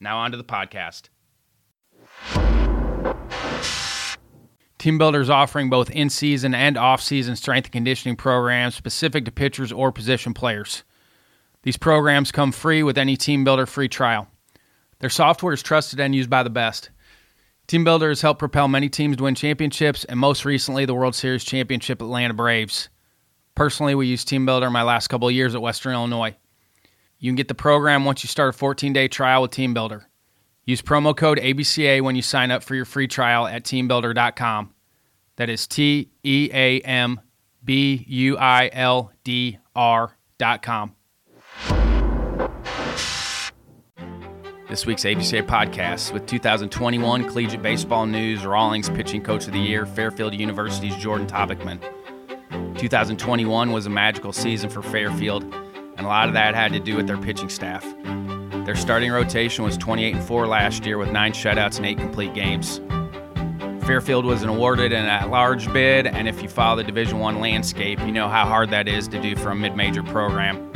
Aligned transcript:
Now, 0.00 0.18
on 0.18 0.30
to 0.32 0.36
the 0.36 0.44
podcast. 0.44 1.08
TeamBuildr 4.78 5.20
is 5.20 5.30
offering 5.30 5.70
both 5.70 5.90
in 5.90 6.10
season 6.10 6.54
and 6.54 6.76
off 6.76 7.00
season 7.00 7.36
strength 7.36 7.66
and 7.66 7.72
conditioning 7.72 8.16
programs 8.16 8.74
specific 8.74 9.24
to 9.24 9.32
pitchers 9.32 9.72
or 9.72 9.90
position 9.90 10.34
players. 10.34 10.84
These 11.62 11.78
programs 11.78 12.30
come 12.30 12.52
free 12.52 12.82
with 12.82 12.98
any 12.98 13.16
TeamBuildr 13.16 13.66
free 13.66 13.88
trial. 13.88 14.28
Their 14.98 15.08
software 15.08 15.54
is 15.54 15.62
trusted 15.62 16.00
and 16.00 16.14
used 16.14 16.28
by 16.28 16.42
the 16.42 16.50
best. 16.50 16.90
TeamBuildr 17.66 18.10
has 18.10 18.20
helped 18.20 18.40
propel 18.40 18.68
many 18.68 18.90
teams 18.90 19.16
to 19.16 19.22
win 19.22 19.34
championships 19.34 20.04
and 20.04 20.20
most 20.20 20.44
recently 20.44 20.84
the 20.84 20.94
World 20.94 21.14
Series 21.14 21.44
championship 21.44 22.02
Atlanta 22.02 22.34
Braves. 22.34 22.90
Personally, 23.54 23.94
we 23.94 24.06
used 24.06 24.28
TeamBuildr 24.28 24.70
my 24.70 24.82
last 24.82 25.08
couple 25.08 25.30
years 25.30 25.54
at 25.54 25.62
Western 25.62 25.94
Illinois. 25.94 26.36
You 27.24 27.30
can 27.30 27.36
get 27.36 27.48
the 27.48 27.54
program 27.54 28.04
once 28.04 28.22
you 28.22 28.28
start 28.28 28.54
a 28.54 28.58
14 28.58 28.92
day 28.92 29.08
trial 29.08 29.40
with 29.40 29.50
TeamBuildr. 29.52 30.04
Use 30.66 30.82
promo 30.82 31.16
code 31.16 31.38
ABCA 31.38 32.02
when 32.02 32.16
you 32.16 32.20
sign 32.20 32.50
up 32.50 32.62
for 32.62 32.74
your 32.74 32.84
free 32.84 33.08
trial 33.08 33.46
at 33.46 33.64
teambuildr.com. 33.64 34.74
That 35.36 35.48
is 35.48 35.66
T 35.66 36.10
E 36.22 36.50
A 36.52 36.80
M 36.80 37.18
B 37.64 38.04
U 38.08 38.36
I 38.36 38.68
L 38.74 39.10
D 39.24 39.56
R.com. 39.74 40.96
This 44.68 44.84
week's 44.84 45.04
ABCA 45.04 45.46
podcast 45.46 46.12
with 46.12 46.26
2021 46.26 47.26
Collegiate 47.30 47.62
Baseball 47.62 48.04
News 48.04 48.44
Rawlings 48.44 48.90
Pitching 48.90 49.22
Coach 49.22 49.46
of 49.46 49.54
the 49.54 49.60
Year, 49.60 49.86
Fairfield 49.86 50.34
University's 50.34 50.96
Jordan 50.96 51.26
Tabakman. 51.26 51.80
2021 52.76 53.72
was 53.72 53.86
a 53.86 53.90
magical 53.90 54.34
season 54.34 54.68
for 54.68 54.82
Fairfield, 54.82 55.42
and 55.96 56.06
a 56.06 56.08
lot 56.08 56.28
of 56.28 56.34
that 56.34 56.54
had 56.54 56.72
to 56.72 56.80
do 56.80 56.96
with 56.96 57.06
their 57.06 57.18
pitching 57.18 57.48
staff. 57.48 57.84
Their 58.64 58.76
starting 58.76 59.10
rotation 59.12 59.64
was 59.64 59.76
28 59.76 60.14
and 60.14 60.24
4 60.24 60.46
last 60.46 60.86
year 60.86 60.96
with 60.98 61.10
9 61.10 61.32
shutouts 61.32 61.76
and 61.76 61.86
8 61.86 61.98
complete 61.98 62.34
games. 62.34 62.80
Fairfield 63.86 64.24
was 64.24 64.42
awarded 64.42 64.92
an 64.94 65.04
at-large 65.04 65.70
bid, 65.72 66.06
and 66.06 66.26
if 66.26 66.42
you 66.42 66.48
follow 66.48 66.76
the 66.76 66.84
Division 66.84 67.18
1 67.18 67.40
landscape, 67.40 68.00
you 68.00 68.12
know 68.12 68.28
how 68.28 68.46
hard 68.46 68.70
that 68.70 68.88
is 68.88 69.06
to 69.08 69.20
do 69.20 69.36
for 69.36 69.50
a 69.50 69.54
mid-major 69.54 70.02
program. 70.02 70.70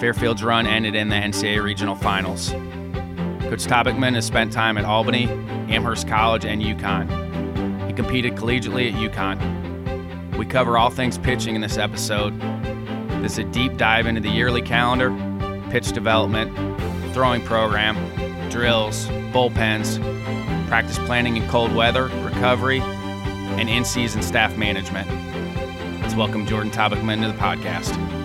Fairfield's 0.00 0.42
run 0.42 0.66
ended 0.66 0.96
in 0.96 1.08
the 1.08 1.14
NCAA 1.14 1.62
Regional 1.62 1.94
Finals. 1.94 2.50
Coach 2.50 3.66
Tabakman 3.66 4.14
has 4.14 4.26
spent 4.26 4.52
time 4.52 4.76
at 4.76 4.84
Albany, 4.84 5.28
Amherst 5.68 6.08
College, 6.08 6.44
and 6.44 6.60
UConn. 6.60 7.86
He 7.86 7.92
competed 7.92 8.34
collegiately 8.34 8.92
at 8.92 8.98
UConn. 8.98 10.36
We 10.36 10.44
cover 10.44 10.76
all 10.76 10.90
things 10.90 11.16
pitching 11.16 11.54
in 11.54 11.60
this 11.60 11.78
episode. 11.78 12.32
This 13.24 13.38
is 13.38 13.38
a 13.38 13.44
deep 13.44 13.78
dive 13.78 14.06
into 14.06 14.20
the 14.20 14.28
yearly 14.28 14.60
calendar, 14.60 15.10
pitch 15.70 15.92
development, 15.92 16.54
throwing 17.14 17.42
program, 17.42 17.96
drills, 18.50 19.06
bullpens, 19.32 19.98
practice 20.68 20.98
planning 20.98 21.38
in 21.38 21.48
cold 21.48 21.74
weather, 21.74 22.08
recovery, 22.22 22.80
and 22.80 23.70
in 23.70 23.86
season 23.86 24.20
staff 24.20 24.58
management. 24.58 25.08
Let's 26.02 26.14
welcome 26.14 26.44
Jordan 26.44 26.70
Tabakman 26.70 27.22
to 27.22 27.28
the 27.28 27.38
podcast. 27.38 28.23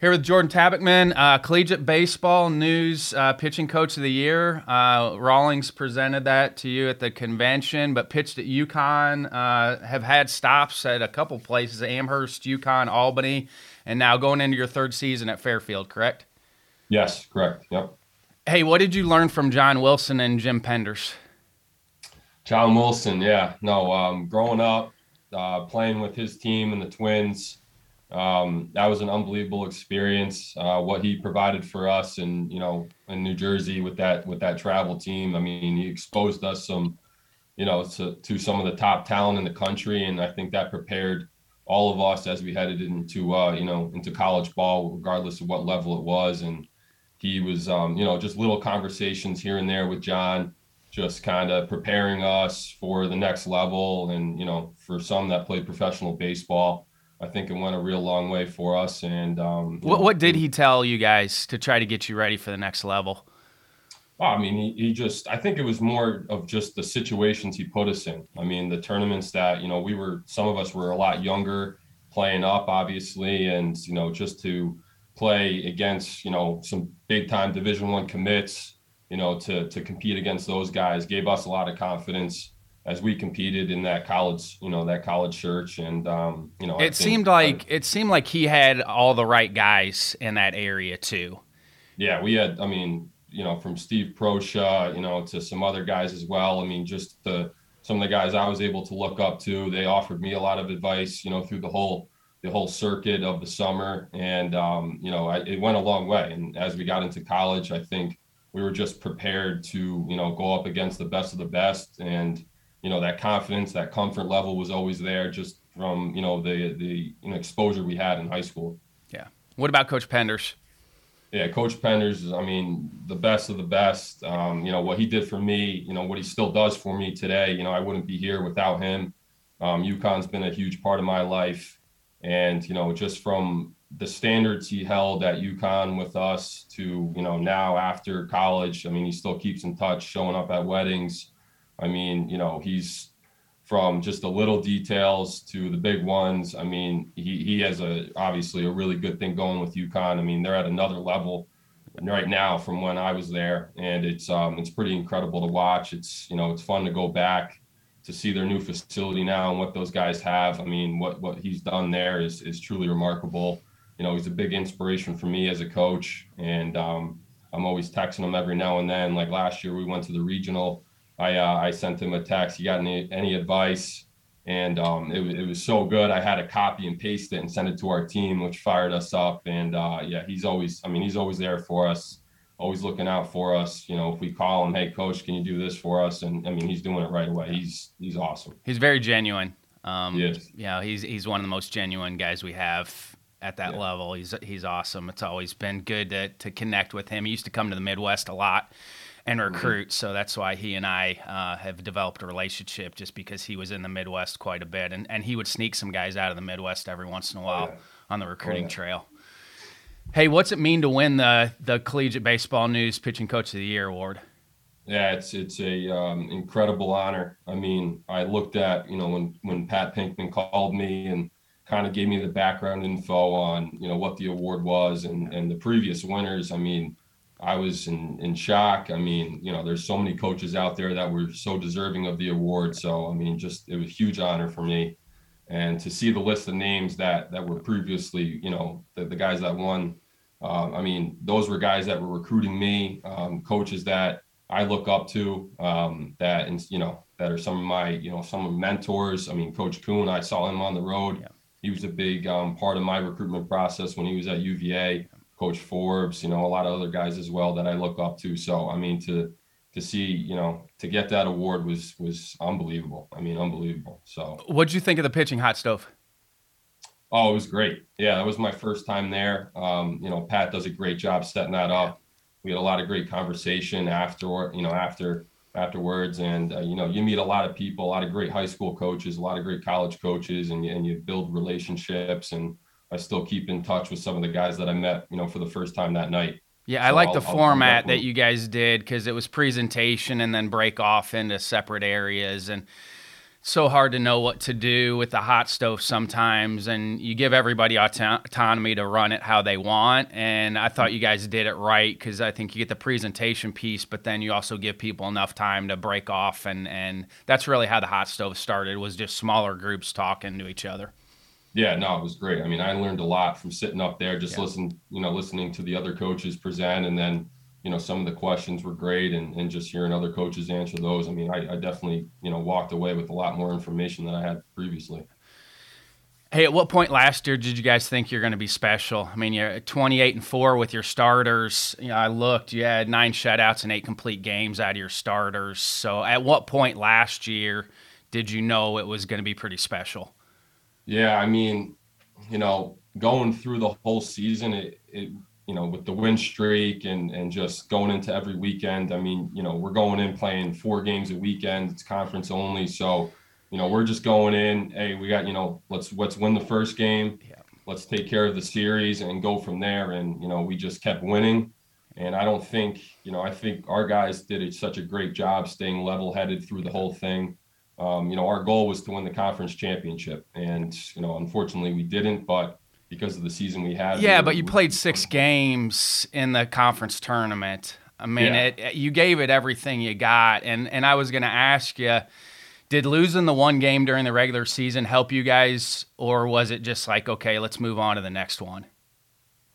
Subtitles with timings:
[0.00, 4.64] Here with Jordan Tabakman, uh, collegiate baseball news uh, pitching coach of the year.
[4.66, 9.30] Uh, Rawlings presented that to you at the convention, but pitched at UConn.
[9.30, 13.48] Uh, have had stops at a couple places: Amherst, UConn, Albany,
[13.84, 15.90] and now going into your third season at Fairfield.
[15.90, 16.24] Correct?
[16.88, 17.66] Yes, correct.
[17.70, 17.94] Yep.
[18.46, 21.12] Hey, what did you learn from John Wilson and Jim Penders?
[22.46, 23.52] John Wilson, yeah.
[23.60, 24.94] No, um, growing up,
[25.30, 27.58] uh, playing with his team and the Twins
[28.12, 30.54] um, that was an unbelievable experience.
[30.56, 34.40] Uh, what he provided for us, and you know, in New Jersey with that with
[34.40, 35.36] that travel team.
[35.36, 36.98] I mean, he exposed us some,
[37.56, 40.50] you know, to, to some of the top talent in the country, and I think
[40.52, 41.28] that prepared
[41.66, 45.48] all of us as we headed into uh, you know into college ball, regardless of
[45.48, 46.42] what level it was.
[46.42, 46.66] And
[47.18, 50.54] he was, um, you know, just little conversations here and there with John,
[50.90, 55.46] just kind of preparing us for the next level, and you know, for some that
[55.46, 56.88] played professional baseball
[57.20, 59.02] I think it went a real long way for us.
[59.02, 62.16] And um, what, know, what did he tell you guys to try to get you
[62.16, 63.26] ready for the next level?
[64.18, 67.56] Well, I mean, he, he just, I think it was more of just the situations
[67.56, 68.26] he put us in.
[68.38, 71.22] I mean, the tournaments that, you know, we were, some of us were a lot
[71.22, 71.78] younger
[72.10, 74.78] playing up, obviously, and, you know, just to
[75.16, 78.78] play against, you know, some big time Division One commits,
[79.10, 82.52] you know, to, to compete against those guys gave us a lot of confidence
[82.86, 86.80] as we competed in that college, you know, that college church, and um, you know,
[86.80, 90.54] it seemed like I, it seemed like he had all the right guys in that
[90.54, 91.40] area too.
[91.96, 92.58] Yeah, we had.
[92.58, 96.60] I mean, you know, from Steve Proscia, you know, to some other guys as well.
[96.60, 99.70] I mean, just the some of the guys I was able to look up to.
[99.70, 102.08] They offered me a lot of advice, you know, through the whole
[102.42, 106.08] the whole circuit of the summer, and um, you know, I, it went a long
[106.08, 106.32] way.
[106.32, 108.18] And as we got into college, I think
[108.52, 112.00] we were just prepared to you know go up against the best of the best,
[112.00, 112.42] and
[112.82, 116.74] you know that confidence, that comfort level was always there, just from you know the
[116.74, 118.78] the you know, exposure we had in high school.
[119.10, 119.26] Yeah.
[119.56, 120.54] What about Coach Penders?
[121.32, 124.24] Yeah, Coach Penders, I mean, the best of the best.
[124.24, 126.98] Um, you know, what he did for me, you know, what he still does for
[126.98, 129.14] me today, you know, I wouldn't be here without him.
[129.60, 131.78] Um, UConn's been a huge part of my life.
[132.22, 137.22] And, you know, just from the standards he held at UConn with us to, you
[137.22, 141.30] know, now after college, I mean, he still keeps in touch, showing up at weddings.
[141.80, 143.10] I mean, you know, he's
[143.64, 146.54] from just the little details to the big ones.
[146.54, 150.18] I mean, he, he has a obviously a really good thing going with UConn.
[150.18, 151.48] I mean, they're at another level
[152.02, 155.92] right now from when I was there, and it's um, it's pretty incredible to watch.
[155.92, 157.60] It's you know it's fun to go back
[158.02, 160.60] to see their new facility now and what those guys have.
[160.60, 163.62] I mean, what what he's done there is is truly remarkable.
[163.98, 167.20] You know, he's a big inspiration for me as a coach, and um,
[167.52, 169.14] I'm always texting him every now and then.
[169.14, 170.84] Like last year, we went to the regional.
[171.20, 172.58] I uh, I sent him a text.
[172.58, 174.06] You got any any advice?
[174.46, 176.10] And um, it, it was so good.
[176.10, 178.90] I had to copy and paste it and send it to our team, which fired
[178.90, 179.42] us up.
[179.46, 180.80] And uh, yeah, he's always.
[180.84, 182.20] I mean, he's always there for us
[182.60, 183.88] always looking out for us.
[183.88, 186.22] You know, if we call him, hey coach, can you do this for us?
[186.22, 187.52] And I mean, he's doing it right away.
[187.52, 188.54] He's he's awesome.
[188.64, 189.56] He's very genuine.
[189.82, 190.48] Um, yes.
[190.54, 193.78] Yeah, he's he's one of the most genuine guys we have at that yeah.
[193.78, 194.12] level.
[194.12, 195.08] He's he's awesome.
[195.08, 197.24] It's always been good to to connect with him.
[197.24, 198.72] He used to come to the Midwest a lot
[199.30, 199.54] and mm-hmm.
[199.54, 200.06] recruit, mm-hmm.
[200.06, 202.96] so that's why he and I uh, have developed a relationship.
[202.96, 205.74] Just because he was in the Midwest quite a bit, and and he would sneak
[205.76, 207.78] some guys out of the Midwest every once in a while oh, yeah.
[208.10, 208.74] on the recruiting oh, yeah.
[208.74, 209.06] trail.
[210.12, 213.64] Hey, what's it mean to win the the Collegiate Baseball News Pitching Coach of the
[213.64, 214.20] Year award?
[214.86, 217.38] Yeah, it's it's a um, incredible honor.
[217.46, 221.30] I mean, I looked at you know when when Pat Pinkman called me and
[221.66, 225.32] kind of gave me the background info on you know what the award was and
[225.32, 226.50] and the previous winners.
[226.50, 226.96] I mean,
[227.42, 228.90] I was in in shock.
[228.90, 232.18] I mean, you know, there's so many coaches out there that were so deserving of
[232.18, 232.76] the award.
[232.76, 234.96] So I mean, just it was a huge honor for me
[235.50, 239.16] and to see the list of names that that were previously, you know, the, the
[239.16, 239.96] guys that won.
[240.42, 244.88] Uh, I mean, those were guys that were recruiting me, um, coaches that I look
[244.88, 248.46] up to, um, that and you know that are some of my you know some
[248.46, 249.28] of mentors.
[249.28, 251.18] I mean, Coach Kuhn, I saw him on the road.
[251.20, 251.28] Yeah.
[251.62, 255.08] He was a big um, part of my recruitment process when he was at UVA.
[255.40, 258.18] Coach Forbes, you know, a lot of other guys as well that I look up
[258.18, 258.36] to.
[258.36, 259.32] So I mean, to
[259.72, 263.08] to see, you know, to get that award was was unbelievable.
[263.12, 264.02] I mean, unbelievable.
[264.04, 265.90] So, what'd you think of the pitching hot stove?
[267.12, 267.84] Oh, it was great.
[267.98, 269.50] Yeah, that was my first time there.
[269.56, 272.00] Um, you know, Pat does a great job setting that up.
[272.44, 276.76] We had a lot of great conversation after, you know, after afterwards, and uh, you
[276.76, 279.20] know, you meet a lot of people, a lot of great high school coaches, a
[279.20, 282.32] lot of great college coaches, and and you build relationships.
[282.32, 282.56] And
[282.90, 285.28] I still keep in touch with some of the guys that I met, you know,
[285.28, 286.40] for the first time that night.
[286.66, 290.20] Yeah, I like the I'll, format I'll that you guys did because it was presentation
[290.20, 292.66] and then break off into separate areas and
[293.42, 297.32] so hard to know what to do with the hot stove sometimes and you give
[297.32, 301.54] everybody autonomy to run it how they want and i thought you guys did it
[301.54, 305.08] right because i think you get the presentation piece but then you also give people
[305.08, 308.94] enough time to break off and and that's really how the hot stove started was
[308.94, 310.92] just smaller groups talking to each other
[311.52, 312.42] yeah, no, it was great.
[312.42, 314.42] I mean, I learned a lot from sitting up there, just yeah.
[314.42, 317.28] listen, you know, listening to the other coaches present, and then,
[317.64, 320.76] you know, some of the questions were great, and and just hearing other coaches answer
[320.76, 321.08] those.
[321.08, 324.14] I mean, I, I definitely, you know, walked away with a lot more information than
[324.14, 325.06] I had previously.
[326.32, 329.10] Hey, at what point last year did you guys think you're going to be special?
[329.12, 331.74] I mean, you're 28 and four with your starters.
[331.80, 334.88] You know, I looked, you had nine shutouts and eight complete games out of your
[334.88, 335.60] starters.
[335.60, 337.66] So, at what point last year
[338.12, 340.14] did you know it was going to be pretty special?
[340.86, 341.76] Yeah, I mean,
[342.28, 345.12] you know, going through the whole season, it, it
[345.46, 348.92] you know, with the win streak and and just going into every weekend.
[348.92, 351.72] I mean, you know, we're going in playing four games a weekend.
[351.72, 353.12] It's conference only, so
[353.50, 354.70] you know, we're just going in.
[354.70, 357.18] Hey, we got you know, let's let's win the first game.
[357.28, 357.36] Yeah.
[357.66, 359.92] Let's take care of the series and go from there.
[359.92, 361.52] And you know, we just kept winning.
[361.96, 365.48] And I don't think, you know, I think our guys did such a great job
[365.48, 367.36] staying level headed through the whole thing
[367.80, 371.72] um, you know, our goal was to win the conference championship, and you know, unfortunately,
[371.72, 372.26] we didn't.
[372.26, 372.60] But
[372.90, 376.44] because of the season we had, yeah, we but you played six games in the
[376.44, 377.78] conference tournament.
[377.98, 378.44] I mean, yeah.
[378.44, 382.00] it, you gave it everything you got, and and I was going to ask you,
[382.68, 386.60] did losing the one game during the regular season help you guys, or was it
[386.60, 388.66] just like, okay, let's move on to the next one?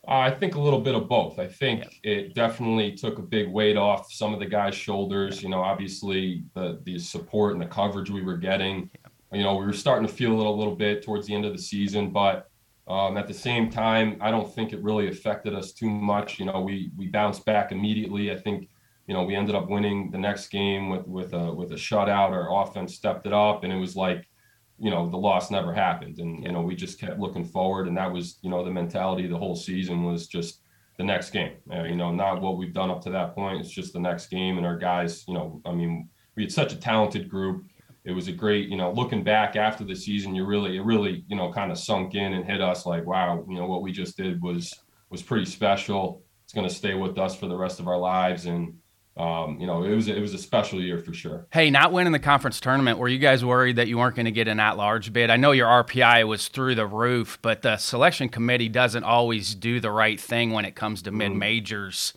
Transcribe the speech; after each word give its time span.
Uh, 0.07 0.19
I 0.19 0.31
think 0.31 0.55
a 0.55 0.61
little 0.61 0.81
bit 0.81 0.95
of 0.95 1.07
both. 1.07 1.39
I 1.39 1.47
think 1.47 1.83
yeah. 2.03 2.11
it 2.11 2.35
definitely 2.35 2.91
took 2.93 3.19
a 3.19 3.23
big 3.23 3.49
weight 3.49 3.77
off 3.77 4.11
some 4.11 4.33
of 4.33 4.39
the 4.39 4.45
guys' 4.45 4.75
shoulders. 4.75 5.41
You 5.43 5.49
know, 5.49 5.61
obviously 5.61 6.43
the 6.53 6.79
the 6.83 6.99
support 6.99 7.53
and 7.53 7.61
the 7.61 7.67
coverage 7.67 8.09
we 8.09 8.21
were 8.21 8.37
getting. 8.37 8.89
You 9.31 9.43
know, 9.43 9.55
we 9.55 9.65
were 9.65 9.73
starting 9.73 10.07
to 10.07 10.13
feel 10.13 10.39
it 10.39 10.45
a 10.45 10.49
little 10.49 10.75
bit 10.75 11.03
towards 11.03 11.27
the 11.27 11.33
end 11.33 11.45
of 11.45 11.53
the 11.53 11.61
season, 11.61 12.11
but 12.11 12.49
Um, 12.87 13.17
at 13.17 13.27
the 13.27 13.33
same 13.33 13.71
time, 13.71 14.07
I 14.21 14.29
don't 14.29 14.53
think 14.53 14.71
it 14.71 14.83
really 14.83 15.07
affected 15.07 15.55
us 15.55 15.73
too 15.73 15.89
much. 15.89 16.37
You 16.39 16.45
know, 16.45 16.61
we 16.61 16.91
we 16.99 17.07
bounced 17.07 17.43
back 17.43 17.71
immediately. 17.71 18.31
I 18.31 18.37
think, 18.37 18.69
you 19.07 19.15
know, 19.15 19.23
we 19.25 19.35
ended 19.35 19.55
up 19.55 19.69
winning 19.69 20.11
the 20.11 20.19
next 20.19 20.51
game 20.51 20.83
with 20.91 21.05
with 21.07 21.33
a 21.33 21.45
with 21.59 21.71
a 21.71 21.79
shutout. 21.87 22.31
Our 22.37 22.47
offense 22.61 22.93
stepped 22.93 23.25
it 23.25 23.33
up, 23.33 23.63
and 23.63 23.73
it 23.73 23.79
was 23.79 23.95
like, 23.95 24.21
you 24.77 24.89
know, 24.89 25.09
the 25.09 25.17
loss 25.17 25.51
never 25.51 25.73
happened. 25.73 26.19
And 26.19 26.43
you 26.43 26.51
know, 26.51 26.61
we 26.61 26.75
just 26.75 26.99
kept 26.99 27.19
looking 27.19 27.45
forward, 27.45 27.87
and 27.87 27.97
that 27.97 28.11
was, 28.11 28.37
you 28.41 28.49
know, 28.49 28.63
the 28.63 28.71
mentality 28.71 29.27
the 29.27 29.37
whole 29.37 29.55
season 29.55 30.03
was 30.03 30.27
just 30.27 30.61
the 30.97 31.03
next 31.03 31.31
game. 31.31 31.53
Uh, 31.71 31.83
you 31.83 31.95
know, 31.95 32.11
not 32.11 32.41
what 32.41 32.57
we've 32.57 32.73
done 32.73 32.91
up 32.91 33.01
to 33.03 33.09
that 33.11 33.35
point. 33.35 33.59
It's 33.59 33.69
just 33.69 33.93
the 33.93 33.99
next 33.99 34.27
game, 34.27 34.57
and 34.57 34.65
our 34.65 34.77
guys. 34.77 35.25
You 35.27 35.33
know, 35.33 35.61
I 35.65 35.71
mean, 35.71 36.09
we 36.35 36.43
had 36.43 36.51
such 36.51 36.73
a 36.73 36.77
talented 36.77 37.29
group 37.29 37.65
it 38.05 38.11
was 38.11 38.27
a 38.27 38.31
great, 38.31 38.69
you 38.69 38.77
know, 38.77 38.91
looking 38.91 39.23
back 39.23 39.55
after 39.55 39.83
the 39.83 39.95
season, 39.95 40.35
you 40.35 40.45
really, 40.45 40.77
it 40.77 40.83
really, 40.83 41.25
you 41.27 41.35
know, 41.35 41.51
kind 41.51 41.71
of 41.71 41.79
sunk 41.79 42.13
in 42.13 42.33
and 42.33 42.45
hit 42.45 42.61
us 42.61 42.85
like, 42.85 43.05
wow, 43.05 43.43
you 43.49 43.55
know, 43.55 43.65
what 43.65 43.81
we 43.81 43.91
just 43.91 44.15
did 44.15 44.41
was 44.41 44.73
was 45.09 45.23
pretty 45.23 45.45
special. 45.45 46.21
It's 46.43 46.53
going 46.53 46.67
to 46.67 46.73
stay 46.73 46.93
with 46.93 47.17
us 47.17 47.35
for 47.35 47.47
the 47.47 47.57
rest 47.57 47.79
of 47.79 47.87
our 47.87 47.97
lives, 47.97 48.45
and 48.45 48.75
um, 49.17 49.59
you 49.61 49.65
know, 49.65 49.83
it 49.83 49.95
was 49.95 50.09
it 50.09 50.19
was 50.19 50.33
a 50.33 50.37
special 50.37 50.81
year 50.81 50.99
for 50.99 51.13
sure. 51.13 51.47
Hey, 51.51 51.69
not 51.69 51.93
winning 51.93 52.11
the 52.11 52.19
conference 52.19 52.59
tournament, 52.59 52.99
were 52.99 53.07
you 53.07 53.17
guys 53.17 53.45
worried 53.45 53.77
that 53.77 53.87
you 53.87 53.97
weren't 53.97 54.15
going 54.15 54.25
to 54.25 54.31
get 54.31 54.49
an 54.49 54.59
at-large 54.59 55.13
bid? 55.13 55.29
I 55.29 55.37
know 55.37 55.51
your 55.51 55.67
RPI 55.67 56.27
was 56.27 56.49
through 56.49 56.75
the 56.75 56.85
roof, 56.85 57.39
but 57.41 57.61
the 57.61 57.77
selection 57.77 58.27
committee 58.27 58.67
doesn't 58.67 59.05
always 59.05 59.55
do 59.55 59.79
the 59.79 59.91
right 59.91 60.19
thing 60.19 60.51
when 60.51 60.65
it 60.65 60.75
comes 60.75 61.01
to 61.03 61.11
mm-hmm. 61.11 61.17
mid 61.19 61.31
majors. 61.31 62.13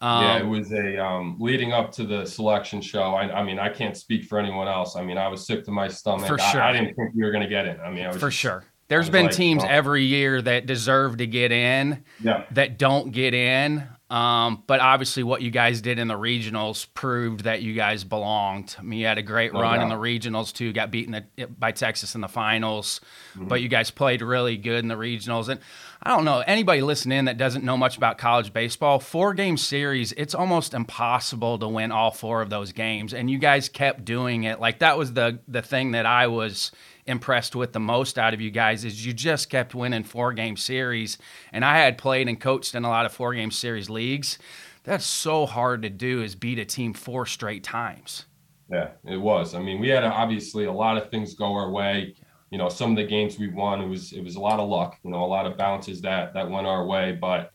Um, 0.00 0.22
yeah, 0.22 0.38
it 0.38 0.46
was 0.46 0.72
a 0.72 1.02
um, 1.02 1.36
leading 1.40 1.72
up 1.72 1.90
to 1.92 2.04
the 2.04 2.24
selection 2.24 2.80
show. 2.80 3.14
I, 3.14 3.40
I, 3.40 3.42
mean, 3.42 3.58
I 3.58 3.68
can't 3.68 3.96
speak 3.96 4.26
for 4.26 4.38
anyone 4.38 4.68
else. 4.68 4.96
I 4.96 5.02
mean, 5.02 5.18
I 5.18 5.26
was 5.28 5.46
sick 5.46 5.64
to 5.64 5.72
my 5.72 5.88
stomach. 5.88 6.28
For 6.28 6.38
sure. 6.38 6.60
I, 6.60 6.70
I 6.70 6.72
didn't 6.72 6.94
think 6.94 7.14
we 7.14 7.24
were 7.24 7.32
going 7.32 7.42
to 7.42 7.48
get 7.48 7.66
in. 7.66 7.80
I 7.80 7.90
mean, 7.90 8.06
I 8.06 8.12
for 8.12 8.28
just, 8.28 8.36
sure. 8.36 8.64
There's 8.88 9.10
been 9.10 9.26
like, 9.26 9.34
teams 9.34 9.64
oh. 9.64 9.68
every 9.68 10.04
year 10.04 10.40
that 10.40 10.66
deserve 10.66 11.18
to 11.18 11.26
get 11.26 11.52
in, 11.52 12.04
yeah. 12.20 12.44
that 12.52 12.78
don't 12.78 13.12
get 13.12 13.34
in. 13.34 13.86
Um, 14.10 14.62
but 14.66 14.80
obviously, 14.80 15.22
what 15.22 15.42
you 15.42 15.50
guys 15.50 15.82
did 15.82 15.98
in 15.98 16.08
the 16.08 16.18
regionals 16.18 16.86
proved 16.94 17.44
that 17.44 17.60
you 17.60 17.74
guys 17.74 18.04
belonged. 18.04 18.74
I 18.78 18.82
mean, 18.82 19.00
you 19.00 19.06
had 19.06 19.18
a 19.18 19.22
great 19.22 19.52
no 19.52 19.60
run 19.60 19.82
in 19.82 19.90
the 19.90 19.96
regionals 19.96 20.50
too. 20.50 20.72
Got 20.72 20.90
beaten 20.90 21.26
by 21.58 21.72
Texas 21.72 22.14
in 22.14 22.22
the 22.22 22.28
finals, 22.28 23.02
mm-hmm. 23.34 23.48
but 23.48 23.60
you 23.60 23.68
guys 23.68 23.90
played 23.90 24.22
really 24.22 24.56
good 24.56 24.78
in 24.78 24.88
the 24.88 24.94
regionals. 24.94 25.50
And 25.50 25.60
I 26.02 26.08
don't 26.08 26.24
know 26.24 26.42
anybody 26.46 26.80
listening 26.80 27.26
that 27.26 27.36
doesn't 27.36 27.64
know 27.64 27.76
much 27.76 27.98
about 27.98 28.16
college 28.16 28.54
baseball. 28.54 28.98
Four 28.98 29.34
game 29.34 29.58
series, 29.58 30.12
it's 30.12 30.34
almost 30.34 30.72
impossible 30.72 31.58
to 31.58 31.68
win 31.68 31.92
all 31.92 32.10
four 32.10 32.40
of 32.40 32.48
those 32.48 32.72
games, 32.72 33.12
and 33.12 33.30
you 33.30 33.36
guys 33.36 33.68
kept 33.68 34.06
doing 34.06 34.44
it. 34.44 34.58
Like 34.58 34.78
that 34.78 34.96
was 34.96 35.12
the 35.12 35.40
the 35.48 35.60
thing 35.60 35.90
that 35.90 36.06
I 36.06 36.28
was 36.28 36.72
impressed 37.08 37.56
with 37.56 37.72
the 37.72 37.80
most 37.80 38.18
out 38.18 38.34
of 38.34 38.40
you 38.40 38.50
guys 38.50 38.84
is 38.84 39.04
you 39.04 39.12
just 39.12 39.50
kept 39.50 39.74
winning 39.74 40.04
four 40.04 40.32
game 40.32 40.56
series. 40.56 41.18
And 41.52 41.64
I 41.64 41.78
had 41.78 41.98
played 41.98 42.28
and 42.28 42.38
coached 42.38 42.74
in 42.74 42.84
a 42.84 42.88
lot 42.88 43.06
of 43.06 43.12
four 43.12 43.34
game 43.34 43.50
series 43.50 43.88
leagues. 43.88 44.38
That's 44.84 45.04
so 45.04 45.46
hard 45.46 45.82
to 45.82 45.90
do 45.90 46.22
is 46.22 46.34
beat 46.34 46.58
a 46.58 46.64
team 46.64 46.92
four 46.92 47.26
straight 47.26 47.64
times. 47.64 48.26
Yeah, 48.70 48.90
it 49.04 49.16
was. 49.16 49.54
I 49.54 49.60
mean, 49.60 49.80
we 49.80 49.88
had 49.88 50.04
obviously 50.04 50.66
a 50.66 50.72
lot 50.72 50.98
of 50.98 51.10
things 51.10 51.34
go 51.34 51.54
our 51.54 51.70
way. 51.70 52.14
You 52.50 52.58
know, 52.58 52.68
some 52.68 52.90
of 52.90 52.96
the 52.96 53.04
games 53.04 53.38
we 53.38 53.48
won, 53.48 53.80
it 53.80 53.88
was 53.88 54.12
it 54.12 54.22
was 54.22 54.36
a 54.36 54.40
lot 54.40 54.60
of 54.60 54.68
luck. 54.68 54.98
You 55.02 55.10
know, 55.10 55.24
a 55.24 55.26
lot 55.26 55.46
of 55.46 55.56
bounces 55.56 56.00
that 56.02 56.34
that 56.34 56.50
went 56.50 56.66
our 56.66 56.86
way. 56.86 57.12
But 57.18 57.50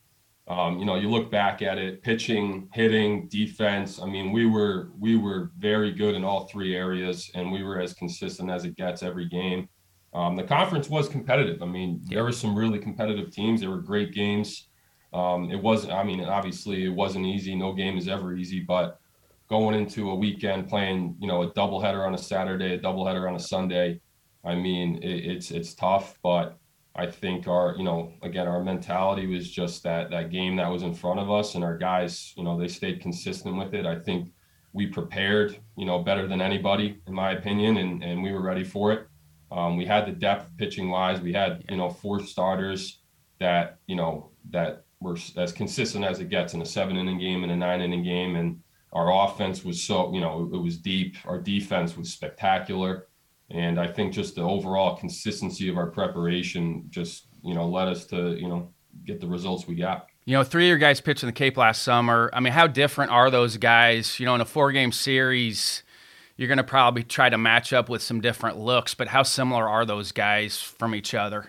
um, 0.48 0.78
you 0.78 0.86
know, 0.86 0.96
you 0.96 1.10
look 1.10 1.32
back 1.32 1.62
at 1.62 1.78
it, 1.78 2.04
pitching, 2.04 2.68
hitting, 2.74 3.28
defense. 3.30 4.02
I 4.02 4.06
mean, 4.06 4.32
we 4.32 4.46
were 4.46 4.92
we 5.00 5.16
were 5.16 5.52
very 5.58 5.92
good 5.92 6.16
in 6.16 6.24
all 6.24 6.48
three 6.48 6.76
areas, 6.76 7.32
and 7.34 7.52
we 7.52 7.64
were 7.64 7.80
as 7.80 7.94
consistent 7.94 8.50
as 8.50 8.66
it 8.66 8.76
gets 8.76 9.04
every 9.04 9.28
game. 9.30 9.70
Um, 10.14 10.36
the 10.36 10.44
conference 10.44 10.90
was 10.90 11.08
competitive. 11.08 11.64
I 11.64 11.66
mean, 11.66 12.02
there 12.04 12.24
were 12.24 12.32
some 12.32 12.56
really 12.56 12.78
competitive 12.78 13.32
teams. 13.32 13.62
There 13.62 13.70
were 13.70 13.82
great 13.82 14.14
games. 14.14 14.68
Um, 15.14 15.50
it 15.50 15.62
wasn't. 15.62 15.94
I 15.94 16.04
mean, 16.04 16.24
obviously 16.24 16.86
it 16.86 16.94
wasn't 16.94 17.26
easy. 17.26 17.56
No 17.56 17.74
game 17.74 17.98
is 17.98 18.08
ever 18.08 18.36
easy, 18.36 18.60
but 18.60 19.00
going 19.50 19.76
into 19.76 20.12
a 20.12 20.16
weekend 20.16 20.68
playing, 20.68 21.16
you 21.20 21.28
know, 21.28 21.44
a 21.44 21.52
doubleheader 21.54 22.06
on 22.06 22.16
a 22.16 22.18
Saturday, 22.18 22.74
a 22.74 22.80
doubleheader 22.80 23.28
on 23.28 23.36
a 23.36 23.40
Sunday, 23.40 24.02
I 24.44 24.56
mean, 24.56 24.98
it, 25.02 25.26
it's 25.32 25.52
it's 25.52 25.74
tough, 25.74 26.20
but 26.22 26.58
I 26.96 27.08
think 27.08 27.48
our, 27.48 27.76
you 27.78 27.84
know, 27.84 28.14
again, 28.22 28.48
our 28.48 28.64
mentality 28.64 29.26
was 29.26 29.50
just 29.50 29.82
that 29.84 30.12
that 30.12 30.30
game 30.30 30.56
that 30.58 30.70
was 30.70 30.84
in 30.84 30.94
front 30.94 31.20
of 31.20 31.32
us, 31.32 31.56
and 31.56 31.64
our 31.64 31.78
guys, 31.78 32.34
you 32.38 32.44
know, 32.44 32.58
they 32.58 32.68
stayed 32.68 33.02
consistent 33.02 33.58
with 33.58 33.74
it. 33.74 33.86
I 33.86 33.98
think 34.00 34.32
we 34.74 34.88
prepared, 34.88 35.58
you 35.76 35.86
know, 35.86 36.00
better 36.00 36.28
than 36.28 36.42
anybody, 36.42 37.00
in 37.08 37.14
my 37.14 37.32
opinion, 37.32 37.78
and 37.78 38.04
and 38.04 38.22
we 38.22 38.32
were 38.32 38.42
ready 38.42 38.64
for 38.64 38.92
it. 38.92 39.08
Um, 39.52 39.78
we 39.78 39.86
had 39.86 40.06
the 40.06 40.12
depth 40.12 40.56
pitching 40.58 40.90
wise. 40.90 41.22
We 41.22 41.34
had, 41.34 41.64
you 41.70 41.78
know, 41.78 41.90
four 41.90 42.24
starters 42.24 43.02
that, 43.40 43.78
you 43.88 43.96
know, 43.96 44.32
that 44.50 44.86
were 45.00 45.18
as 45.38 45.52
consistent 45.52 46.06
as 46.06 46.20
it 46.20 46.30
gets 46.30 46.54
in 46.54 46.62
a 46.62 46.66
seven 46.66 46.98
inning 46.98 47.20
game 47.20 47.44
and 47.44 47.52
a 47.52 47.56
nine 47.56 47.82
inning 47.82 48.04
game, 48.04 48.36
and 48.36 48.60
our 48.94 49.12
offense 49.26 49.64
was 49.64 49.82
so, 49.82 50.14
you 50.14 50.22
know, 50.22 50.50
it 50.54 50.58
was 50.58 50.78
deep. 50.78 51.18
Our 51.26 51.40
defense 51.40 51.98
was 51.98 52.14
spectacular. 52.14 53.08
And 53.52 53.80
I 53.80 53.88
think 53.88 54.14
just 54.14 54.36
the 54.36 54.42
overall 54.42 54.96
consistency 54.96 55.70
of 55.70 55.78
our 55.78 55.88
preparation 55.88 56.86
just, 56.90 57.28
you 57.44 57.54
know, 57.54 57.68
led 57.68 57.88
us 57.88 58.06
to, 58.08 58.36
you 58.36 58.48
know, 58.48 58.74
get 59.06 59.20
the 59.20 59.28
results 59.28 59.68
we 59.68 59.76
got. 59.76 60.08
You 60.26 60.38
know, 60.38 60.44
three 60.44 60.66
of 60.66 60.70
your 60.70 60.78
guys 60.78 61.02
pitched 61.02 61.24
in 61.24 61.28
the 61.28 61.34
Cape 61.34 61.58
last 61.58 61.84
summer. 61.84 62.30
I 62.34 62.40
mean, 62.40 62.54
how 62.54 62.68
different 62.68 63.12
are 63.12 63.30
those 63.30 63.58
guys? 63.58 64.20
You 64.20 64.26
know, 64.26 64.36
in 64.36 64.42
a 64.42 64.46
four 64.46 64.72
game 64.72 64.92
series, 64.92 65.84
you're 66.38 66.48
going 66.48 66.58
to 66.58 66.64
probably 66.64 67.04
try 67.04 67.30
to 67.30 67.38
match 67.38 67.74
up 67.74 67.90
with 67.90 68.02
some 68.02 68.22
different 68.22 68.58
looks, 68.58 68.94
but 68.94 69.10
how 69.10 69.24
similar 69.24 69.68
are 69.68 69.86
those 69.86 70.12
guys 70.12 70.62
from 70.62 70.96
each 70.96 71.14
other? 71.14 71.48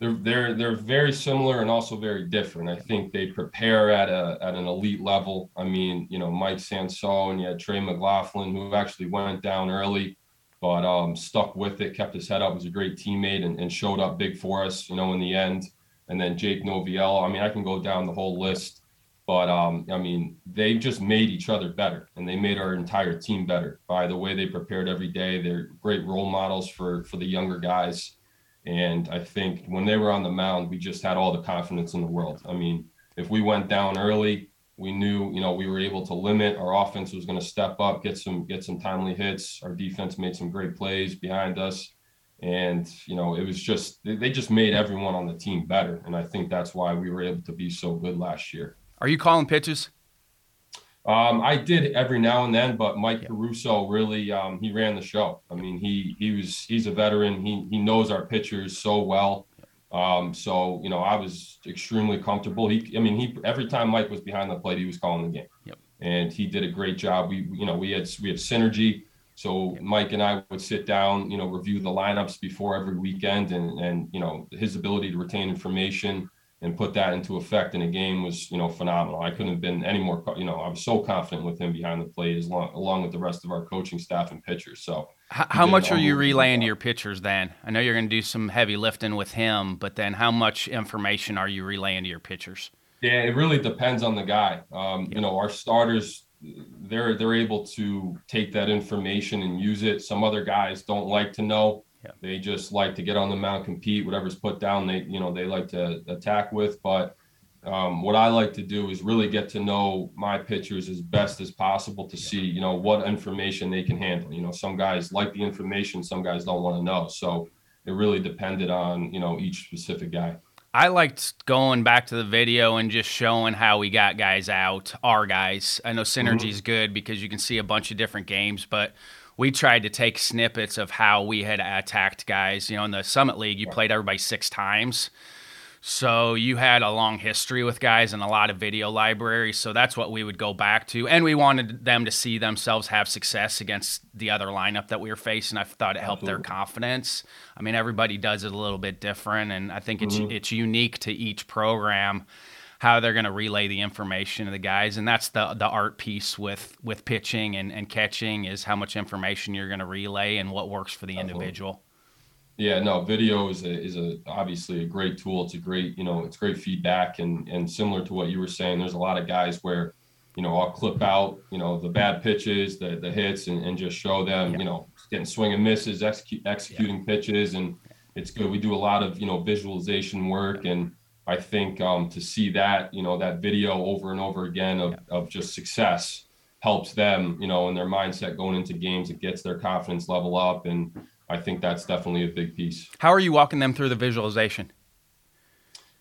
They're, 0.00 0.12
they're, 0.12 0.54
they're 0.54 0.76
very 0.76 1.12
similar 1.12 1.62
and 1.62 1.70
also 1.70 1.96
very 1.96 2.26
different. 2.26 2.68
I 2.68 2.76
think 2.76 3.12
they 3.12 3.28
prepare 3.28 3.90
at 3.90 4.10
a 4.10 4.36
at 4.42 4.54
an 4.54 4.66
elite 4.66 5.00
level. 5.00 5.50
I 5.56 5.64
mean, 5.64 6.06
you 6.10 6.18
know, 6.18 6.30
Mike 6.30 6.58
Sansone 6.58 7.32
and 7.32 7.40
you 7.40 7.46
had 7.46 7.58
Trey 7.58 7.80
McLaughlin, 7.80 8.54
who 8.54 8.74
actually 8.74 9.06
went 9.06 9.40
down 9.40 9.70
early 9.70 10.18
but 10.64 10.82
um, 10.82 11.14
stuck 11.14 11.54
with 11.56 11.82
it, 11.82 11.94
kept 11.94 12.14
his 12.14 12.26
head 12.26 12.40
up, 12.40 12.54
was 12.54 12.64
a 12.64 12.70
great 12.70 12.96
teammate, 12.96 13.44
and, 13.44 13.60
and, 13.60 13.70
showed 13.70 14.00
up 14.00 14.16
big 14.16 14.38
for 14.38 14.64
us, 14.64 14.88
you 14.88 14.96
know, 14.96 15.12
in 15.12 15.20
the 15.20 15.34
end. 15.34 15.64
And 16.08 16.18
then 16.18 16.38
Jake 16.38 16.64
Noviello. 16.64 17.22
I 17.22 17.30
mean, 17.30 17.42
I 17.42 17.50
can 17.50 17.62
go 17.62 17.82
down 17.82 18.06
the 18.06 18.14
whole 18.14 18.40
list, 18.40 18.80
but 19.26 19.50
um, 19.50 19.84
I 19.92 19.98
mean, 19.98 20.38
they 20.50 20.78
just 20.78 21.02
made 21.02 21.28
each 21.28 21.50
other 21.50 21.68
better, 21.68 22.08
and 22.16 22.26
they 22.26 22.36
made 22.36 22.56
our 22.56 22.72
entire 22.72 23.20
team 23.20 23.44
better 23.44 23.80
by 23.86 24.06
the 24.06 24.16
way 24.16 24.34
they 24.34 24.46
prepared 24.46 24.88
every 24.88 25.08
day. 25.08 25.42
They're 25.42 25.68
great 25.82 26.02
role 26.06 26.30
models 26.30 26.70
for 26.70 27.04
for 27.04 27.18
the 27.18 27.26
younger 27.26 27.58
guys, 27.58 28.16
and 28.64 29.10
I 29.10 29.22
think 29.22 29.66
when 29.66 29.84
they 29.84 29.98
were 29.98 30.12
on 30.12 30.22
the 30.22 30.30
mound, 30.30 30.70
we 30.70 30.78
just 30.78 31.02
had 31.02 31.18
all 31.18 31.32
the 31.32 31.42
confidence 31.42 31.92
in 31.92 32.00
the 32.00 32.06
world. 32.06 32.40
I 32.48 32.54
mean, 32.54 32.86
if 33.18 33.28
we 33.28 33.42
went 33.42 33.68
down 33.68 33.98
early, 33.98 34.48
we 34.76 34.92
knew, 34.92 35.32
you 35.32 35.40
know, 35.40 35.52
we 35.52 35.66
were 35.66 35.78
able 35.78 36.04
to 36.06 36.14
limit. 36.14 36.56
Our 36.56 36.74
offense 36.82 37.12
was 37.12 37.24
going 37.24 37.38
to 37.38 37.44
step 37.44 37.76
up, 37.78 38.02
get 38.02 38.18
some 38.18 38.46
get 38.46 38.64
some 38.64 38.80
timely 38.80 39.14
hits. 39.14 39.60
Our 39.62 39.74
defense 39.74 40.18
made 40.18 40.34
some 40.34 40.50
great 40.50 40.76
plays 40.76 41.14
behind 41.14 41.58
us, 41.58 41.94
and 42.42 42.88
you 43.06 43.14
know, 43.14 43.36
it 43.36 43.44
was 43.44 43.62
just 43.62 44.00
they 44.04 44.30
just 44.30 44.50
made 44.50 44.74
everyone 44.74 45.14
on 45.14 45.26
the 45.26 45.34
team 45.34 45.66
better. 45.66 46.02
And 46.06 46.16
I 46.16 46.24
think 46.24 46.50
that's 46.50 46.74
why 46.74 46.94
we 46.94 47.10
were 47.10 47.22
able 47.22 47.42
to 47.42 47.52
be 47.52 47.70
so 47.70 47.94
good 47.94 48.16
last 48.16 48.52
year. 48.52 48.76
Are 48.98 49.08
you 49.08 49.18
calling 49.18 49.46
pitches? 49.46 49.90
Um, 51.06 51.42
I 51.42 51.56
did 51.56 51.92
every 51.92 52.18
now 52.18 52.46
and 52.46 52.54
then, 52.54 52.78
but 52.78 52.96
Mike 52.96 53.26
Caruso 53.26 53.88
really 53.88 54.32
um, 54.32 54.58
he 54.60 54.72
ran 54.72 54.94
the 54.94 55.02
show. 55.02 55.42
I 55.50 55.54
mean, 55.54 55.78
he 55.78 56.16
he 56.18 56.32
was 56.32 56.64
he's 56.64 56.86
a 56.86 56.92
veteran. 56.92 57.44
He 57.44 57.66
he 57.70 57.78
knows 57.78 58.10
our 58.10 58.24
pitchers 58.26 58.78
so 58.78 59.02
well. 59.02 59.46
Um, 59.94 60.34
so 60.34 60.80
you 60.82 60.90
know, 60.90 60.98
I 60.98 61.14
was 61.14 61.58
extremely 61.66 62.18
comfortable. 62.18 62.68
He, 62.68 62.92
I 62.96 63.00
mean, 63.00 63.16
he 63.16 63.38
every 63.44 63.66
time 63.66 63.88
Mike 63.90 64.10
was 64.10 64.20
behind 64.20 64.50
the 64.50 64.56
plate, 64.56 64.78
he 64.78 64.86
was 64.86 64.98
calling 64.98 65.22
the 65.22 65.38
game, 65.38 65.46
yep. 65.64 65.78
and 66.00 66.32
he 66.32 66.46
did 66.46 66.64
a 66.64 66.68
great 66.68 66.98
job. 66.98 67.30
We, 67.30 67.48
you 67.52 67.64
know, 67.64 67.76
we 67.76 67.92
had 67.92 68.10
we 68.20 68.28
had 68.28 68.38
synergy. 68.38 69.04
So 69.36 69.76
Mike 69.80 70.12
and 70.12 70.22
I 70.22 70.42
would 70.50 70.60
sit 70.60 70.84
down, 70.84 71.30
you 71.30 71.36
know, 71.36 71.46
review 71.46 71.80
the 71.80 71.90
lineups 71.90 72.40
before 72.40 72.74
every 72.76 72.98
weekend, 72.98 73.52
and 73.52 73.78
and 73.78 74.08
you 74.12 74.18
know, 74.18 74.48
his 74.50 74.74
ability 74.74 75.12
to 75.12 75.16
retain 75.16 75.48
information 75.48 76.28
and 76.60 76.76
put 76.76 76.94
that 76.94 77.12
into 77.12 77.36
effect 77.36 77.74
in 77.74 77.82
a 77.82 77.86
game 77.86 78.24
was, 78.24 78.50
you 78.50 78.56
know, 78.56 78.68
phenomenal. 78.68 79.20
I 79.20 79.30
couldn't 79.30 79.52
have 79.52 79.60
been 79.60 79.84
any 79.84 79.98
more, 79.98 80.24
you 80.36 80.44
know, 80.44 80.56
I 80.56 80.68
was 80.68 80.82
so 80.82 81.00
confident 81.00 81.44
with 81.44 81.60
him 81.60 81.72
behind 81.72 82.00
the 82.00 82.06
plate, 82.06 82.38
as 82.38 82.48
long 82.48 82.72
along 82.74 83.02
with 83.02 83.12
the 83.12 83.18
rest 83.18 83.44
of 83.44 83.50
our 83.52 83.66
coaching 83.66 83.98
staff 83.98 84.32
and 84.32 84.42
pitchers. 84.42 84.80
So 84.82 85.08
how, 85.30 85.46
how 85.48 85.66
much 85.66 85.90
are 85.90 85.98
you 85.98 86.16
relaying 86.16 86.60
to 86.60 86.66
your 86.66 86.76
pitchers 86.76 87.20
then? 87.20 87.52
I 87.64 87.70
know 87.70 87.80
you're 87.80 87.94
going 87.94 88.08
to 88.08 88.16
do 88.16 88.22
some 88.22 88.48
heavy 88.48 88.76
lifting 88.76 89.16
with 89.16 89.32
him, 89.32 89.76
but 89.76 89.96
then 89.96 90.12
how 90.14 90.30
much 90.30 90.68
information 90.68 91.38
are 91.38 91.48
you 91.48 91.64
relaying 91.64 92.04
to 92.04 92.08
your 92.08 92.20
pitchers? 92.20 92.70
Yeah, 93.00 93.22
it 93.22 93.34
really 93.34 93.58
depends 93.58 94.02
on 94.02 94.14
the 94.14 94.22
guy. 94.22 94.62
Um, 94.72 95.08
You 95.10 95.20
know, 95.20 95.36
our 95.36 95.48
starters, 95.48 96.26
they're 96.40 97.16
they're 97.16 97.34
able 97.34 97.66
to 97.68 98.18
take 98.28 98.52
that 98.52 98.68
information 98.68 99.42
and 99.42 99.60
use 99.60 99.82
it. 99.82 100.02
Some 100.02 100.22
other 100.22 100.44
guys 100.44 100.82
don't 100.82 101.06
like 101.06 101.32
to 101.34 101.42
know. 101.42 101.84
They 102.20 102.38
just 102.38 102.70
like 102.72 102.94
to 102.96 103.02
get 103.02 103.16
on 103.16 103.30
the 103.30 103.36
mound, 103.36 103.64
compete, 103.64 104.04
whatever's 104.04 104.34
put 104.34 104.60
down. 104.60 104.86
They 104.86 104.98
you 105.08 105.20
know 105.20 105.32
they 105.32 105.46
like 105.46 105.68
to 105.68 106.02
attack 106.08 106.52
with, 106.52 106.82
but 106.82 107.16
um, 107.64 108.02
what 108.02 108.14
I 108.14 108.28
like 108.28 108.52
to 108.54 108.62
do 108.62 108.90
is 108.90 109.02
really 109.02 109.28
get 109.28 109.48
to 109.50 109.60
know 109.60 110.10
my 110.14 110.38
pitchers 110.38 110.88
as 110.88 111.00
best 111.00 111.40
as 111.40 111.50
possible 111.50 112.08
to 112.08 112.16
see, 112.16 112.40
you 112.40 112.60
know, 112.60 112.74
what 112.74 113.06
information 113.06 113.70
they 113.70 113.82
can 113.82 113.96
handle. 113.96 114.32
You 114.32 114.42
know, 114.42 114.52
some 114.52 114.76
guys 114.76 115.12
like 115.12 115.32
the 115.32 115.42
information, 115.42 116.02
some 116.02 116.22
guys 116.22 116.44
don't 116.44 116.62
want 116.62 116.76
to 116.76 116.82
know. 116.82 117.08
So 117.08 117.48
it 117.86 117.92
really 117.92 118.20
depended 118.20 118.70
on 118.70 119.12
you 119.12 119.20
know 119.20 119.38
each 119.38 119.66
specific 119.66 120.10
guy. 120.10 120.36
I 120.72 120.88
liked 120.88 121.46
going 121.46 121.84
back 121.84 122.08
to 122.08 122.16
the 122.16 122.24
video 122.24 122.78
and 122.78 122.90
just 122.90 123.08
showing 123.08 123.54
how 123.54 123.78
we 123.78 123.90
got 123.90 124.16
guys 124.16 124.48
out, 124.48 124.92
our 125.04 125.24
guys. 125.24 125.80
I 125.84 125.92
know 125.92 126.02
synergy 126.02 126.48
is 126.48 126.56
mm-hmm. 126.56 126.64
good 126.64 126.94
because 126.94 127.22
you 127.22 127.28
can 127.28 127.38
see 127.38 127.58
a 127.58 127.64
bunch 127.64 127.92
of 127.92 127.96
different 127.96 128.26
games, 128.26 128.66
but 128.66 128.92
we 129.36 129.52
tried 129.52 129.84
to 129.84 129.88
take 129.88 130.18
snippets 130.18 130.76
of 130.76 130.90
how 130.90 131.22
we 131.22 131.44
had 131.44 131.60
attacked 131.60 132.26
guys. 132.26 132.70
You 132.70 132.76
know, 132.76 132.84
in 132.84 132.90
the 132.90 133.04
Summit 133.04 133.38
League, 133.38 133.60
you 133.60 133.68
played 133.68 133.92
everybody 133.92 134.18
six 134.18 134.50
times. 134.50 135.10
So 135.86 136.32
you 136.32 136.56
had 136.56 136.80
a 136.80 136.90
long 136.90 137.18
history 137.18 137.62
with 137.62 137.78
guys 137.78 138.14
and 138.14 138.22
a 138.22 138.26
lot 138.26 138.48
of 138.48 138.56
video 138.56 138.88
libraries. 138.88 139.58
So 139.58 139.74
that's 139.74 139.98
what 139.98 140.10
we 140.10 140.24
would 140.24 140.38
go 140.38 140.54
back 140.54 140.86
to. 140.88 141.06
And 141.08 141.22
we 141.22 141.34
wanted 141.34 141.84
them 141.84 142.06
to 142.06 142.10
see 142.10 142.38
themselves 142.38 142.86
have 142.86 143.06
success 143.06 143.60
against 143.60 144.00
the 144.14 144.30
other 144.30 144.46
lineup 144.46 144.88
that 144.88 145.02
we 145.02 145.10
were 145.10 145.16
facing. 145.16 145.58
I 145.58 145.64
thought 145.64 145.96
it 145.96 146.02
helped 146.02 146.22
Absolutely. 146.22 146.42
their 146.42 146.56
confidence. 146.56 147.22
I 147.54 147.60
mean, 147.60 147.74
everybody 147.74 148.16
does 148.16 148.44
it 148.44 148.52
a 148.52 148.56
little 148.56 148.78
bit 148.78 148.98
different. 148.98 149.52
And 149.52 149.70
I 149.70 149.80
think 149.80 150.00
it's, 150.00 150.16
mm-hmm. 150.16 150.30
it's 150.30 150.50
unique 150.50 151.00
to 151.00 151.12
each 151.12 151.46
program 151.48 152.24
how 152.78 153.00
they're 153.00 153.12
going 153.12 153.26
to 153.26 153.30
relay 153.30 153.68
the 153.68 153.82
information 153.82 154.46
to 154.46 154.52
the 154.52 154.58
guys 154.58 154.98
and 154.98 155.08
that's 155.08 155.30
the 155.30 155.54
the 155.54 155.66
art 155.66 155.96
piece 155.96 156.38
with 156.38 156.76
with 156.82 157.04
pitching 157.04 157.56
and, 157.56 157.72
and 157.72 157.88
catching 157.88 158.44
is 158.44 158.64
how 158.64 158.76
much 158.76 158.94
information 158.94 159.54
you're 159.54 159.68
going 159.68 159.78
to 159.78 159.86
relay 159.86 160.36
and 160.36 160.50
what 160.50 160.68
works 160.68 160.92
for 160.92 161.06
the 161.06 161.16
Absolutely. 161.16 161.34
individual 161.34 161.83
yeah, 162.56 162.78
no, 162.80 163.00
video 163.00 163.48
is 163.48 163.64
a, 163.64 163.70
is 163.70 163.96
a 163.96 164.18
obviously 164.26 164.82
a 164.82 164.86
great 164.86 165.18
tool. 165.18 165.44
It's 165.44 165.54
a 165.54 165.58
great, 165.58 165.98
you 165.98 166.04
know, 166.04 166.24
it's 166.24 166.36
great 166.36 166.58
feedback 166.58 167.18
and 167.18 167.48
and 167.48 167.68
similar 167.68 168.04
to 168.06 168.14
what 168.14 168.28
you 168.28 168.38
were 168.38 168.46
saying, 168.46 168.78
there's 168.78 168.94
a 168.94 168.98
lot 168.98 169.18
of 169.18 169.26
guys 169.26 169.58
where, 169.62 169.94
you 170.36 170.42
know, 170.42 170.56
I'll 170.56 170.70
clip 170.70 171.02
out, 171.02 171.40
you 171.50 171.58
know, 171.58 171.80
the 171.80 171.88
bad 171.88 172.22
pitches, 172.22 172.78
the 172.78 172.96
the 172.96 173.10
hits 173.10 173.48
and, 173.48 173.64
and 173.64 173.76
just 173.76 173.96
show 173.96 174.24
them, 174.24 174.52
yeah. 174.52 174.58
you 174.58 174.64
know, 174.64 174.88
getting 175.10 175.26
swing 175.26 175.52
and 175.52 175.64
misses, 175.64 176.02
execute, 176.02 176.42
executing 176.46 176.98
yeah. 176.98 177.04
pitches 177.06 177.54
and 177.54 177.74
it's 178.14 178.30
good. 178.30 178.48
We 178.48 178.58
do 178.58 178.74
a 178.74 178.76
lot 178.76 179.02
of, 179.02 179.18
you 179.18 179.26
know, 179.26 179.40
visualization 179.40 180.28
work 180.28 180.64
and 180.64 180.92
I 181.26 181.36
think 181.36 181.80
um, 181.80 182.08
to 182.10 182.20
see 182.20 182.50
that, 182.50 182.92
you 182.94 183.02
know, 183.02 183.18
that 183.18 183.40
video 183.40 183.72
over 183.72 184.12
and 184.12 184.20
over 184.20 184.44
again 184.44 184.78
of, 184.78 184.92
yeah. 184.92 184.98
of 185.10 185.28
just 185.28 185.54
success 185.54 186.26
helps 186.60 186.92
them, 186.92 187.36
you 187.40 187.48
know, 187.48 187.68
in 187.68 187.74
their 187.74 187.86
mindset 187.86 188.36
going 188.36 188.54
into 188.54 188.74
games. 188.74 189.10
It 189.10 189.20
gets 189.20 189.42
their 189.42 189.58
confidence 189.58 190.08
level 190.08 190.36
up 190.36 190.66
and 190.66 190.92
I 191.28 191.38
think 191.38 191.60
that's 191.60 191.84
definitely 191.84 192.24
a 192.24 192.28
big 192.28 192.54
piece. 192.54 192.88
How 192.98 193.10
are 193.10 193.20
you 193.20 193.32
walking 193.32 193.58
them 193.58 193.74
through 193.74 193.88
the 193.88 193.94
visualization? 193.94 194.72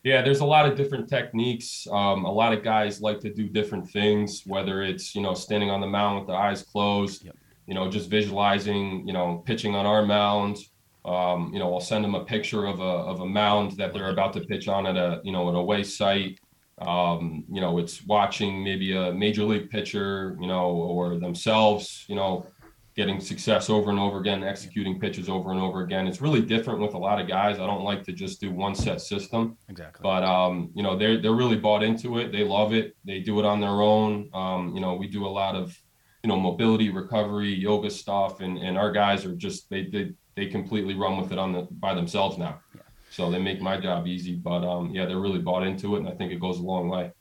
Yeah, 0.03 0.21
there's 0.21 0.41
a 0.41 0.45
lot 0.45 0.65
of 0.65 0.75
different 0.75 1.07
techniques. 1.07 1.87
Um, 1.89 2.25
a 2.25 2.31
lot 2.31 2.51
of 2.51 2.61
guys 2.61 3.01
like 3.01 3.21
to 3.21 3.33
do 3.33 3.47
different 3.47 3.89
things, 3.89 4.43
whether 4.45 4.83
it's 4.83 5.15
you 5.15 5.21
know 5.21 5.33
standing 5.33 5.69
on 5.69 5.79
the 5.79 5.87
mound 5.87 6.19
with 6.19 6.27
the 6.27 6.33
eyes 6.33 6.61
closed, 6.61 7.23
yep. 7.23 7.37
you 7.67 7.73
know 7.73 7.89
just 7.89 8.09
visualizing, 8.09 9.07
you 9.07 9.13
know 9.13 9.41
pitching 9.45 9.75
on 9.75 9.85
our 9.85 10.05
mound. 10.05 10.57
Um, 11.05 11.51
you 11.53 11.59
know, 11.59 11.73
I'll 11.73 11.81
send 11.81 12.03
them 12.03 12.15
a 12.15 12.23
picture 12.23 12.65
of 12.65 12.79
a 12.79 12.83
of 12.83 13.21
a 13.21 13.25
mound 13.25 13.71
that 13.77 13.93
they're 13.93 14.09
about 14.09 14.33
to 14.33 14.41
pitch 14.41 14.67
on 14.67 14.85
at 14.87 14.97
a 14.97 15.21
you 15.23 15.31
know 15.31 15.47
an 15.49 15.55
away 15.55 15.83
site. 15.83 16.39
Um, 16.79 17.45
you 17.49 17.61
know, 17.61 17.77
it's 17.77 18.05
watching 18.05 18.63
maybe 18.63 18.95
a 18.95 19.13
major 19.13 19.43
league 19.43 19.69
pitcher, 19.69 20.35
you 20.41 20.47
know, 20.47 20.71
or 20.71 21.17
themselves, 21.19 22.03
you 22.07 22.15
know, 22.15 22.45
getting 22.95 23.19
success 23.19 23.69
over 23.69 23.89
and 23.89 23.99
over 23.99 24.19
again, 24.19 24.43
executing 24.43 24.99
pitches 24.99 25.27
over 25.27 25.51
and 25.51 25.59
over 25.59 25.81
again. 25.81 26.05
It's 26.07 26.21
really 26.21 26.41
different 26.41 26.79
with 26.79 26.93
a 26.93 26.97
lot 26.97 27.19
of 27.19 27.27
guys. 27.27 27.59
I 27.59 27.65
don't 27.65 27.83
like 27.83 28.03
to 28.03 28.13
just 28.13 28.39
do 28.39 28.51
one 28.51 28.75
set 28.75 29.01
system. 29.01 29.57
Exactly. 29.69 30.01
But 30.03 30.23
um, 30.23 30.69
you 30.75 30.83
know, 30.83 30.97
they're 30.97 31.21
they're 31.21 31.33
really 31.33 31.55
bought 31.55 31.83
into 31.83 32.19
it. 32.19 32.31
They 32.31 32.43
love 32.43 32.73
it. 32.73 32.95
They 33.05 33.19
do 33.19 33.39
it 33.39 33.45
on 33.45 33.59
their 33.59 33.81
own. 33.81 34.29
Um, 34.33 34.73
you 34.75 34.81
know, 34.81 34.93
we 34.95 35.07
do 35.07 35.25
a 35.25 35.29
lot 35.29 35.55
of 35.55 35.77
you 36.23 36.27
know 36.27 36.39
mobility, 36.39 36.89
recovery, 36.89 37.53
yoga 37.53 37.89
stuff, 37.89 38.41
and 38.41 38.57
and 38.57 38.77
our 38.77 38.91
guys 38.91 39.25
are 39.25 39.35
just 39.35 39.69
they 39.69 39.87
they 39.87 40.11
they 40.35 40.47
completely 40.47 40.93
run 40.93 41.17
with 41.17 41.31
it 41.31 41.39
on 41.39 41.51
the 41.51 41.67
by 41.71 41.93
themselves 41.93 42.37
now. 42.37 42.59
Yeah. 42.75 42.81
So 43.09 43.29
they 43.29 43.39
make 43.39 43.61
my 43.61 43.79
job 43.79 44.07
easy. 44.07 44.35
But 44.35 44.63
um, 44.63 44.91
yeah, 44.91 45.05
they're 45.05 45.19
really 45.19 45.39
bought 45.39 45.63
into 45.63 45.95
it, 45.95 45.99
and 45.99 46.09
I 46.09 46.11
think 46.11 46.31
it 46.31 46.39
goes 46.39 46.59
a 46.59 46.63
long 46.63 46.89
way 46.89 47.11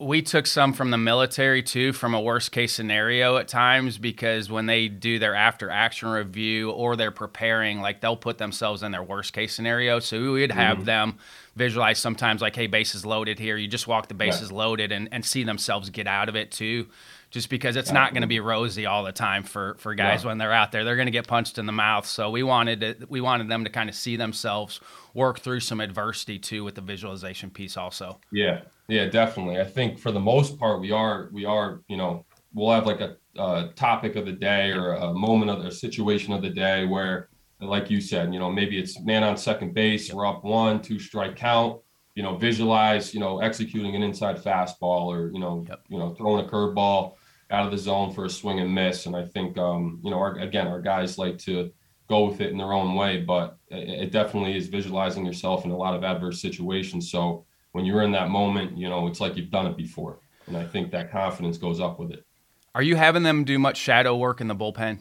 we 0.00 0.22
took 0.22 0.46
some 0.46 0.72
from 0.72 0.92
the 0.92 0.98
military 0.98 1.60
too 1.60 1.92
from 1.92 2.14
a 2.14 2.20
worst 2.20 2.52
case 2.52 2.72
scenario 2.72 3.36
at 3.36 3.48
times 3.48 3.98
because 3.98 4.48
when 4.48 4.66
they 4.66 4.86
do 4.86 5.18
their 5.18 5.34
after 5.34 5.70
action 5.70 6.08
review 6.08 6.70
or 6.70 6.94
they're 6.94 7.10
preparing 7.10 7.80
like 7.80 8.00
they'll 8.00 8.16
put 8.16 8.38
themselves 8.38 8.84
in 8.84 8.92
their 8.92 9.02
worst 9.02 9.32
case 9.32 9.52
scenario 9.52 9.98
so 9.98 10.20
we 10.20 10.40
would 10.40 10.52
have 10.52 10.78
mm-hmm. 10.78 10.86
them 10.86 11.18
visualize 11.56 11.98
sometimes 11.98 12.40
like 12.40 12.54
hey 12.54 12.68
bases 12.68 13.04
loaded 13.04 13.40
here 13.40 13.56
you 13.56 13.66
just 13.66 13.88
walk 13.88 14.06
the 14.06 14.14
bases 14.14 14.52
yeah. 14.52 14.56
loaded 14.56 14.92
and, 14.92 15.08
and 15.10 15.24
see 15.24 15.42
themselves 15.42 15.90
get 15.90 16.06
out 16.06 16.28
of 16.28 16.36
it 16.36 16.52
too 16.52 16.86
just 17.30 17.50
because 17.50 17.76
it's 17.76 17.92
not 17.92 18.12
going 18.12 18.22
to 18.22 18.28
be 18.28 18.40
rosy 18.40 18.86
all 18.86 19.04
the 19.04 19.12
time 19.12 19.42
for 19.42 19.74
for 19.78 19.94
guys 19.94 20.22
yeah. 20.22 20.28
when 20.28 20.38
they're 20.38 20.52
out 20.52 20.72
there. 20.72 20.84
They're 20.84 20.96
going 20.96 21.08
to 21.08 21.12
get 21.12 21.26
punched 21.26 21.58
in 21.58 21.66
the 21.66 21.72
mouth. 21.72 22.06
So 22.06 22.30
we 22.30 22.42
wanted 22.42 22.80
to, 22.80 23.06
we 23.10 23.20
wanted 23.20 23.48
them 23.48 23.64
to 23.64 23.70
kind 23.70 23.90
of 23.90 23.94
see 23.94 24.16
themselves 24.16 24.80
work 25.12 25.40
through 25.40 25.60
some 25.60 25.80
adversity 25.80 26.38
too 26.38 26.64
with 26.64 26.74
the 26.74 26.80
visualization 26.80 27.50
piece 27.50 27.76
also. 27.76 28.18
Yeah. 28.32 28.62
Yeah, 28.88 29.06
definitely. 29.06 29.60
I 29.60 29.64
think 29.64 29.98
for 29.98 30.12
the 30.12 30.20
most 30.20 30.58
part 30.58 30.80
we 30.80 30.90
are 30.92 31.28
we 31.32 31.44
are, 31.44 31.82
you 31.88 31.96
know, 31.96 32.24
we'll 32.54 32.72
have 32.72 32.86
like 32.86 33.00
a, 33.00 33.16
a 33.36 33.70
topic 33.76 34.16
of 34.16 34.24
the 34.26 34.32
day 34.32 34.72
or 34.72 34.94
a 34.94 35.12
moment 35.12 35.50
of 35.50 35.64
a 35.64 35.70
situation 35.70 36.32
of 36.32 36.42
the 36.42 36.50
day 36.50 36.86
where 36.86 37.28
like 37.60 37.90
you 37.90 38.00
said, 38.00 38.32
you 38.32 38.38
know, 38.38 38.50
maybe 38.50 38.78
it's 38.78 39.00
man 39.00 39.24
on 39.24 39.36
second 39.36 39.74
base, 39.74 40.12
we're 40.12 40.26
up 40.26 40.44
one, 40.44 40.80
two 40.80 40.98
strike 40.98 41.36
count 41.36 41.80
you 42.18 42.24
know, 42.24 42.34
visualize, 42.36 43.14
you 43.14 43.20
know, 43.20 43.38
executing 43.38 43.94
an 43.94 44.02
inside 44.02 44.42
fastball 44.42 45.06
or, 45.06 45.30
you 45.32 45.38
know, 45.38 45.64
yep. 45.68 45.84
you 45.88 45.96
know, 45.96 46.10
throwing 46.16 46.44
a 46.44 46.48
curveball 46.48 47.14
out 47.52 47.64
of 47.64 47.70
the 47.70 47.78
zone 47.78 48.12
for 48.12 48.24
a 48.24 48.28
swing 48.28 48.58
and 48.58 48.74
miss. 48.74 49.06
And 49.06 49.14
I 49.14 49.24
think, 49.24 49.56
um, 49.56 50.00
you 50.02 50.10
know, 50.10 50.18
our, 50.18 50.36
again, 50.40 50.66
our 50.66 50.80
guys 50.80 51.16
like 51.16 51.38
to 51.38 51.70
go 52.08 52.28
with 52.28 52.40
it 52.40 52.50
in 52.50 52.58
their 52.58 52.72
own 52.72 52.96
way, 52.96 53.20
but 53.20 53.56
it, 53.68 53.88
it 53.88 54.10
definitely 54.10 54.56
is 54.56 54.66
visualizing 54.66 55.24
yourself 55.24 55.64
in 55.64 55.70
a 55.70 55.76
lot 55.76 55.94
of 55.94 56.02
adverse 56.02 56.42
situations. 56.42 57.08
So 57.08 57.46
when 57.78 57.86
you're 57.86 58.02
in 58.02 58.10
that 58.10 58.28
moment, 58.28 58.76
you 58.76 58.88
know, 58.88 59.06
it's 59.06 59.20
like 59.20 59.36
you've 59.36 59.52
done 59.52 59.68
it 59.68 59.76
before. 59.76 60.18
And 60.48 60.56
I 60.56 60.66
think 60.66 60.90
that 60.90 61.12
confidence 61.12 61.58
goes 61.58 61.78
up 61.78 62.00
with 62.00 62.10
it. 62.10 62.26
Are 62.74 62.82
you 62.82 62.96
having 62.96 63.22
them 63.22 63.44
do 63.44 63.56
much 63.56 63.76
shadow 63.76 64.16
work 64.16 64.40
in 64.40 64.48
the 64.48 64.56
bullpen? 64.56 64.98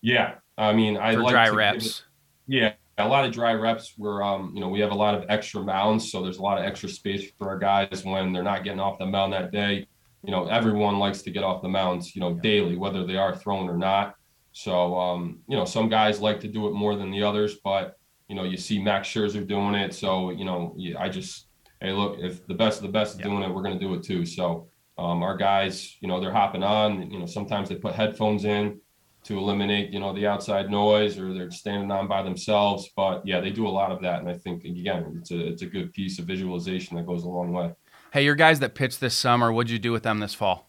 Yeah. 0.00 0.36
I 0.56 0.72
mean, 0.72 0.96
I 0.96 1.14
for 1.14 1.22
like 1.24 1.32
dry 1.32 1.50
reps. 1.50 1.86
It, 1.86 2.02
yeah 2.46 2.72
a 2.96 3.08
lot 3.08 3.24
of 3.24 3.32
dry 3.32 3.52
reps 3.52 3.94
where 3.96 4.22
um, 4.22 4.52
you 4.54 4.60
know 4.60 4.68
we 4.68 4.80
have 4.80 4.90
a 4.90 4.94
lot 4.94 5.14
of 5.14 5.24
extra 5.28 5.62
mounds, 5.62 6.10
so 6.10 6.22
there's 6.22 6.38
a 6.38 6.42
lot 6.42 6.58
of 6.58 6.64
extra 6.64 6.88
space 6.88 7.30
for 7.36 7.48
our 7.48 7.58
guys 7.58 8.04
when 8.04 8.32
they're 8.32 8.42
not 8.42 8.64
getting 8.64 8.80
off 8.80 8.98
the 8.98 9.06
mound 9.06 9.32
that 9.32 9.50
day. 9.50 9.86
You 10.22 10.30
know, 10.30 10.46
everyone 10.48 10.98
likes 10.98 11.22
to 11.22 11.30
get 11.30 11.42
off 11.42 11.62
the 11.62 11.68
mounds, 11.68 12.14
you 12.14 12.20
know, 12.20 12.34
daily, 12.34 12.76
whether 12.76 13.06
they 13.06 13.16
are 13.16 13.34
thrown 13.34 13.68
or 13.68 13.76
not. 13.76 14.16
So 14.52 14.98
um, 14.98 15.40
you 15.48 15.56
know, 15.56 15.64
some 15.64 15.88
guys 15.88 16.20
like 16.20 16.40
to 16.40 16.48
do 16.48 16.68
it 16.68 16.72
more 16.72 16.96
than 16.96 17.10
the 17.10 17.22
others, 17.22 17.56
but 17.64 17.96
you 18.28 18.36
know, 18.36 18.44
you 18.44 18.56
see 18.56 18.80
Max 18.80 19.08
Scherzer 19.08 19.46
doing 19.46 19.74
it, 19.74 19.94
so 19.94 20.30
you 20.30 20.44
know, 20.44 20.76
I 20.98 21.08
just 21.08 21.46
hey, 21.80 21.92
look, 21.92 22.18
if 22.18 22.46
the 22.46 22.54
best 22.54 22.78
of 22.78 22.82
the 22.82 22.92
best 22.92 23.16
is 23.16 23.22
doing 23.22 23.42
it, 23.42 23.52
we're 23.52 23.62
going 23.62 23.78
to 23.78 23.84
do 23.84 23.94
it 23.94 24.02
too. 24.02 24.26
So 24.26 24.68
um, 24.98 25.22
our 25.22 25.36
guys, 25.36 25.96
you 26.00 26.08
know, 26.08 26.20
they're 26.20 26.32
hopping 26.32 26.62
on. 26.62 27.10
You 27.10 27.18
know, 27.18 27.26
sometimes 27.26 27.68
they 27.68 27.76
put 27.76 27.94
headphones 27.94 28.44
in 28.44 28.80
to 29.22 29.38
eliminate, 29.38 29.90
you 29.90 30.00
know, 30.00 30.14
the 30.14 30.26
outside 30.26 30.70
noise 30.70 31.18
or 31.18 31.32
they're 31.32 31.50
standing 31.50 31.90
on 31.90 32.08
by 32.08 32.22
themselves. 32.22 32.90
But 32.96 33.26
yeah, 33.26 33.40
they 33.40 33.50
do 33.50 33.66
a 33.66 33.70
lot 33.70 33.90
of 33.90 34.00
that. 34.02 34.20
And 34.20 34.28
I 34.28 34.36
think 34.36 34.64
again, 34.64 35.16
it's 35.18 35.30
a 35.30 35.46
it's 35.46 35.62
a 35.62 35.66
good 35.66 35.92
piece 35.92 36.18
of 36.18 36.26
visualization 36.26 36.96
that 36.96 37.06
goes 37.06 37.24
a 37.24 37.28
long 37.28 37.52
way. 37.52 37.72
Hey, 38.12 38.24
your 38.24 38.34
guys 38.34 38.60
that 38.60 38.74
pitched 38.74 39.00
this 39.00 39.14
summer, 39.14 39.52
what'd 39.52 39.70
you 39.70 39.78
do 39.78 39.92
with 39.92 40.02
them 40.02 40.18
this 40.18 40.34
fall? 40.34 40.68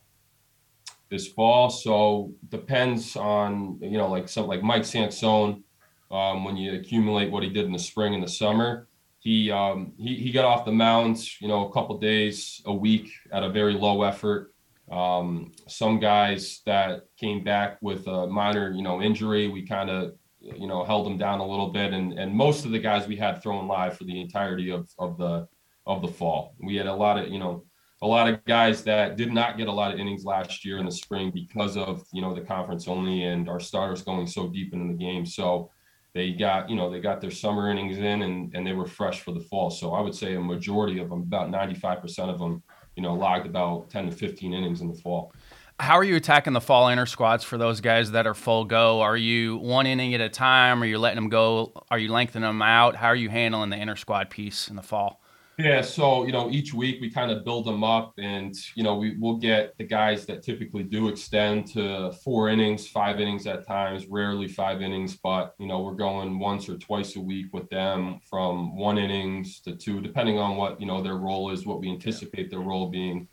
This 1.09 1.27
fall, 1.27 1.69
so 1.69 2.31
depends 2.49 3.17
on 3.17 3.79
you 3.81 3.97
know, 3.97 4.07
like 4.07 4.29
some 4.29 4.47
like 4.47 4.63
Mike 4.63 4.83
Sansone, 4.83 5.63
um, 6.09 6.45
when 6.45 6.55
you 6.55 6.75
accumulate 6.75 7.31
what 7.31 7.43
he 7.43 7.49
did 7.49 7.65
in 7.65 7.73
the 7.73 7.79
spring 7.79 8.13
and 8.13 8.23
the 8.23 8.29
summer, 8.29 8.87
he 9.21 9.51
um, 9.51 9.93
he 9.97 10.15
he 10.15 10.31
got 10.31 10.45
off 10.45 10.65
the 10.65 10.71
mound, 10.71 11.23
you 11.39 11.47
know, 11.47 11.67
a 11.67 11.71
couple 11.71 11.97
days 11.99 12.59
a 12.65 12.73
week 12.73 13.11
at 13.31 13.43
a 13.43 13.49
very 13.49 13.73
low 13.73 14.01
effort. 14.01 14.51
Um, 14.91 15.51
some 15.67 15.99
guys 15.99 16.61
that 16.65 17.03
came 17.17 17.43
back 17.43 17.77
with 17.83 18.07
a 18.07 18.25
minor, 18.25 18.71
you 18.71 18.81
know, 18.81 18.99
injury, 18.99 19.47
we 19.47 19.65
kind 19.65 19.91
of, 19.91 20.15
you 20.39 20.65
know, 20.67 20.83
held 20.83 21.05
them 21.05 21.19
down 21.19 21.39
a 21.39 21.47
little 21.47 21.69
bit. 21.69 21.93
And 21.93 22.17
and 22.17 22.33
most 22.33 22.65
of 22.65 22.71
the 22.71 22.79
guys 22.79 23.07
we 23.07 23.15
had 23.15 23.43
thrown 23.43 23.67
live 23.67 23.95
for 23.95 24.05
the 24.05 24.19
entirety 24.19 24.71
of 24.71 24.89
of 24.97 25.19
the 25.19 25.47
of 25.85 26.01
the 26.01 26.07
fall. 26.07 26.55
We 26.59 26.75
had 26.75 26.87
a 26.87 26.93
lot 26.93 27.19
of, 27.19 27.29
you 27.29 27.37
know, 27.37 27.63
a 28.01 28.07
lot 28.07 28.27
of 28.27 28.43
guys 28.45 28.83
that 28.85 29.17
did 29.17 29.31
not 29.31 29.55
get 29.55 29.67
a 29.67 29.71
lot 29.71 29.93
of 29.93 29.99
innings 29.99 30.25
last 30.25 30.65
year 30.65 30.79
in 30.79 30.85
the 30.87 30.91
spring 30.91 31.29
because 31.31 31.77
of 31.77 32.03
you 32.11 32.23
know 32.23 32.33
the 32.33 32.41
conference 32.41 32.87
only 32.87 33.25
and 33.25 33.47
our 33.47 33.59
starters 33.59 34.01
going 34.01 34.25
so 34.25 34.47
deep 34.47 34.73
into 34.73 34.91
the 34.91 34.97
game. 34.97 35.27
So 35.27 35.69
they 36.13 36.31
got 36.33 36.69
you 36.69 36.75
know 36.75 36.89
they 36.89 36.99
got 36.99 37.21
their 37.21 37.31
summer 37.31 37.69
innings 37.69 37.97
in 37.97 38.23
and 38.23 38.53
and 38.53 38.65
they 38.65 38.73
were 38.73 38.85
fresh 38.85 39.21
for 39.21 39.31
the 39.31 39.39
fall. 39.39 39.69
So 39.69 39.93
I 39.93 40.01
would 40.01 40.15
say 40.15 40.35
a 40.35 40.41
majority 40.41 40.99
of 40.99 41.09
them, 41.09 41.21
about 41.21 41.49
95% 41.49 42.29
of 42.29 42.39
them, 42.39 42.63
you 42.95 43.03
know, 43.03 43.13
logged 43.13 43.45
about 43.45 43.89
10 43.89 44.09
to 44.09 44.11
15 44.11 44.53
innings 44.53 44.81
in 44.81 44.87
the 44.87 44.99
fall. 44.99 45.33
How 45.79 45.95
are 45.95 46.03
you 46.03 46.15
attacking 46.15 46.53
the 46.53 46.61
fall 46.61 46.89
inner 46.89 47.07
squads 47.07 47.43
for 47.43 47.57
those 47.57 47.81
guys 47.81 48.11
that 48.11 48.27
are 48.27 48.35
full 48.35 48.65
go? 48.65 49.01
Are 49.01 49.17
you 49.17 49.57
one 49.57 49.87
inning 49.87 50.13
at 50.13 50.21
a 50.21 50.29
time? 50.29 50.83
Are 50.83 50.85
you 50.85 50.99
letting 50.99 51.15
them 51.15 51.29
go? 51.29 51.71
Are 51.89 51.97
you 51.97 52.11
lengthening 52.11 52.47
them 52.47 52.61
out? 52.61 52.95
How 52.95 53.07
are 53.07 53.15
you 53.15 53.29
handling 53.29 53.71
the 53.71 53.77
inner 53.77 53.95
squad 53.95 54.29
piece 54.29 54.67
in 54.67 54.75
the 54.75 54.83
fall? 54.83 55.20
Yeah, 55.63 55.81
so 55.81 56.25
you 56.25 56.31
know, 56.31 56.49
each 56.49 56.73
week 56.73 56.99
we 57.01 57.11
kind 57.11 57.29
of 57.29 57.45
build 57.45 57.65
them 57.65 57.83
up, 57.83 58.13
and 58.17 58.55
you 58.73 58.81
know, 58.81 58.95
we 58.95 59.15
will 59.19 59.37
get 59.37 59.77
the 59.77 59.83
guys 59.83 60.25
that 60.25 60.41
typically 60.41 60.81
do 60.81 61.07
extend 61.07 61.67
to 61.73 62.11
four 62.23 62.49
innings, 62.49 62.87
five 62.87 63.19
innings 63.19 63.45
at 63.45 63.67
times, 63.67 64.07
rarely 64.07 64.47
five 64.47 64.81
innings, 64.81 65.17
but 65.17 65.53
you 65.59 65.67
know, 65.67 65.81
we're 65.81 65.93
going 65.93 66.39
once 66.39 66.67
or 66.67 66.79
twice 66.79 67.15
a 67.15 67.19
week 67.19 67.53
with 67.53 67.69
them 67.69 68.19
from 68.27 68.75
one 68.75 68.97
innings 68.97 69.59
to 69.59 69.75
two, 69.75 70.01
depending 70.01 70.39
on 70.39 70.57
what 70.57 70.81
you 70.81 70.87
know 70.87 70.99
their 70.99 71.17
role 71.17 71.51
is, 71.51 71.63
what 71.63 71.79
we 71.79 71.91
anticipate 71.91 72.49
their 72.49 72.61
role 72.61 72.89
being. 72.89 73.27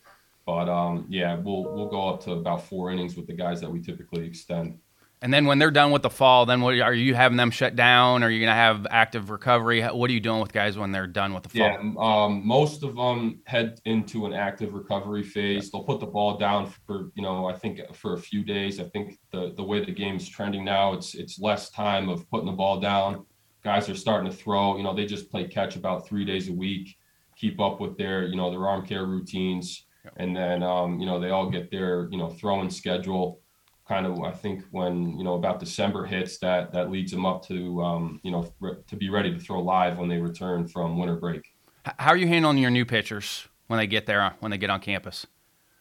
But 0.44 0.68
um, 0.68 1.06
yeah, 1.08 1.34
we'll 1.36 1.64
we'll 1.74 1.88
go 1.88 2.10
up 2.10 2.22
to 2.24 2.32
about 2.32 2.64
four 2.64 2.90
innings 2.90 3.16
with 3.16 3.26
the 3.26 3.32
guys 3.32 3.58
that 3.62 3.70
we 3.70 3.80
typically 3.80 4.26
extend. 4.26 4.78
And 5.20 5.34
then 5.34 5.46
when 5.46 5.58
they're 5.58 5.72
done 5.72 5.90
with 5.90 6.02
the 6.02 6.10
fall, 6.10 6.46
then 6.46 6.60
what 6.60 6.74
are 6.74 6.94
you 6.94 7.14
having 7.14 7.36
them 7.36 7.50
shut 7.50 7.74
down? 7.74 8.22
Are 8.22 8.30
you 8.30 8.38
going 8.38 8.50
to 8.50 8.54
have 8.54 8.86
active 8.88 9.30
recovery? 9.30 9.82
What 9.82 10.08
are 10.10 10.12
you 10.12 10.20
doing 10.20 10.40
with 10.40 10.52
guys 10.52 10.78
when 10.78 10.92
they're 10.92 11.08
done 11.08 11.34
with 11.34 11.42
the 11.42 11.48
fall? 11.48 11.58
Yeah, 11.58 11.92
um, 11.98 12.46
most 12.46 12.84
of 12.84 12.94
them 12.94 13.40
head 13.44 13.80
into 13.84 14.26
an 14.26 14.32
active 14.32 14.74
recovery 14.74 15.24
phase. 15.24 15.64
Yeah. 15.64 15.70
They'll 15.72 15.84
put 15.84 15.98
the 15.98 16.06
ball 16.06 16.36
down 16.36 16.72
for 16.86 17.10
you 17.14 17.22
know 17.22 17.46
I 17.46 17.54
think 17.54 17.80
for 17.94 18.14
a 18.14 18.18
few 18.18 18.44
days. 18.44 18.78
I 18.78 18.84
think 18.84 19.18
the 19.32 19.52
the 19.56 19.64
way 19.64 19.84
the 19.84 19.92
game's 19.92 20.28
trending 20.28 20.64
now, 20.64 20.92
it's 20.92 21.14
it's 21.14 21.40
less 21.40 21.70
time 21.70 22.08
of 22.08 22.28
putting 22.30 22.46
the 22.46 22.52
ball 22.52 22.78
down. 22.78 23.26
Guys 23.64 23.88
are 23.88 23.96
starting 23.96 24.30
to 24.30 24.36
throw. 24.36 24.76
You 24.76 24.84
know, 24.84 24.94
they 24.94 25.04
just 25.04 25.30
play 25.32 25.48
catch 25.48 25.74
about 25.74 26.06
three 26.06 26.24
days 26.24 26.48
a 26.48 26.52
week, 26.52 26.96
keep 27.36 27.60
up 27.60 27.80
with 27.80 27.98
their 27.98 28.26
you 28.26 28.36
know 28.36 28.50
their 28.50 28.68
arm 28.68 28.86
care 28.86 29.04
routines, 29.04 29.84
yeah. 30.04 30.12
and 30.16 30.36
then 30.36 30.62
um, 30.62 31.00
you 31.00 31.06
know 31.06 31.18
they 31.18 31.30
all 31.30 31.50
get 31.50 31.72
their 31.72 32.08
you 32.12 32.18
know 32.18 32.28
throwing 32.30 32.70
schedule 32.70 33.40
kind 33.88 34.06
of 34.06 34.20
I 34.20 34.32
think 34.32 34.64
when 34.70 35.16
you 35.16 35.24
know 35.24 35.34
about 35.34 35.58
December 35.58 36.04
hits 36.04 36.38
that 36.38 36.72
that 36.72 36.90
leads 36.90 37.10
them 37.10 37.24
up 37.24 37.46
to 37.46 37.82
um, 37.82 38.20
you 38.22 38.30
know 38.30 38.52
re- 38.60 38.76
to 38.86 38.96
be 38.96 39.08
ready 39.08 39.32
to 39.32 39.40
throw 39.40 39.60
live 39.60 39.98
when 39.98 40.08
they 40.08 40.18
return 40.18 40.68
from 40.68 40.98
winter 40.98 41.16
break. 41.16 41.42
How 41.98 42.10
are 42.10 42.16
you 42.16 42.28
handling 42.28 42.58
your 42.58 42.70
new 42.70 42.84
pitchers 42.84 43.48
when 43.68 43.78
they 43.78 43.86
get 43.86 44.06
there 44.06 44.34
when 44.40 44.50
they 44.50 44.58
get 44.58 44.70
on 44.70 44.80
campus? 44.80 45.26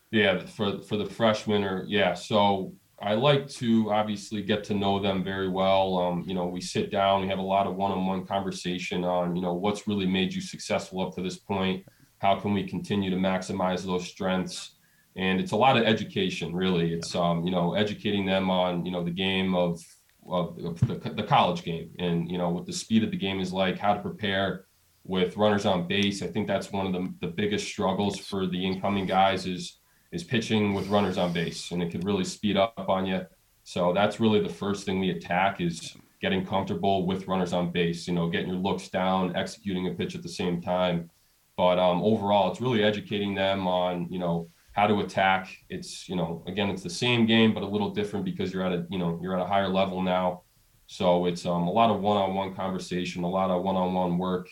Yeah, 0.10 0.46
for 0.46 0.82
for 0.82 0.96
the 0.96 1.06
freshmen 1.06 1.64
or 1.64 1.84
yeah, 1.88 2.14
so 2.14 2.74
I 3.00 3.14
like 3.14 3.48
to 3.50 3.92
obviously 3.92 4.42
get 4.42 4.64
to 4.66 4.74
know 4.74 5.00
them 5.00 5.24
very 5.24 5.50
well. 5.50 5.98
Um, 5.98 6.24
you 6.26 6.34
know, 6.34 6.48
we 6.48 6.62
sit 6.62 6.90
down, 6.90 7.22
we 7.22 7.28
have 7.28 7.38
a 7.38 7.44
lot 7.44 7.68
of 7.68 7.76
one-on-one 7.76 8.26
conversation 8.26 9.04
on 9.04 9.36
you 9.36 9.42
know 9.42 9.54
what's 9.54 9.88
really 9.88 10.08
made 10.08 10.34
you 10.34 10.42
successful 10.42 11.02
up 11.02 11.14
to 11.16 11.22
this 11.22 11.38
point. 11.38 11.86
How 12.20 12.40
can 12.40 12.54
we 12.54 12.64
continue 12.64 13.10
to 13.10 13.18
maximize 13.18 13.86
those 13.86 14.08
strengths? 14.08 14.77
And 15.18 15.40
it's 15.42 15.52
a 15.52 15.56
lot 15.56 15.78
of 15.78 15.84
education 15.84 16.56
really. 16.56 16.94
It's 16.94 17.16
um 17.16 17.44
you 17.44 17.52
know 17.52 17.74
educating 17.74 18.26
them 18.26 18.50
on 18.50 18.86
you 18.86 18.92
know 18.92 19.04
the 19.04 19.12
game 19.12 19.56
of 19.56 19.82
of, 20.30 20.58
of 20.64 20.80
the, 20.82 21.14
the 21.16 21.24
college 21.24 21.64
game 21.64 21.90
and 22.00 22.30
you 22.30 22.38
know 22.38 22.50
what 22.50 22.66
the 22.66 22.74
speed 22.74 23.04
of 23.04 23.12
the 23.12 23.18
game 23.18 23.40
is 23.40 23.54
like 23.54 23.78
how 23.78 23.94
to 23.94 24.02
prepare 24.02 24.66
with 25.04 25.38
runners 25.38 25.66
on 25.66 25.88
base. 25.88 26.22
I 26.22 26.28
think 26.28 26.48
that's 26.48 26.72
one 26.72 26.86
of 26.86 26.92
the, 26.92 27.14
the 27.22 27.28
biggest 27.28 27.66
struggles 27.66 28.20
for 28.20 28.46
the 28.46 28.66
incoming 28.66 29.06
guys 29.06 29.46
is 29.46 29.80
is 30.12 30.24
pitching 30.24 30.74
with 30.74 30.88
runners 30.88 31.18
on 31.18 31.34
base 31.34 31.72
and 31.72 31.82
it 31.84 31.92
could 31.92 32.06
really 32.06 32.24
speed 32.24 32.56
up 32.56 32.86
on 32.88 33.06
you 33.06 33.26
so 33.64 33.92
that's 33.92 34.22
really 34.22 34.40
the 34.40 34.48
first 34.48 34.86
thing 34.86 35.02
we 35.02 35.10
attack 35.10 35.60
is 35.60 35.98
getting 36.22 36.46
comfortable 36.46 37.06
with 37.06 37.28
runners 37.28 37.52
on 37.52 37.72
base 37.72 38.08
you 38.08 38.14
know 38.14 38.30
getting 38.30 38.48
your 38.48 38.58
looks 38.58 38.88
down 38.88 39.36
executing 39.36 39.88
a 39.88 39.92
pitch 39.92 40.16
at 40.16 40.24
the 40.24 40.30
same 40.30 40.62
time. 40.62 41.10
But 41.58 41.80
um, 41.80 42.02
overall 42.02 42.52
it's 42.52 42.62
really 42.62 42.84
educating 42.84 43.36
them 43.36 43.68
on 43.68 44.08
you 44.10 44.20
know 44.20 44.50
how 44.78 44.86
to 44.88 45.00
attack. 45.00 45.50
It's 45.70 46.08
you 46.08 46.16
know 46.16 46.44
again 46.48 46.70
it's 46.70 46.84
the 46.84 46.90
same 46.90 47.26
game 47.26 47.54
but 47.54 47.64
a 47.64 47.68
little 47.68 47.90
different 47.90 48.24
because 48.24 48.54
you're 48.54 48.66
at 48.66 48.72
a 48.72 48.86
you 48.90 49.00
know 49.00 49.20
you're 49.22 49.36
at 49.38 49.44
a 49.44 49.48
higher 49.48 49.68
level 49.68 50.02
now. 50.02 50.44
So 50.86 51.26
it's 51.26 51.46
um, 51.46 51.64
a 51.64 51.72
lot 51.72 51.90
of 51.90 52.00
one-on-one 52.00 52.56
conversation, 52.56 53.24
a 53.24 53.30
lot 53.30 53.50
of 53.50 53.62
one-on-one 53.62 54.18
work, 54.18 54.48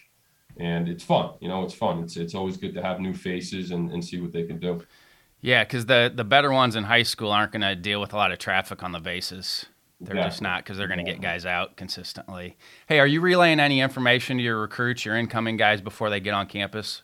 and 0.58 0.90
it's 0.90 1.02
fun. 1.02 1.36
You 1.40 1.48
know, 1.48 1.64
it's 1.64 1.74
fun. 1.74 2.04
It's 2.04 2.18
it's 2.18 2.36
always 2.36 2.58
good 2.58 2.74
to 2.74 2.82
have 2.82 3.00
new 3.00 3.14
faces 3.14 3.72
and, 3.72 3.92
and 3.92 4.04
see 4.04 4.20
what 4.20 4.34
they 4.34 4.44
can 4.44 4.60
do. 4.60 4.84
Yeah, 5.40 5.64
because 5.64 5.86
the 5.86 6.12
the 6.14 6.26
better 6.26 6.52
ones 6.52 6.76
in 6.76 6.86
high 6.86 7.04
school 7.04 7.32
aren't 7.32 7.52
going 7.52 7.62
to 7.62 7.76
deal 7.76 8.02
with 8.02 8.12
a 8.12 8.18
lot 8.18 8.32
of 8.32 8.40
traffic 8.40 8.84
on 8.84 8.92
the 8.92 9.00
bases. 9.00 9.68
They're 10.02 10.16
just 10.16 10.42
not 10.42 10.64
because 10.64 10.78
they're 10.78 10.90
going 10.90 11.06
to 11.06 11.10
get 11.10 11.22
guys 11.22 11.46
out 11.46 11.78
consistently. 11.78 12.58
Hey, 12.88 13.00
are 13.00 13.08
you 13.08 13.22
relaying 13.22 13.62
any 13.62 13.80
information 13.80 14.38
to 14.38 14.44
your 14.44 14.60
recruits, 14.60 15.06
your 15.06 15.16
incoming 15.16 15.56
guys, 15.56 15.80
before 15.80 16.10
they 16.10 16.20
get 16.20 16.34
on 16.34 16.48
campus? 16.48 17.02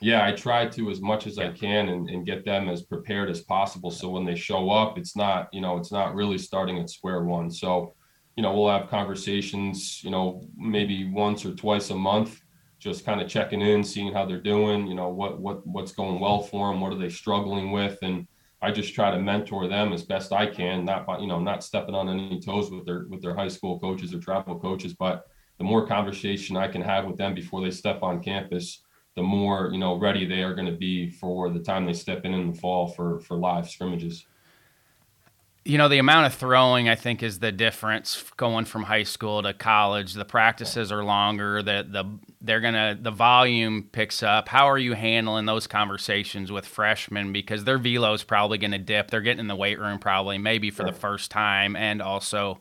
Yeah, 0.00 0.26
I 0.26 0.32
try 0.32 0.66
to 0.66 0.90
as 0.90 1.00
much 1.00 1.26
as 1.26 1.38
I 1.38 1.50
can 1.50 1.88
and, 1.88 2.08
and 2.10 2.26
get 2.26 2.44
them 2.44 2.68
as 2.68 2.82
prepared 2.82 3.30
as 3.30 3.40
possible. 3.40 3.90
So 3.90 4.10
when 4.10 4.24
they 4.24 4.34
show 4.34 4.70
up, 4.70 4.98
it's 4.98 5.16
not, 5.16 5.48
you 5.52 5.60
know, 5.60 5.78
it's 5.78 5.92
not 5.92 6.14
really 6.14 6.38
starting 6.38 6.78
at 6.78 6.90
square 6.90 7.24
one. 7.24 7.50
So, 7.50 7.94
you 8.36 8.42
know, 8.42 8.54
we'll 8.54 8.68
have 8.68 8.90
conversations, 8.90 10.02
you 10.04 10.10
know, 10.10 10.46
maybe 10.56 11.10
once 11.10 11.46
or 11.46 11.54
twice 11.54 11.88
a 11.90 11.94
month, 11.94 12.40
just 12.78 13.06
kind 13.06 13.22
of 13.22 13.28
checking 13.28 13.62
in, 13.62 13.82
seeing 13.82 14.12
how 14.12 14.26
they're 14.26 14.40
doing, 14.40 14.86
you 14.86 14.94
know, 14.94 15.08
what, 15.08 15.40
what, 15.40 15.66
what's 15.66 15.92
going 15.92 16.20
well 16.20 16.42
for 16.42 16.70
them, 16.70 16.82
what 16.82 16.92
are 16.92 16.98
they 16.98 17.08
struggling 17.08 17.72
with. 17.72 17.98
And 18.02 18.28
I 18.60 18.72
just 18.72 18.94
try 18.94 19.10
to 19.10 19.18
mentor 19.18 19.66
them 19.66 19.94
as 19.94 20.02
best 20.02 20.30
I 20.32 20.46
can, 20.46 20.84
not 20.84 21.06
by, 21.06 21.18
you 21.18 21.26
know, 21.26 21.40
not 21.40 21.64
stepping 21.64 21.94
on 21.94 22.10
any 22.10 22.38
toes 22.40 22.70
with 22.70 22.84
their, 22.84 23.06
with 23.08 23.22
their 23.22 23.34
high 23.34 23.48
school 23.48 23.80
coaches 23.80 24.12
or 24.12 24.18
travel 24.18 24.58
coaches, 24.58 24.92
but 24.92 25.24
the 25.56 25.64
more 25.64 25.86
conversation 25.86 26.56
I 26.56 26.68
can 26.68 26.82
have 26.82 27.06
with 27.06 27.16
them 27.16 27.34
before 27.34 27.62
they 27.62 27.70
step 27.70 28.02
on 28.02 28.22
campus, 28.22 28.82
the 29.16 29.22
more 29.22 29.70
you 29.72 29.78
know 29.78 29.96
ready 29.98 30.24
they 30.24 30.42
are 30.42 30.54
going 30.54 30.66
to 30.66 30.76
be 30.76 31.10
for 31.10 31.50
the 31.50 31.58
time 31.58 31.86
they 31.86 31.92
step 31.92 32.24
in 32.24 32.34
in 32.34 32.52
the 32.52 32.58
fall 32.58 32.86
for 32.86 33.18
for 33.20 33.36
live 33.36 33.68
scrimmages. 33.68 34.26
You 35.64 35.78
know, 35.78 35.88
the 35.88 35.98
amount 35.98 36.26
of 36.26 36.34
throwing 36.34 36.88
I 36.88 36.94
think 36.94 37.24
is 37.24 37.40
the 37.40 37.50
difference 37.50 38.22
going 38.36 38.66
from 38.66 38.84
high 38.84 39.02
school 39.02 39.42
to 39.42 39.52
college. 39.52 40.12
The 40.12 40.24
practices 40.24 40.92
are 40.92 41.02
longer. 41.02 41.62
The 41.62 41.84
the 41.88 42.04
they're 42.40 42.60
gonna 42.60 42.96
the 43.00 43.10
volume 43.10 43.88
picks 43.90 44.22
up. 44.22 44.48
How 44.48 44.68
are 44.68 44.78
you 44.78 44.92
handling 44.92 45.46
those 45.46 45.66
conversations 45.66 46.52
with 46.52 46.66
freshmen 46.66 47.32
because 47.32 47.64
their 47.64 47.78
velo 47.78 48.12
is 48.12 48.22
probably 48.22 48.58
going 48.58 48.70
to 48.72 48.78
dip. 48.78 49.10
They're 49.10 49.22
getting 49.22 49.40
in 49.40 49.48
the 49.48 49.56
weight 49.56 49.80
room 49.80 49.98
probably 49.98 50.38
maybe 50.38 50.70
for 50.70 50.82
sure. 50.82 50.92
the 50.92 50.98
first 50.98 51.30
time, 51.32 51.74
and 51.74 52.00
also 52.00 52.60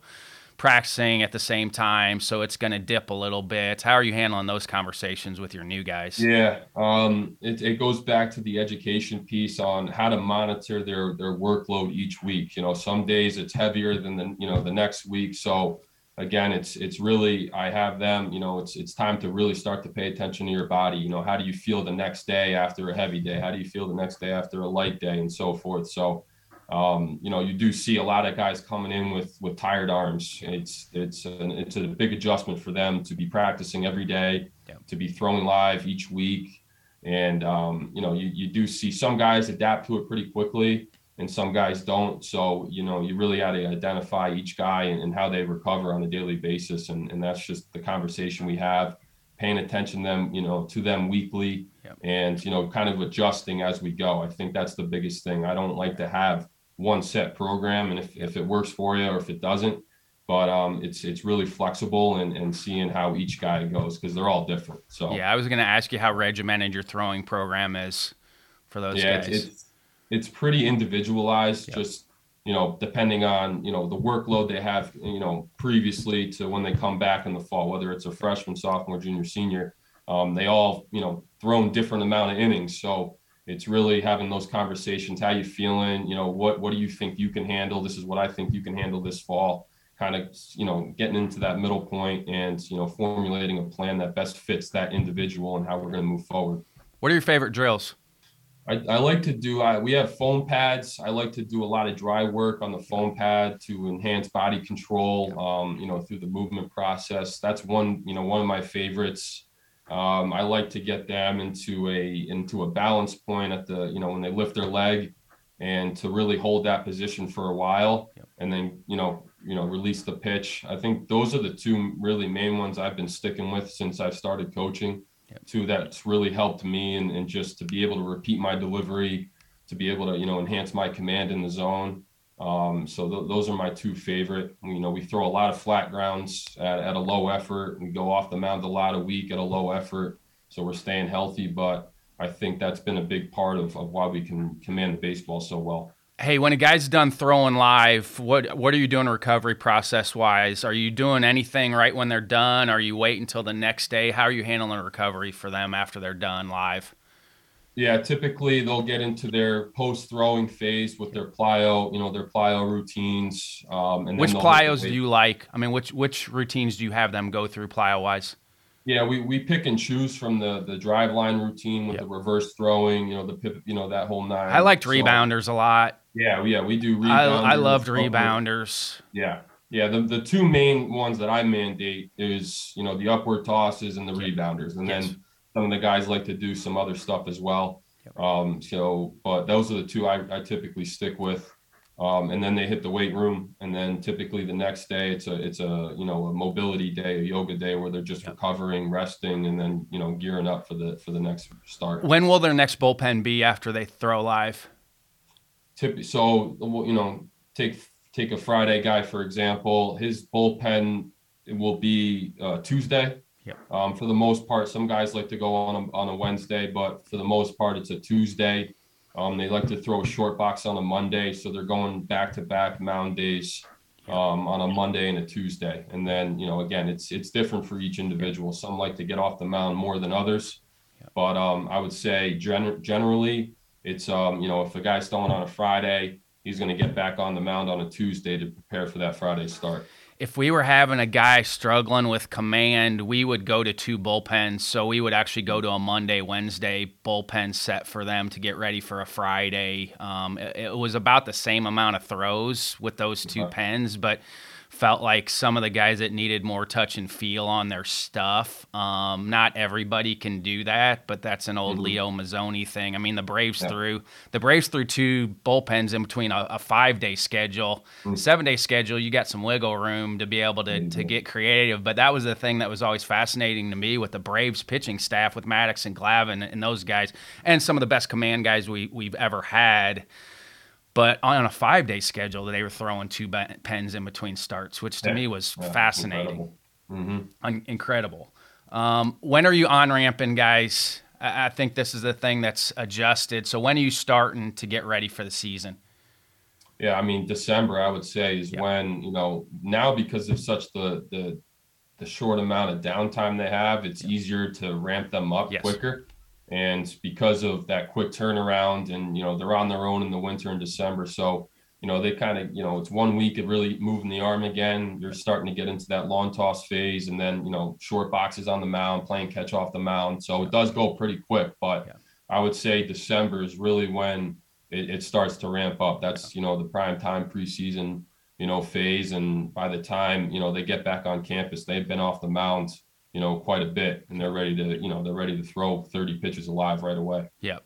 practicing 0.58 1.22
at 1.22 1.32
the 1.32 1.40
same 1.40 1.70
time, 1.70 2.20
so 2.20 2.42
it's 2.42 2.58
going 2.58 2.72
to 2.72 2.80
dip 2.80 3.10
a 3.10 3.14
little 3.14 3.42
bit. 3.42 3.82
How 3.82 3.94
are 3.94 4.04
you 4.04 4.14
handling 4.14 4.48
those 4.48 4.66
conversations 4.66 5.40
with 5.40 5.54
your 5.54 5.64
new 5.64 5.84
guys? 5.84 6.20
Yeah, 6.20 6.60
um, 6.76 7.38
it, 7.42 7.62
it 7.62 7.80
goes 7.80 8.02
back 8.02 8.32
to 8.32 8.42
the 8.42 8.60
education 8.60 9.26
piece 9.26 9.60
on 9.60 9.88
how 9.88 10.10
to 10.10 10.18
monitor 10.18 10.84
their 10.84 11.16
their 11.18 11.38
workload 11.38 11.92
each 11.92 12.24
week. 12.24 12.56
You 12.56 12.64
know, 12.64 12.74
some 12.74 13.06
days 13.06 13.38
it's 13.38 13.54
heavier 13.54 14.00
than 14.00 14.16
the 14.16 14.36
you 14.40 14.48
know 14.48 14.62
the 14.62 14.72
next 14.72 15.06
week, 15.06 15.36
so 15.36 15.82
again 16.18 16.54
it's 16.54 16.78
it's 16.78 17.00
really 17.00 17.52
i 17.52 17.70
have 17.70 18.00
them 18.00 18.32
you 18.32 18.40
know 18.40 18.60
it's 18.60 18.78
it's 18.78 18.94
time 18.94 19.20
to 19.20 19.32
really 19.32 19.54
start 19.54 19.84
to 19.84 19.90
pay 19.90 20.08
attention 20.08 20.46
to 20.46 20.52
your 20.52 20.68
body 20.68 20.98
you 20.98 21.10
know 21.10 21.22
how 21.22 21.36
do 21.36 21.44
you 21.44 21.52
feel 21.52 21.84
the 21.84 21.92
next 21.92 22.26
day 22.26 22.56
after 22.56 22.90
a 22.90 22.96
heavy 22.96 23.20
day 23.20 23.40
how 23.40 23.52
do 23.52 23.58
you 23.58 23.66
feel 23.66 23.88
the 23.88 23.94
next 23.94 24.20
day 24.20 24.32
after 24.32 24.62
a 24.62 24.68
light 24.68 25.00
day 25.02 25.20
and 25.20 25.32
so 25.32 25.54
forth 25.54 25.90
so 25.90 26.24
um, 26.70 27.20
you 27.22 27.30
know, 27.30 27.42
you 27.42 27.54
do 27.54 27.72
see 27.72 27.98
a 27.98 28.04
lot 28.04 28.26
of 28.26 28.36
guys 28.36 28.60
coming 28.60 28.92
in 28.92 29.12
with 29.12 29.38
with 29.40 29.56
tired 29.56 29.90
arms. 29.90 30.40
It's 30.42 30.90
it's 30.94 31.26
an, 31.26 31.52
it's 31.52 31.76
a 31.76 31.88
big 31.88 32.14
adjustment 32.14 32.60
for 32.60 32.72
them 32.72 33.04
to 33.04 33.14
be 33.14 33.28
practicing 33.28 33.86
every 33.86 34.06
day, 34.06 34.50
yeah. 34.68 34.76
to 34.88 34.96
be 34.96 35.08
throwing 35.08 35.46
live 35.46 35.86
each 35.88 36.10
week, 36.10 36.64
and 37.04 37.44
um, 37.44 37.92
you 37.94 38.02
know, 38.02 38.14
you 38.14 38.32
you 38.34 38.48
do 38.48 38.66
see 38.66 38.92
some 38.92 39.18
guys 39.18 39.50
adapt 39.50 39.86
to 39.88 39.98
it 39.98 40.08
pretty 40.08 40.32
quickly, 40.32 40.90
and 41.20 41.30
some 41.30 41.54
guys 41.54 41.84
don't. 41.84 42.26
So 42.26 42.68
you 42.72 42.82
know, 42.82 43.02
you 43.02 43.16
really 43.16 43.38
got 43.38 43.52
to 43.52 43.68
identify 43.68 44.34
each 44.34 44.58
guy 44.58 44.84
and, 44.86 45.04
and, 45.04 45.14
how 45.14 45.30
they 45.30 45.44
recover 45.44 45.94
on 45.94 46.02
a 46.04 46.08
daily 46.08 46.36
basis, 46.36 46.90
and 46.90 47.12
and 47.12 47.24
that's 47.24 47.46
just 47.46 47.72
the 47.74 47.80
conversation 47.80 48.48
we 48.48 48.58
have, 48.58 48.98
paying 49.38 49.60
attention 49.60 50.02
them, 50.02 50.34
you 50.34 50.42
know, 50.42 50.66
to 50.66 50.82
them 50.82 51.10
weekly. 51.10 51.68
And 52.04 52.44
you 52.44 52.50
know, 52.50 52.68
kind 52.68 52.90
of 52.90 53.00
adjusting 53.02 53.62
as 53.62 53.84
we 53.84 53.92
go. 53.92 54.24
I 54.24 54.28
think 54.28 54.54
that's 54.54 54.74
the 54.74 54.84
biggest 54.84 55.24
thing. 55.24 55.46
I 55.46 55.54
don't 55.54 55.76
like 55.76 55.96
to 55.98 56.08
have 56.08 56.50
one 56.78 57.02
set 57.02 57.36
program 57.36 57.92
and 57.92 58.00
if, 58.00 58.16
if 58.16 58.38
it 58.38 58.46
works 58.46 58.70
for 58.70 58.98
you 58.98 59.06
or 59.06 59.18
if 59.18 59.30
it 59.30 59.42
doesn't. 59.42 59.84
But 60.28 60.50
um, 60.50 60.84
it's 60.84 61.04
it's 61.04 61.24
really 61.24 61.46
flexible 61.46 62.18
and, 62.18 62.36
and 62.36 62.56
seeing 62.56 62.90
how 62.90 63.16
each 63.16 63.40
guy 63.40 63.64
goes 63.66 64.00
because 64.00 64.16
they're 64.16 64.28
all 64.28 64.46
different 64.48 64.82
so. 64.88 65.14
Yeah 65.16 65.32
i 65.32 65.36
was 65.36 65.48
going 65.48 65.60
to 65.60 65.66
ask 65.66 65.92
you 65.94 66.00
how 66.00 66.12
regimented 66.12 66.74
your 66.74 66.82
throwing 66.82 67.22
program 67.22 67.76
is 67.76 68.16
for 68.66 68.82
those 68.82 68.98
yeah, 68.98 69.18
guys. 69.18 69.28
it's, 69.28 69.46
it's, 69.46 69.66
it's 70.10 70.28
pretty 70.28 70.66
individualized 70.66 71.68
yep. 71.68 71.78
just 71.78 72.06
you 72.44 72.54
know 72.54 72.76
depending 72.80 73.24
on 73.24 73.64
you 73.64 73.72
know 73.72 73.88
the 73.88 73.96
workload 73.96 74.50
they 74.50 74.60
have 74.60 74.92
you 74.96 75.20
know 75.20 75.48
previously 75.60 76.32
to 76.32 76.50
when 76.50 76.64
they 76.64 76.74
come 76.74 76.98
back 76.98 77.28
in 77.28 77.34
the 77.36 77.40
fall 77.40 77.70
whether 77.70 77.92
it's 77.92 78.08
a 78.08 78.12
freshman 78.12 78.56
sophomore 78.56 78.98
junior 78.98 79.24
senior 79.24 79.76
um, 80.08 80.36
they 80.36 80.48
all 80.48 80.88
you 80.92 81.02
know 81.02 81.24
thrown 81.42 81.72
different 81.72 82.04
amount 82.04 82.32
of 82.32 82.38
innings. 82.38 82.80
So 82.80 83.18
it's 83.48 83.68
really 83.68 84.02
having 84.02 84.30
those 84.30 84.48
conversations 84.48 85.20
how 85.20 85.30
you 85.30 85.44
feeling 85.44 86.08
you 86.08 86.16
know 86.16 86.28
what 86.28 86.60
what 86.60 86.72
do 86.72 86.78
you 86.78 86.90
think 86.90 87.20
you 87.20 87.30
can 87.30 87.46
handle? 87.46 87.82
This 87.82 87.98
is 87.98 88.06
what 88.06 88.18
i 88.18 88.28
think 88.28 88.54
you 88.54 88.62
can 88.62 88.76
handle 88.76 89.02
this 89.02 89.22
fall. 89.22 89.68
Kind 89.98 90.16
of 90.16 90.36
you 90.56 90.66
know 90.66 90.94
getting 90.98 91.16
into 91.16 91.40
that 91.40 91.60
middle 91.60 91.86
point 91.86 92.28
and 92.28 92.60
you 92.70 92.78
know 92.78 92.88
formulating 92.88 93.60
a 93.60 93.64
plan 93.64 93.98
that 94.00 94.16
best 94.16 94.38
fits 94.38 94.70
that 94.72 94.94
individual 94.94 95.58
and 95.58 95.66
how 95.66 95.78
we're 95.78 95.92
going 95.92 96.04
to 96.04 96.08
move 96.08 96.26
forward. 96.26 96.64
What 97.00 97.12
are 97.12 97.16
your 97.16 97.22
favorite 97.22 97.52
drills? 97.52 97.96
I, 98.68 98.82
I 98.90 98.98
like 98.98 99.22
to 99.24 99.32
do 99.32 99.62
I, 99.62 99.78
we 99.78 99.92
have 99.92 100.18
foam 100.18 100.48
pads. 100.48 101.00
I 101.00 101.10
like 101.10 101.32
to 101.34 101.44
do 101.44 101.64
a 101.64 101.66
lot 101.66 101.88
of 101.88 101.96
dry 101.96 102.24
work 102.24 102.64
on 102.64 102.72
the 102.72 102.80
foam 102.80 103.16
pad 103.16 103.62
to 103.68 103.88
enhance 103.88 104.28
body 104.28 104.60
control 104.60 105.40
um, 105.40 105.78
you 105.78 105.88
know 105.88 106.02
through 106.02 106.20
the 106.20 106.28
movement 106.28 106.72
process. 106.72 107.40
That's 107.40 107.64
one 107.64 108.02
you 108.06 108.16
know 108.16 108.24
one 108.24 108.42
of 108.42 108.48
my 108.48 108.62
favorites 108.62 109.46
Um, 109.90 110.34
I 110.34 110.42
like 110.42 110.70
to 110.72 110.80
get 110.80 111.08
them 111.08 111.40
into 111.40 111.90
a 111.90 112.26
into 112.30 112.64
a 112.64 112.72
balance 112.72 113.14
point 113.14 113.54
at 113.54 113.68
the 113.68 113.86
you 113.88 114.00
know 114.00 114.10
when 114.10 114.22
they 114.22 114.32
lift 114.32 114.56
their 114.56 114.66
leg, 114.66 115.14
and 115.60 115.96
to 115.98 116.10
really 116.10 116.38
hold 116.38 116.66
that 116.66 116.84
position 116.84 117.28
for 117.28 117.50
a 117.50 117.56
while, 117.56 118.12
yep. 118.18 118.28
and 118.40 118.52
then 118.52 118.84
you 118.88 118.98
know 118.98 119.24
you 119.46 119.54
know 119.54 119.66
release 119.66 120.02
the 120.02 120.14
pitch. 120.14 120.66
I 120.68 120.76
think 120.76 121.08
those 121.08 121.36
are 121.36 121.42
the 121.42 121.54
two 121.54 121.94
really 122.00 122.28
main 122.28 122.58
ones 122.58 122.80
I've 122.80 122.96
been 122.96 123.08
sticking 123.08 123.52
with 123.52 123.70
since 123.70 124.00
I've 124.00 124.16
started 124.16 124.56
coaching. 124.56 125.04
Yep. 125.30 125.46
Two 125.46 125.66
that's 125.68 126.06
really 126.06 126.32
helped 126.32 126.64
me, 126.64 126.96
and, 126.96 127.12
and 127.12 127.28
just 127.28 127.60
to 127.60 127.66
be 127.66 127.84
able 127.84 127.98
to 127.98 128.04
repeat 128.04 128.40
my 128.40 128.56
delivery, 128.56 129.30
to 129.68 129.76
be 129.76 129.92
able 129.92 130.12
to 130.12 130.18
you 130.18 130.26
know 130.26 130.40
enhance 130.40 130.74
my 130.74 130.90
command 130.90 131.30
in 131.30 131.44
the 131.44 131.50
zone. 131.50 132.05
Um, 132.40 132.86
so 132.86 133.10
th- 133.10 133.28
those 133.30 133.50
are 133.50 133.56
my 133.56 133.70
two 133.70 133.96
favorite. 133.96 134.56
You 134.64 134.80
know, 134.80 134.92
we 134.92 135.02
throw 135.02 135.26
a 135.26 135.30
lot 135.30 135.50
of 135.50 135.62
flat 135.62 135.92
grounds 135.92 136.46
at, 136.60 136.80
at 136.80 136.96
a 136.96 137.00
low 137.00 137.30
effort. 137.30 137.80
We 137.80 137.88
go 137.90 138.12
off 138.12 138.30
the 138.30 138.38
mound 138.38 138.64
a 138.64 138.68
lot 138.68 138.96
a 138.96 139.00
week 139.00 139.32
at 139.32 139.38
a 139.38 139.44
low 139.44 139.72
effort. 139.72 140.20
So 140.50 140.64
we're 140.64 140.74
staying 140.74 141.08
healthy, 141.08 141.48
but 141.48 141.94
I 142.20 142.28
think 142.28 142.60
that's 142.60 142.80
been 142.80 142.98
a 142.98 143.04
big 143.04 143.32
part 143.32 143.58
of, 143.58 143.76
of 143.76 143.90
why 143.90 144.08
we 144.08 144.22
can 144.22 144.56
command 144.64 144.94
the 144.96 144.98
baseball 144.98 145.40
so 145.40 145.58
well. 145.58 145.94
Hey, 146.18 146.40
when 146.40 146.54
a 146.54 146.56
guy's 146.56 146.88
done 146.88 147.12
throwing 147.12 147.56
live, 147.56 148.20
what 148.20 148.58
what 148.58 148.74
are 148.74 148.78
you 148.78 148.88
doing 148.88 149.08
recovery 149.08 149.56
process 149.56 150.16
wise? 150.16 150.64
Are 150.64 150.72
you 150.72 150.90
doing 150.90 151.26
anything 151.26 151.74
right 151.74 151.94
when 151.94 152.08
they're 152.08 152.22
done? 152.22 152.70
Are 152.70 152.80
you 152.80 152.96
wait 152.96 153.20
until 153.20 153.44
the 153.44 153.52
next 153.52 153.92
day? 153.92 154.12
How 154.12 154.24
are 154.24 154.32
you 154.32 154.46
handling 154.46 154.80
recovery 154.80 155.34
for 155.34 155.52
them 155.52 155.74
after 155.74 156.00
they're 156.00 156.14
done 156.14 156.48
live? 156.48 156.96
Yeah, 157.76 157.98
typically 157.98 158.62
they'll 158.62 158.82
get 158.82 159.02
into 159.02 159.30
their 159.30 159.68
post 159.72 160.10
throwing 160.10 160.48
phase 160.48 160.98
with 160.98 161.12
their 161.12 161.30
plyo, 161.30 161.92
you 161.92 162.00
know, 162.00 162.12
their 162.12 162.28
plyo 162.28 162.70
routines. 162.70 163.66
Um, 163.70 164.08
and 164.08 164.18
which 164.18 164.32
plyos 164.32 164.82
do 164.82 164.94
you 164.94 165.08
like? 165.08 165.48
I 165.54 165.58
mean, 165.58 165.72
which 165.72 165.92
which 165.92 166.30
routines 166.30 166.78
do 166.78 166.86
you 166.86 166.92
have 166.92 167.12
them 167.12 167.32
go 167.32 167.48
through 167.48 167.68
plyo 167.68 168.02
wise? 168.02 168.38
Yeah, 168.86 169.04
we, 169.04 169.20
we 169.20 169.40
pick 169.40 169.66
and 169.66 169.78
choose 169.78 170.16
from 170.16 170.40
the 170.40 170.62
the 170.62 170.78
Driveline 170.78 171.44
routine 171.44 171.88
with 171.88 171.96
yep. 171.96 172.04
the 172.04 172.08
reverse 172.08 172.54
throwing, 172.54 173.08
you 173.08 173.16
know, 173.16 173.26
the 173.26 173.34
pip, 173.34 173.62
you 173.66 173.74
know, 173.74 173.90
that 173.90 174.08
whole 174.08 174.24
nine. 174.24 174.52
I 174.52 174.60
liked 174.60 174.84
so, 174.84 174.92
rebounders 174.92 175.50
a 175.50 175.54
lot. 175.54 176.00
Yeah, 176.14 176.46
yeah, 176.46 176.62
we 176.62 176.78
do 176.78 176.98
rebounders. 176.98 177.44
I, 177.44 177.52
I 177.52 177.56
loved 177.56 177.88
rebounders. 177.88 179.02
Yeah. 179.12 179.42
Yeah, 179.72 179.88
the, 179.88 180.02
the 180.02 180.22
two 180.22 180.48
main 180.48 180.94
ones 180.94 181.18
that 181.18 181.30
I 181.30 181.42
mandate 181.44 182.12
is, 182.18 182.72
you 182.76 182.84
know, 182.84 182.98
the 182.98 183.10
upward 183.10 183.44
tosses 183.44 183.98
and 183.98 184.08
the 184.08 184.14
rebounders. 184.14 184.78
And 184.78 184.88
yes. 184.88 185.08
then 185.08 185.24
some 185.56 185.64
of 185.64 185.72
the 185.72 185.78
guys 185.78 186.08
like 186.08 186.26
to 186.26 186.34
do 186.34 186.54
some 186.54 186.76
other 186.76 186.94
stuff 186.96 187.28
as 187.28 187.40
well. 187.40 187.82
Yep. 188.06 188.20
Um, 188.20 188.62
so, 188.62 189.16
but 189.24 189.46
those 189.46 189.72
are 189.72 189.76
the 189.76 189.88
two 189.88 190.08
I, 190.08 190.22
I 190.30 190.42
typically 190.44 190.86
stick 190.86 191.18
with. 191.18 191.50
Um, 191.98 192.32
and 192.32 192.44
then 192.44 192.56
they 192.56 192.68
hit 192.68 192.84
the 192.84 192.90
weight 192.90 193.16
room, 193.16 193.56
and 193.62 193.74
then 193.74 194.02
typically 194.02 194.46
the 194.46 194.52
next 194.52 194.90
day 194.90 195.12
it's 195.12 195.28
a 195.28 195.42
it's 195.42 195.62
a 195.62 195.96
you 195.98 196.04
know 196.04 196.26
a 196.26 196.34
mobility 196.34 196.92
day, 196.92 197.20
a 197.20 197.22
yoga 197.22 197.56
day 197.56 197.76
where 197.76 197.90
they're 197.90 198.02
just 198.02 198.24
yep. 198.24 198.32
recovering, 198.32 198.92
resting, 198.92 199.46
and 199.46 199.58
then 199.58 199.88
you 199.92 199.98
know 199.98 200.12
gearing 200.12 200.46
up 200.46 200.68
for 200.68 200.74
the 200.74 200.98
for 200.98 201.12
the 201.12 201.20
next 201.22 201.48
start. 201.66 202.04
When 202.04 202.28
will 202.28 202.40
their 202.40 202.54
next 202.54 202.82
bullpen 202.82 203.24
be 203.24 203.46
after 203.46 203.72
they 203.72 203.86
throw 203.86 204.22
live? 204.22 204.68
Tip, 205.78 206.04
so 206.04 206.58
you 206.86 206.92
know 206.92 207.30
take 207.54 207.80
take 208.12 208.34
a 208.34 208.38
Friday 208.38 208.82
guy 208.82 209.02
for 209.02 209.22
example, 209.22 209.96
his 209.96 210.28
bullpen 210.28 211.12
will 211.48 211.78
be 211.78 212.34
uh, 212.42 212.58
Tuesday. 212.58 213.22
Um, 213.72 213.96
for 213.96 214.06
the 214.08 214.14
most 214.14 214.48
part, 214.48 214.68
some 214.68 214.88
guys 214.88 215.14
like 215.14 215.30
to 215.30 215.38
go 215.38 215.56
on 215.56 215.76
a, 215.76 215.92
on 215.96 216.10
a 216.10 216.16
Wednesday, 216.16 216.72
but 216.72 217.08
for 217.08 217.18
the 217.18 217.24
most 217.24 217.58
part, 217.58 217.78
it's 217.78 217.92
a 217.92 218.00
Tuesday. 218.00 218.74
Um, 219.16 219.38
they 219.38 219.48
like 219.48 219.68
to 219.68 219.78
throw 219.78 220.02
a 220.02 220.06
short 220.06 220.38
box 220.38 220.66
on 220.66 220.78
a 220.78 220.82
Monday, 220.82 221.32
so 221.32 221.52
they're 221.52 221.64
going 221.64 222.04
back 222.04 222.32
to 222.34 222.42
back 222.42 222.82
mound 222.82 223.16
days 223.16 223.64
um, 224.08 224.48
on 224.48 224.62
a 224.62 224.68
Monday 224.68 225.10
and 225.10 225.20
a 225.20 225.26
Tuesday. 225.26 225.86
And 225.92 226.08
then 226.08 226.38
you 226.38 226.48
know, 226.48 226.62
again, 226.62 226.90
it's 226.90 227.12
it's 227.12 227.30
different 227.30 227.66
for 227.66 227.80
each 227.80 228.00
individual. 228.00 228.52
Some 228.52 228.78
like 228.78 228.96
to 228.98 229.04
get 229.04 229.20
off 229.20 229.40
the 229.40 229.46
mound 229.46 229.78
more 229.78 230.00
than 230.00 230.12
others, 230.12 230.62
but 231.14 231.38
um, 231.38 231.70
I 231.70 231.80
would 231.80 231.94
say 231.94 232.34
gen- 232.38 232.82
generally, 232.82 233.54
it's 233.84 234.10
um, 234.10 234.42
you 234.42 234.48
know, 234.48 234.64
if 234.64 234.76
a 234.76 234.82
guy's 234.82 235.08
throwing 235.08 235.32
on 235.32 235.44
a 235.44 235.48
Friday, 235.48 236.20
he's 236.44 236.60
going 236.60 236.76
to 236.76 236.82
get 236.82 236.94
back 236.94 237.20
on 237.20 237.36
the 237.36 237.42
mound 237.42 237.70
on 237.70 237.82
a 237.82 237.90
Tuesday 237.90 238.38
to 238.38 238.48
prepare 238.48 238.88
for 238.88 238.98
that 239.00 239.16
Friday 239.16 239.48
start 239.48 239.86
if 240.18 240.38
we 240.38 240.50
were 240.50 240.64
having 240.64 241.00
a 241.00 241.06
guy 241.06 241.42
struggling 241.42 242.08
with 242.08 242.30
command, 242.30 243.02
we 243.02 243.26
would 243.26 243.46
go 243.46 243.64
to 243.64 243.74
two 243.74 244.00
bullpens. 244.00 244.62
So 244.62 244.88
we 244.88 245.02
would 245.02 245.14
actually 245.14 245.42
go 245.42 245.60
to 245.60 245.70
a 245.70 245.80
Monday, 245.80 246.22
Wednesday 246.22 246.94
bullpen 247.04 247.54
set 247.54 247.86
for 247.86 248.06
them 248.06 248.30
to 248.30 248.40
get 248.40 248.56
ready 248.56 248.80
for 248.80 249.02
a 249.02 249.06
Friday. 249.06 249.94
Um, 250.00 250.38
it, 250.38 250.56
it, 250.56 250.78
was 250.78 250.96
about 250.96 251.26
the 251.26 251.34
same 251.34 251.66
amount 251.66 251.98
of 251.98 252.04
throws 252.04 252.80
with 252.80 252.96
those 252.96 253.26
two 253.26 253.48
pens, 253.48 253.98
but 253.98 254.22
felt 254.76 255.02
like 255.02 255.30
some 255.30 255.56
of 255.56 255.64
the 255.64 255.70
guys 255.70 256.00
that 256.00 256.12
needed 256.12 256.44
more 256.44 256.66
touch 256.66 256.98
and 256.98 257.10
feel 257.10 257.46
on 257.46 257.70
their 257.70 257.86
stuff. 257.86 258.66
Um, 258.76 259.30
not 259.30 259.56
everybody 259.56 260.16
can 260.16 260.42
do 260.42 260.66
that, 260.66 261.08
but 261.08 261.22
that's 261.22 261.48
an 261.48 261.58
old 261.58 261.78
mm-hmm. 261.78 261.86
Leo 261.86 262.12
Mazzone 262.12 262.68
thing. 262.68 262.94
I 262.94 262.98
mean, 262.98 263.16
the 263.16 263.24
Braves 263.24 263.62
yeah. 263.62 263.70
threw 263.70 264.02
the 264.32 264.40
Braves 264.40 264.68
threw 264.68 264.84
two 264.84 265.30
bullpens 265.46 265.94
in 265.94 266.04
between 266.04 266.32
a, 266.32 266.48
a 266.50 266.60
five 266.60 267.00
day 267.00 267.16
schedule, 267.16 267.86
mm-hmm. 268.02 268.16
seven 268.16 268.46
day 268.46 268.58
schedule. 268.58 269.00
You 269.00 269.10
got 269.10 269.28
some 269.28 269.44
wiggle 269.44 269.78
room 269.78 270.20
to 270.20 270.26
be 270.26 270.42
able 270.42 270.66
to 270.66 270.72
mm-hmm. 270.72 270.90
to 270.90 271.04
get 271.06 271.26
creative. 271.26 271.84
But 271.84 271.96
that 271.96 272.14
was 272.14 272.26
the 272.26 272.36
thing 272.36 272.60
that 272.60 272.70
was 272.70 272.82
always 272.82 273.04
fascinating 273.04 273.70
to 273.70 273.78
me 273.78 273.98
with 273.98 274.12
the 274.12 274.20
Braves 274.20 274.62
pitching 274.62 275.00
staff 275.00 275.36
with 275.36 275.46
Maddux 275.46 275.86
and 275.86 275.96
Glavine 275.96 276.52
and 276.52 276.62
those 276.62 276.84
guys, 276.84 277.14
and 277.46 277.64
some 277.64 277.78
of 277.78 277.82
the 277.82 277.88
best 277.88 278.10
command 278.10 278.44
guys 278.44 278.70
we 278.70 278.90
we've 278.92 279.16
ever 279.16 279.42
had. 279.42 280.06
But 280.96 281.20
on 281.22 281.46
a 281.46 281.50
five 281.50 281.86
day 281.86 282.00
schedule, 282.00 282.46
they 282.46 282.64
were 282.64 282.70
throwing 282.70 283.10
two 283.10 283.28
pens 283.28 283.94
in 283.94 284.06
between 284.06 284.36
starts, 284.38 284.82
which 284.82 285.02
to 285.04 285.10
yeah. 285.10 285.16
me 285.16 285.28
was 285.28 285.56
yeah, 285.60 285.72
fascinating. 285.72 286.52
Incredible. 286.90 287.30
Mm-hmm. 287.44 287.58
incredible. 287.68 288.34
Um, 288.72 289.18
when 289.20 289.46
are 289.46 289.54
you 289.54 289.68
on 289.68 289.92
ramping, 289.92 290.36
guys? 290.36 291.02
I-, 291.20 291.48
I 291.48 291.50
think 291.50 291.76
this 291.76 291.94
is 291.94 292.02
the 292.02 292.14
thing 292.14 292.40
that's 292.40 292.72
adjusted. 292.78 293.46
So 293.46 293.60
when 293.60 293.78
are 293.78 293.82
you 293.82 293.92
starting 293.92 294.54
to 294.54 294.66
get 294.66 294.86
ready 294.86 295.10
for 295.10 295.26
the 295.26 295.32
season? 295.32 295.78
Yeah, 296.80 296.98
I 296.98 297.02
mean 297.02 297.26
December, 297.26 297.80
I 297.82 297.90
would 297.90 298.06
say 298.06 298.40
is 298.40 298.54
when 298.54 299.02
you 299.02 299.12
know 299.12 299.48
now 299.62 299.96
because 299.96 300.30
of 300.30 300.40
such 300.40 300.72
the 300.74 301.08
the 301.12 301.40
the 301.98 302.06
short 302.06 302.40
amount 302.40 302.72
of 302.72 302.82
downtime 302.82 303.38
they 303.38 303.50
have, 303.50 303.86
it's 303.86 304.04
easier 304.04 304.52
to 304.52 304.76
ramp 304.76 305.12
them 305.12 305.32
up 305.32 305.52
yes. 305.52 305.62
quicker. 305.62 306.08
And 306.52 306.96
because 307.02 307.44
of 307.44 307.66
that 307.68 307.92
quick 307.92 308.10
turnaround, 308.10 308.94
and 308.94 309.18
you 309.18 309.24
know 309.24 309.38
they're 309.38 309.56
on 309.56 309.70
their 309.70 309.86
own 309.86 310.04
in 310.04 310.12
the 310.12 310.20
winter 310.20 310.52
in 310.52 310.60
December, 310.60 311.06
so 311.06 311.50
you 311.82 311.88
know 311.88 312.02
they 312.02 312.12
kind 312.12 312.38
of 312.38 312.54
you 312.54 312.62
know 312.62 312.78
it's 312.78 312.92
one 312.92 313.16
week 313.16 313.40
of 313.40 313.48
really 313.48 313.80
moving 313.80 314.10
the 314.10 314.20
arm 314.20 314.44
again. 314.44 314.98
You're 315.00 315.14
starting 315.14 315.48
to 315.48 315.60
get 315.60 315.68
into 315.68 315.88
that 315.90 316.08
long 316.08 316.32
toss 316.32 316.68
phase, 316.68 317.08
and 317.08 317.20
then 317.20 317.44
you 317.44 317.52
know 317.52 317.78
short 317.80 318.12
boxes 318.12 318.48
on 318.48 318.60
the 318.60 318.68
mound, 318.68 319.08
playing 319.08 319.32
catch 319.32 319.54
off 319.54 319.74
the 319.74 319.80
mound. 319.80 320.24
So 320.24 320.44
it 320.44 320.52
does 320.52 320.70
go 320.72 320.94
pretty 320.94 321.18
quick, 321.18 321.52
but 321.60 321.88
yeah. 321.88 321.94
I 322.30 322.40
would 322.40 322.56
say 322.56 322.86
December 322.86 323.44
is 323.44 323.58
really 323.58 323.88
when 323.88 324.38
it, 324.72 324.90
it 324.90 325.04
starts 325.04 325.38
to 325.38 325.50
ramp 325.50 325.82
up. 325.82 326.02
That's 326.02 326.36
you 326.36 326.42
know 326.42 326.58
the 326.58 326.70
prime 326.70 327.00
time 327.00 327.30
preseason 327.30 328.04
you 328.38 328.48
know 328.48 328.62
phase, 328.62 329.14
and 329.14 329.54
by 329.54 329.68
the 329.68 329.82
time 329.82 330.30
you 330.30 330.40
know 330.40 330.52
they 330.52 330.64
get 330.64 330.84
back 330.84 331.06
on 331.06 331.24
campus, 331.24 331.66
they've 331.66 331.88
been 331.88 332.00
off 332.00 332.22
the 332.22 332.28
mound 332.28 332.70
you 333.16 333.22
know, 333.22 333.38
quite 333.40 333.62
a 333.62 333.68
bit, 333.68 334.06
and 334.10 334.20
they're 334.20 334.34
ready 334.34 334.54
to, 334.58 334.78
you 334.78 334.90
know, 334.90 335.02
they're 335.02 335.14
ready 335.14 335.38
to 335.38 335.42
throw 335.42 335.84
30 335.84 336.18
pitches 336.18 336.50
alive 336.50 336.84
right 336.84 336.98
away. 336.98 337.30
Yep. 337.40 337.64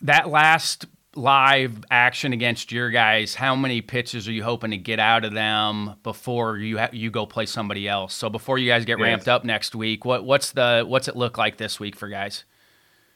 That 0.00 0.30
last 0.30 0.86
live 1.14 1.84
action 1.90 2.32
against 2.32 2.72
your 2.72 2.88
guys, 2.88 3.34
how 3.34 3.54
many 3.54 3.82
pitches 3.82 4.26
are 4.26 4.32
you 4.32 4.42
hoping 4.42 4.70
to 4.70 4.78
get 4.78 5.00
out 5.00 5.26
of 5.26 5.34
them 5.34 5.96
before 6.02 6.56
you 6.56 6.78
ha- 6.78 6.88
you 6.92 7.10
go 7.10 7.26
play 7.26 7.44
somebody 7.44 7.86
else? 7.86 8.14
So 8.14 8.30
before 8.30 8.56
you 8.56 8.66
guys 8.66 8.86
get 8.86 8.98
yes. 8.98 9.04
ramped 9.04 9.28
up 9.28 9.44
next 9.44 9.74
week, 9.74 10.06
what 10.06 10.24
what's 10.24 10.52
the 10.52 10.82
what's 10.88 11.08
it 11.08 11.16
look 11.16 11.36
like 11.36 11.58
this 11.58 11.78
week 11.78 11.94
for 11.94 12.08
guys? 12.08 12.44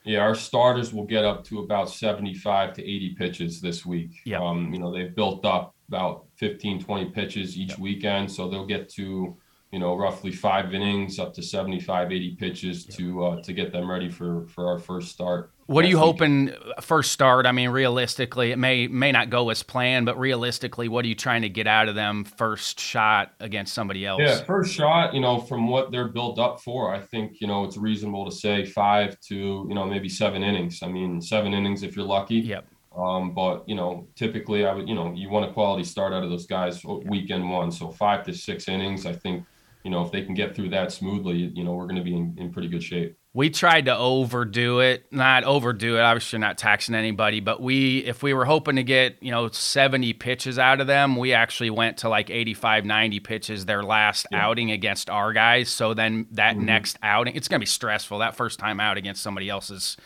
Yeah, 0.05 0.19
our 0.19 0.35
starters 0.35 0.93
will 0.93 1.07
get 1.07 1.25
up 1.25 1.45
to 1.45 1.61
about 1.61 1.89
75 1.89 2.75
to 2.75 2.83
80 2.83 3.15
pitches 3.15 3.61
this 3.63 3.87
week. 3.87 4.21
Yeah. 4.27 4.43
Um, 4.43 4.75
you 4.75 4.81
know, 4.81 4.93
they've 4.93 5.15
built 5.15 5.47
up 5.47 5.77
about 5.89 6.27
15, 6.37 6.83
20 6.83 7.11
pitches 7.11 7.57
each 7.57 7.71
yep. 7.71 7.79
weekend. 7.79 8.31
So 8.31 8.51
they'll 8.51 8.67
get 8.67 8.91
to 8.91 9.39
you 9.73 9.79
know, 9.79 9.97
roughly 9.97 10.31
five 10.31 10.75
innings, 10.75 11.19
up 11.19 11.33
to 11.35 11.43
75, 11.43 12.13
80 12.13 12.37
pitches 12.37 12.87
yeah. 12.87 12.97
to 12.97 13.25
uh, 13.25 13.43
to 13.43 13.53
get 13.55 13.73
them 13.73 13.91
ready 13.91 14.11
for 14.11 14.47
for 14.49 14.69
our 14.69 14.79
first 14.79 15.09
start. 15.09 15.51
What 15.67 15.87
are 15.87 15.89
you 15.89 15.97
hoping 15.97 16.53
first 16.83 17.13
start? 17.13 17.47
I 17.47 17.53
mean, 17.53 17.71
realistically, 17.71 18.53
it 18.53 18.59
may 18.59 18.87
may 18.87 19.11
not 19.13 19.31
go 19.31 19.49
as 19.49 19.63
planned, 19.63 20.05
but 20.05 20.19
realistically, 20.19 20.89
what 20.89 21.07
are 21.07 21.09
you 21.09 21.15
trying 21.15 21.41
to 21.43 21.49
get 21.49 21.67
out 21.67 21.89
of 21.89 21.95
them 21.95 22.25
first 22.25 22.79
shot 22.79 23.33
against 23.41 23.73
somebody 23.73 24.05
else? 24.05 24.21
Yeah, 24.23 24.45
first 24.45 24.75
shot, 24.75 25.15
you 25.15 25.21
know, 25.21 25.39
from 25.39 25.69
what 25.69 25.91
they're 25.91 26.09
built 26.09 26.39
up 26.39 26.61
for, 26.61 26.95
I 26.95 27.01
think 27.01 27.41
you 27.41 27.47
know 27.47 27.65
it's 27.65 27.79
reasonable 27.79 28.29
to 28.29 28.37
say 28.37 28.67
five 28.67 29.19
to 29.29 29.67
you 29.67 29.75
know 29.75 29.87
maybe 29.87 30.11
seven 30.11 30.43
innings. 30.43 30.83
I 30.83 30.89
mean, 30.89 31.23
seven 31.23 31.55
innings 31.55 31.83
if 31.83 31.97
you're 31.97 32.05
lucky. 32.05 32.37
Yep. 32.37 32.67
Um, 32.95 33.33
but 33.33 33.67
you 33.67 33.75
know, 33.75 34.07
typically, 34.17 34.67
I 34.67 34.75
would 34.75 34.87
you 34.87 34.95
know 34.95 35.15
you 35.15 35.31
want 35.31 35.49
a 35.49 35.53
quality 35.55 35.85
start 35.85 36.13
out 36.13 36.25
of 36.25 36.29
those 36.29 36.47
guys 36.47 36.85
weekend 36.85 37.49
one, 37.49 37.73
so 37.73 37.91
five 37.91 38.25
to 38.25 38.35
six 38.35 38.69
innings. 38.69 39.07
I 39.07 39.15
think 39.15 39.47
you 39.85 39.91
know, 39.91 40.05
if 40.05 40.13
they 40.13 40.23
can 40.23 40.35
get 40.35 40.55
through 40.55 40.71
that 40.71 40.93
smoothly, 40.93 41.53
you 41.55 41.65
know, 41.65 41.75
we're 41.75 41.87
going 41.87 41.97
to 41.97 42.05
be 42.05 42.15
in, 42.15 42.37
in 42.39 42.53
pretty 42.53 42.69
good 42.69 42.83
shape 42.83 43.17
we 43.35 43.49
tried 43.49 43.87
to 43.87 43.97
overdo 43.97 44.81
it 44.81 45.07
not 45.11 45.45
overdo 45.45 45.97
it 45.97 46.01
obviously 46.01 46.39
not 46.39 46.59
taxing 46.59 46.95
anybody 46.95 47.41
but 47.41 47.61
we 47.61 47.99
if 47.99 48.23
we 48.23 48.35
were 48.35 48.45
hoping 48.45 48.77
to 48.77 48.83
get 48.83 49.17
you 49.23 49.31
know 49.31 49.49
70 49.49 50.13
pitches 50.15 50.59
out 50.59 50.81
of 50.81 50.87
them 50.87 51.17
we 51.17 51.33
actually 51.33 51.71
went 51.71 51.99
to 51.99 52.09
like 52.09 52.31
85 52.31 52.85
90 52.85 53.21
pitches 53.21 53.67
their 53.67 53.83
last 53.83 54.27
yeah. 54.31 54.47
outing 54.47 54.71
against 54.71 55.09
our 55.09 55.33
guys 55.33 55.69
so 55.69 55.95
then 55.95 56.27
that 56.33 56.57
mm-hmm. 56.57 56.67
next 56.67 56.99
outing 57.03 57.35
it's 57.35 57.49
going 57.49 57.59
to 57.59 57.63
be 57.63 57.67
stressful 57.67 58.19
that 58.19 58.37
first 58.37 58.59
time 58.59 58.81
out 58.81 58.97
against 58.97 59.23
somebody 59.23 59.49
else's 59.49 59.97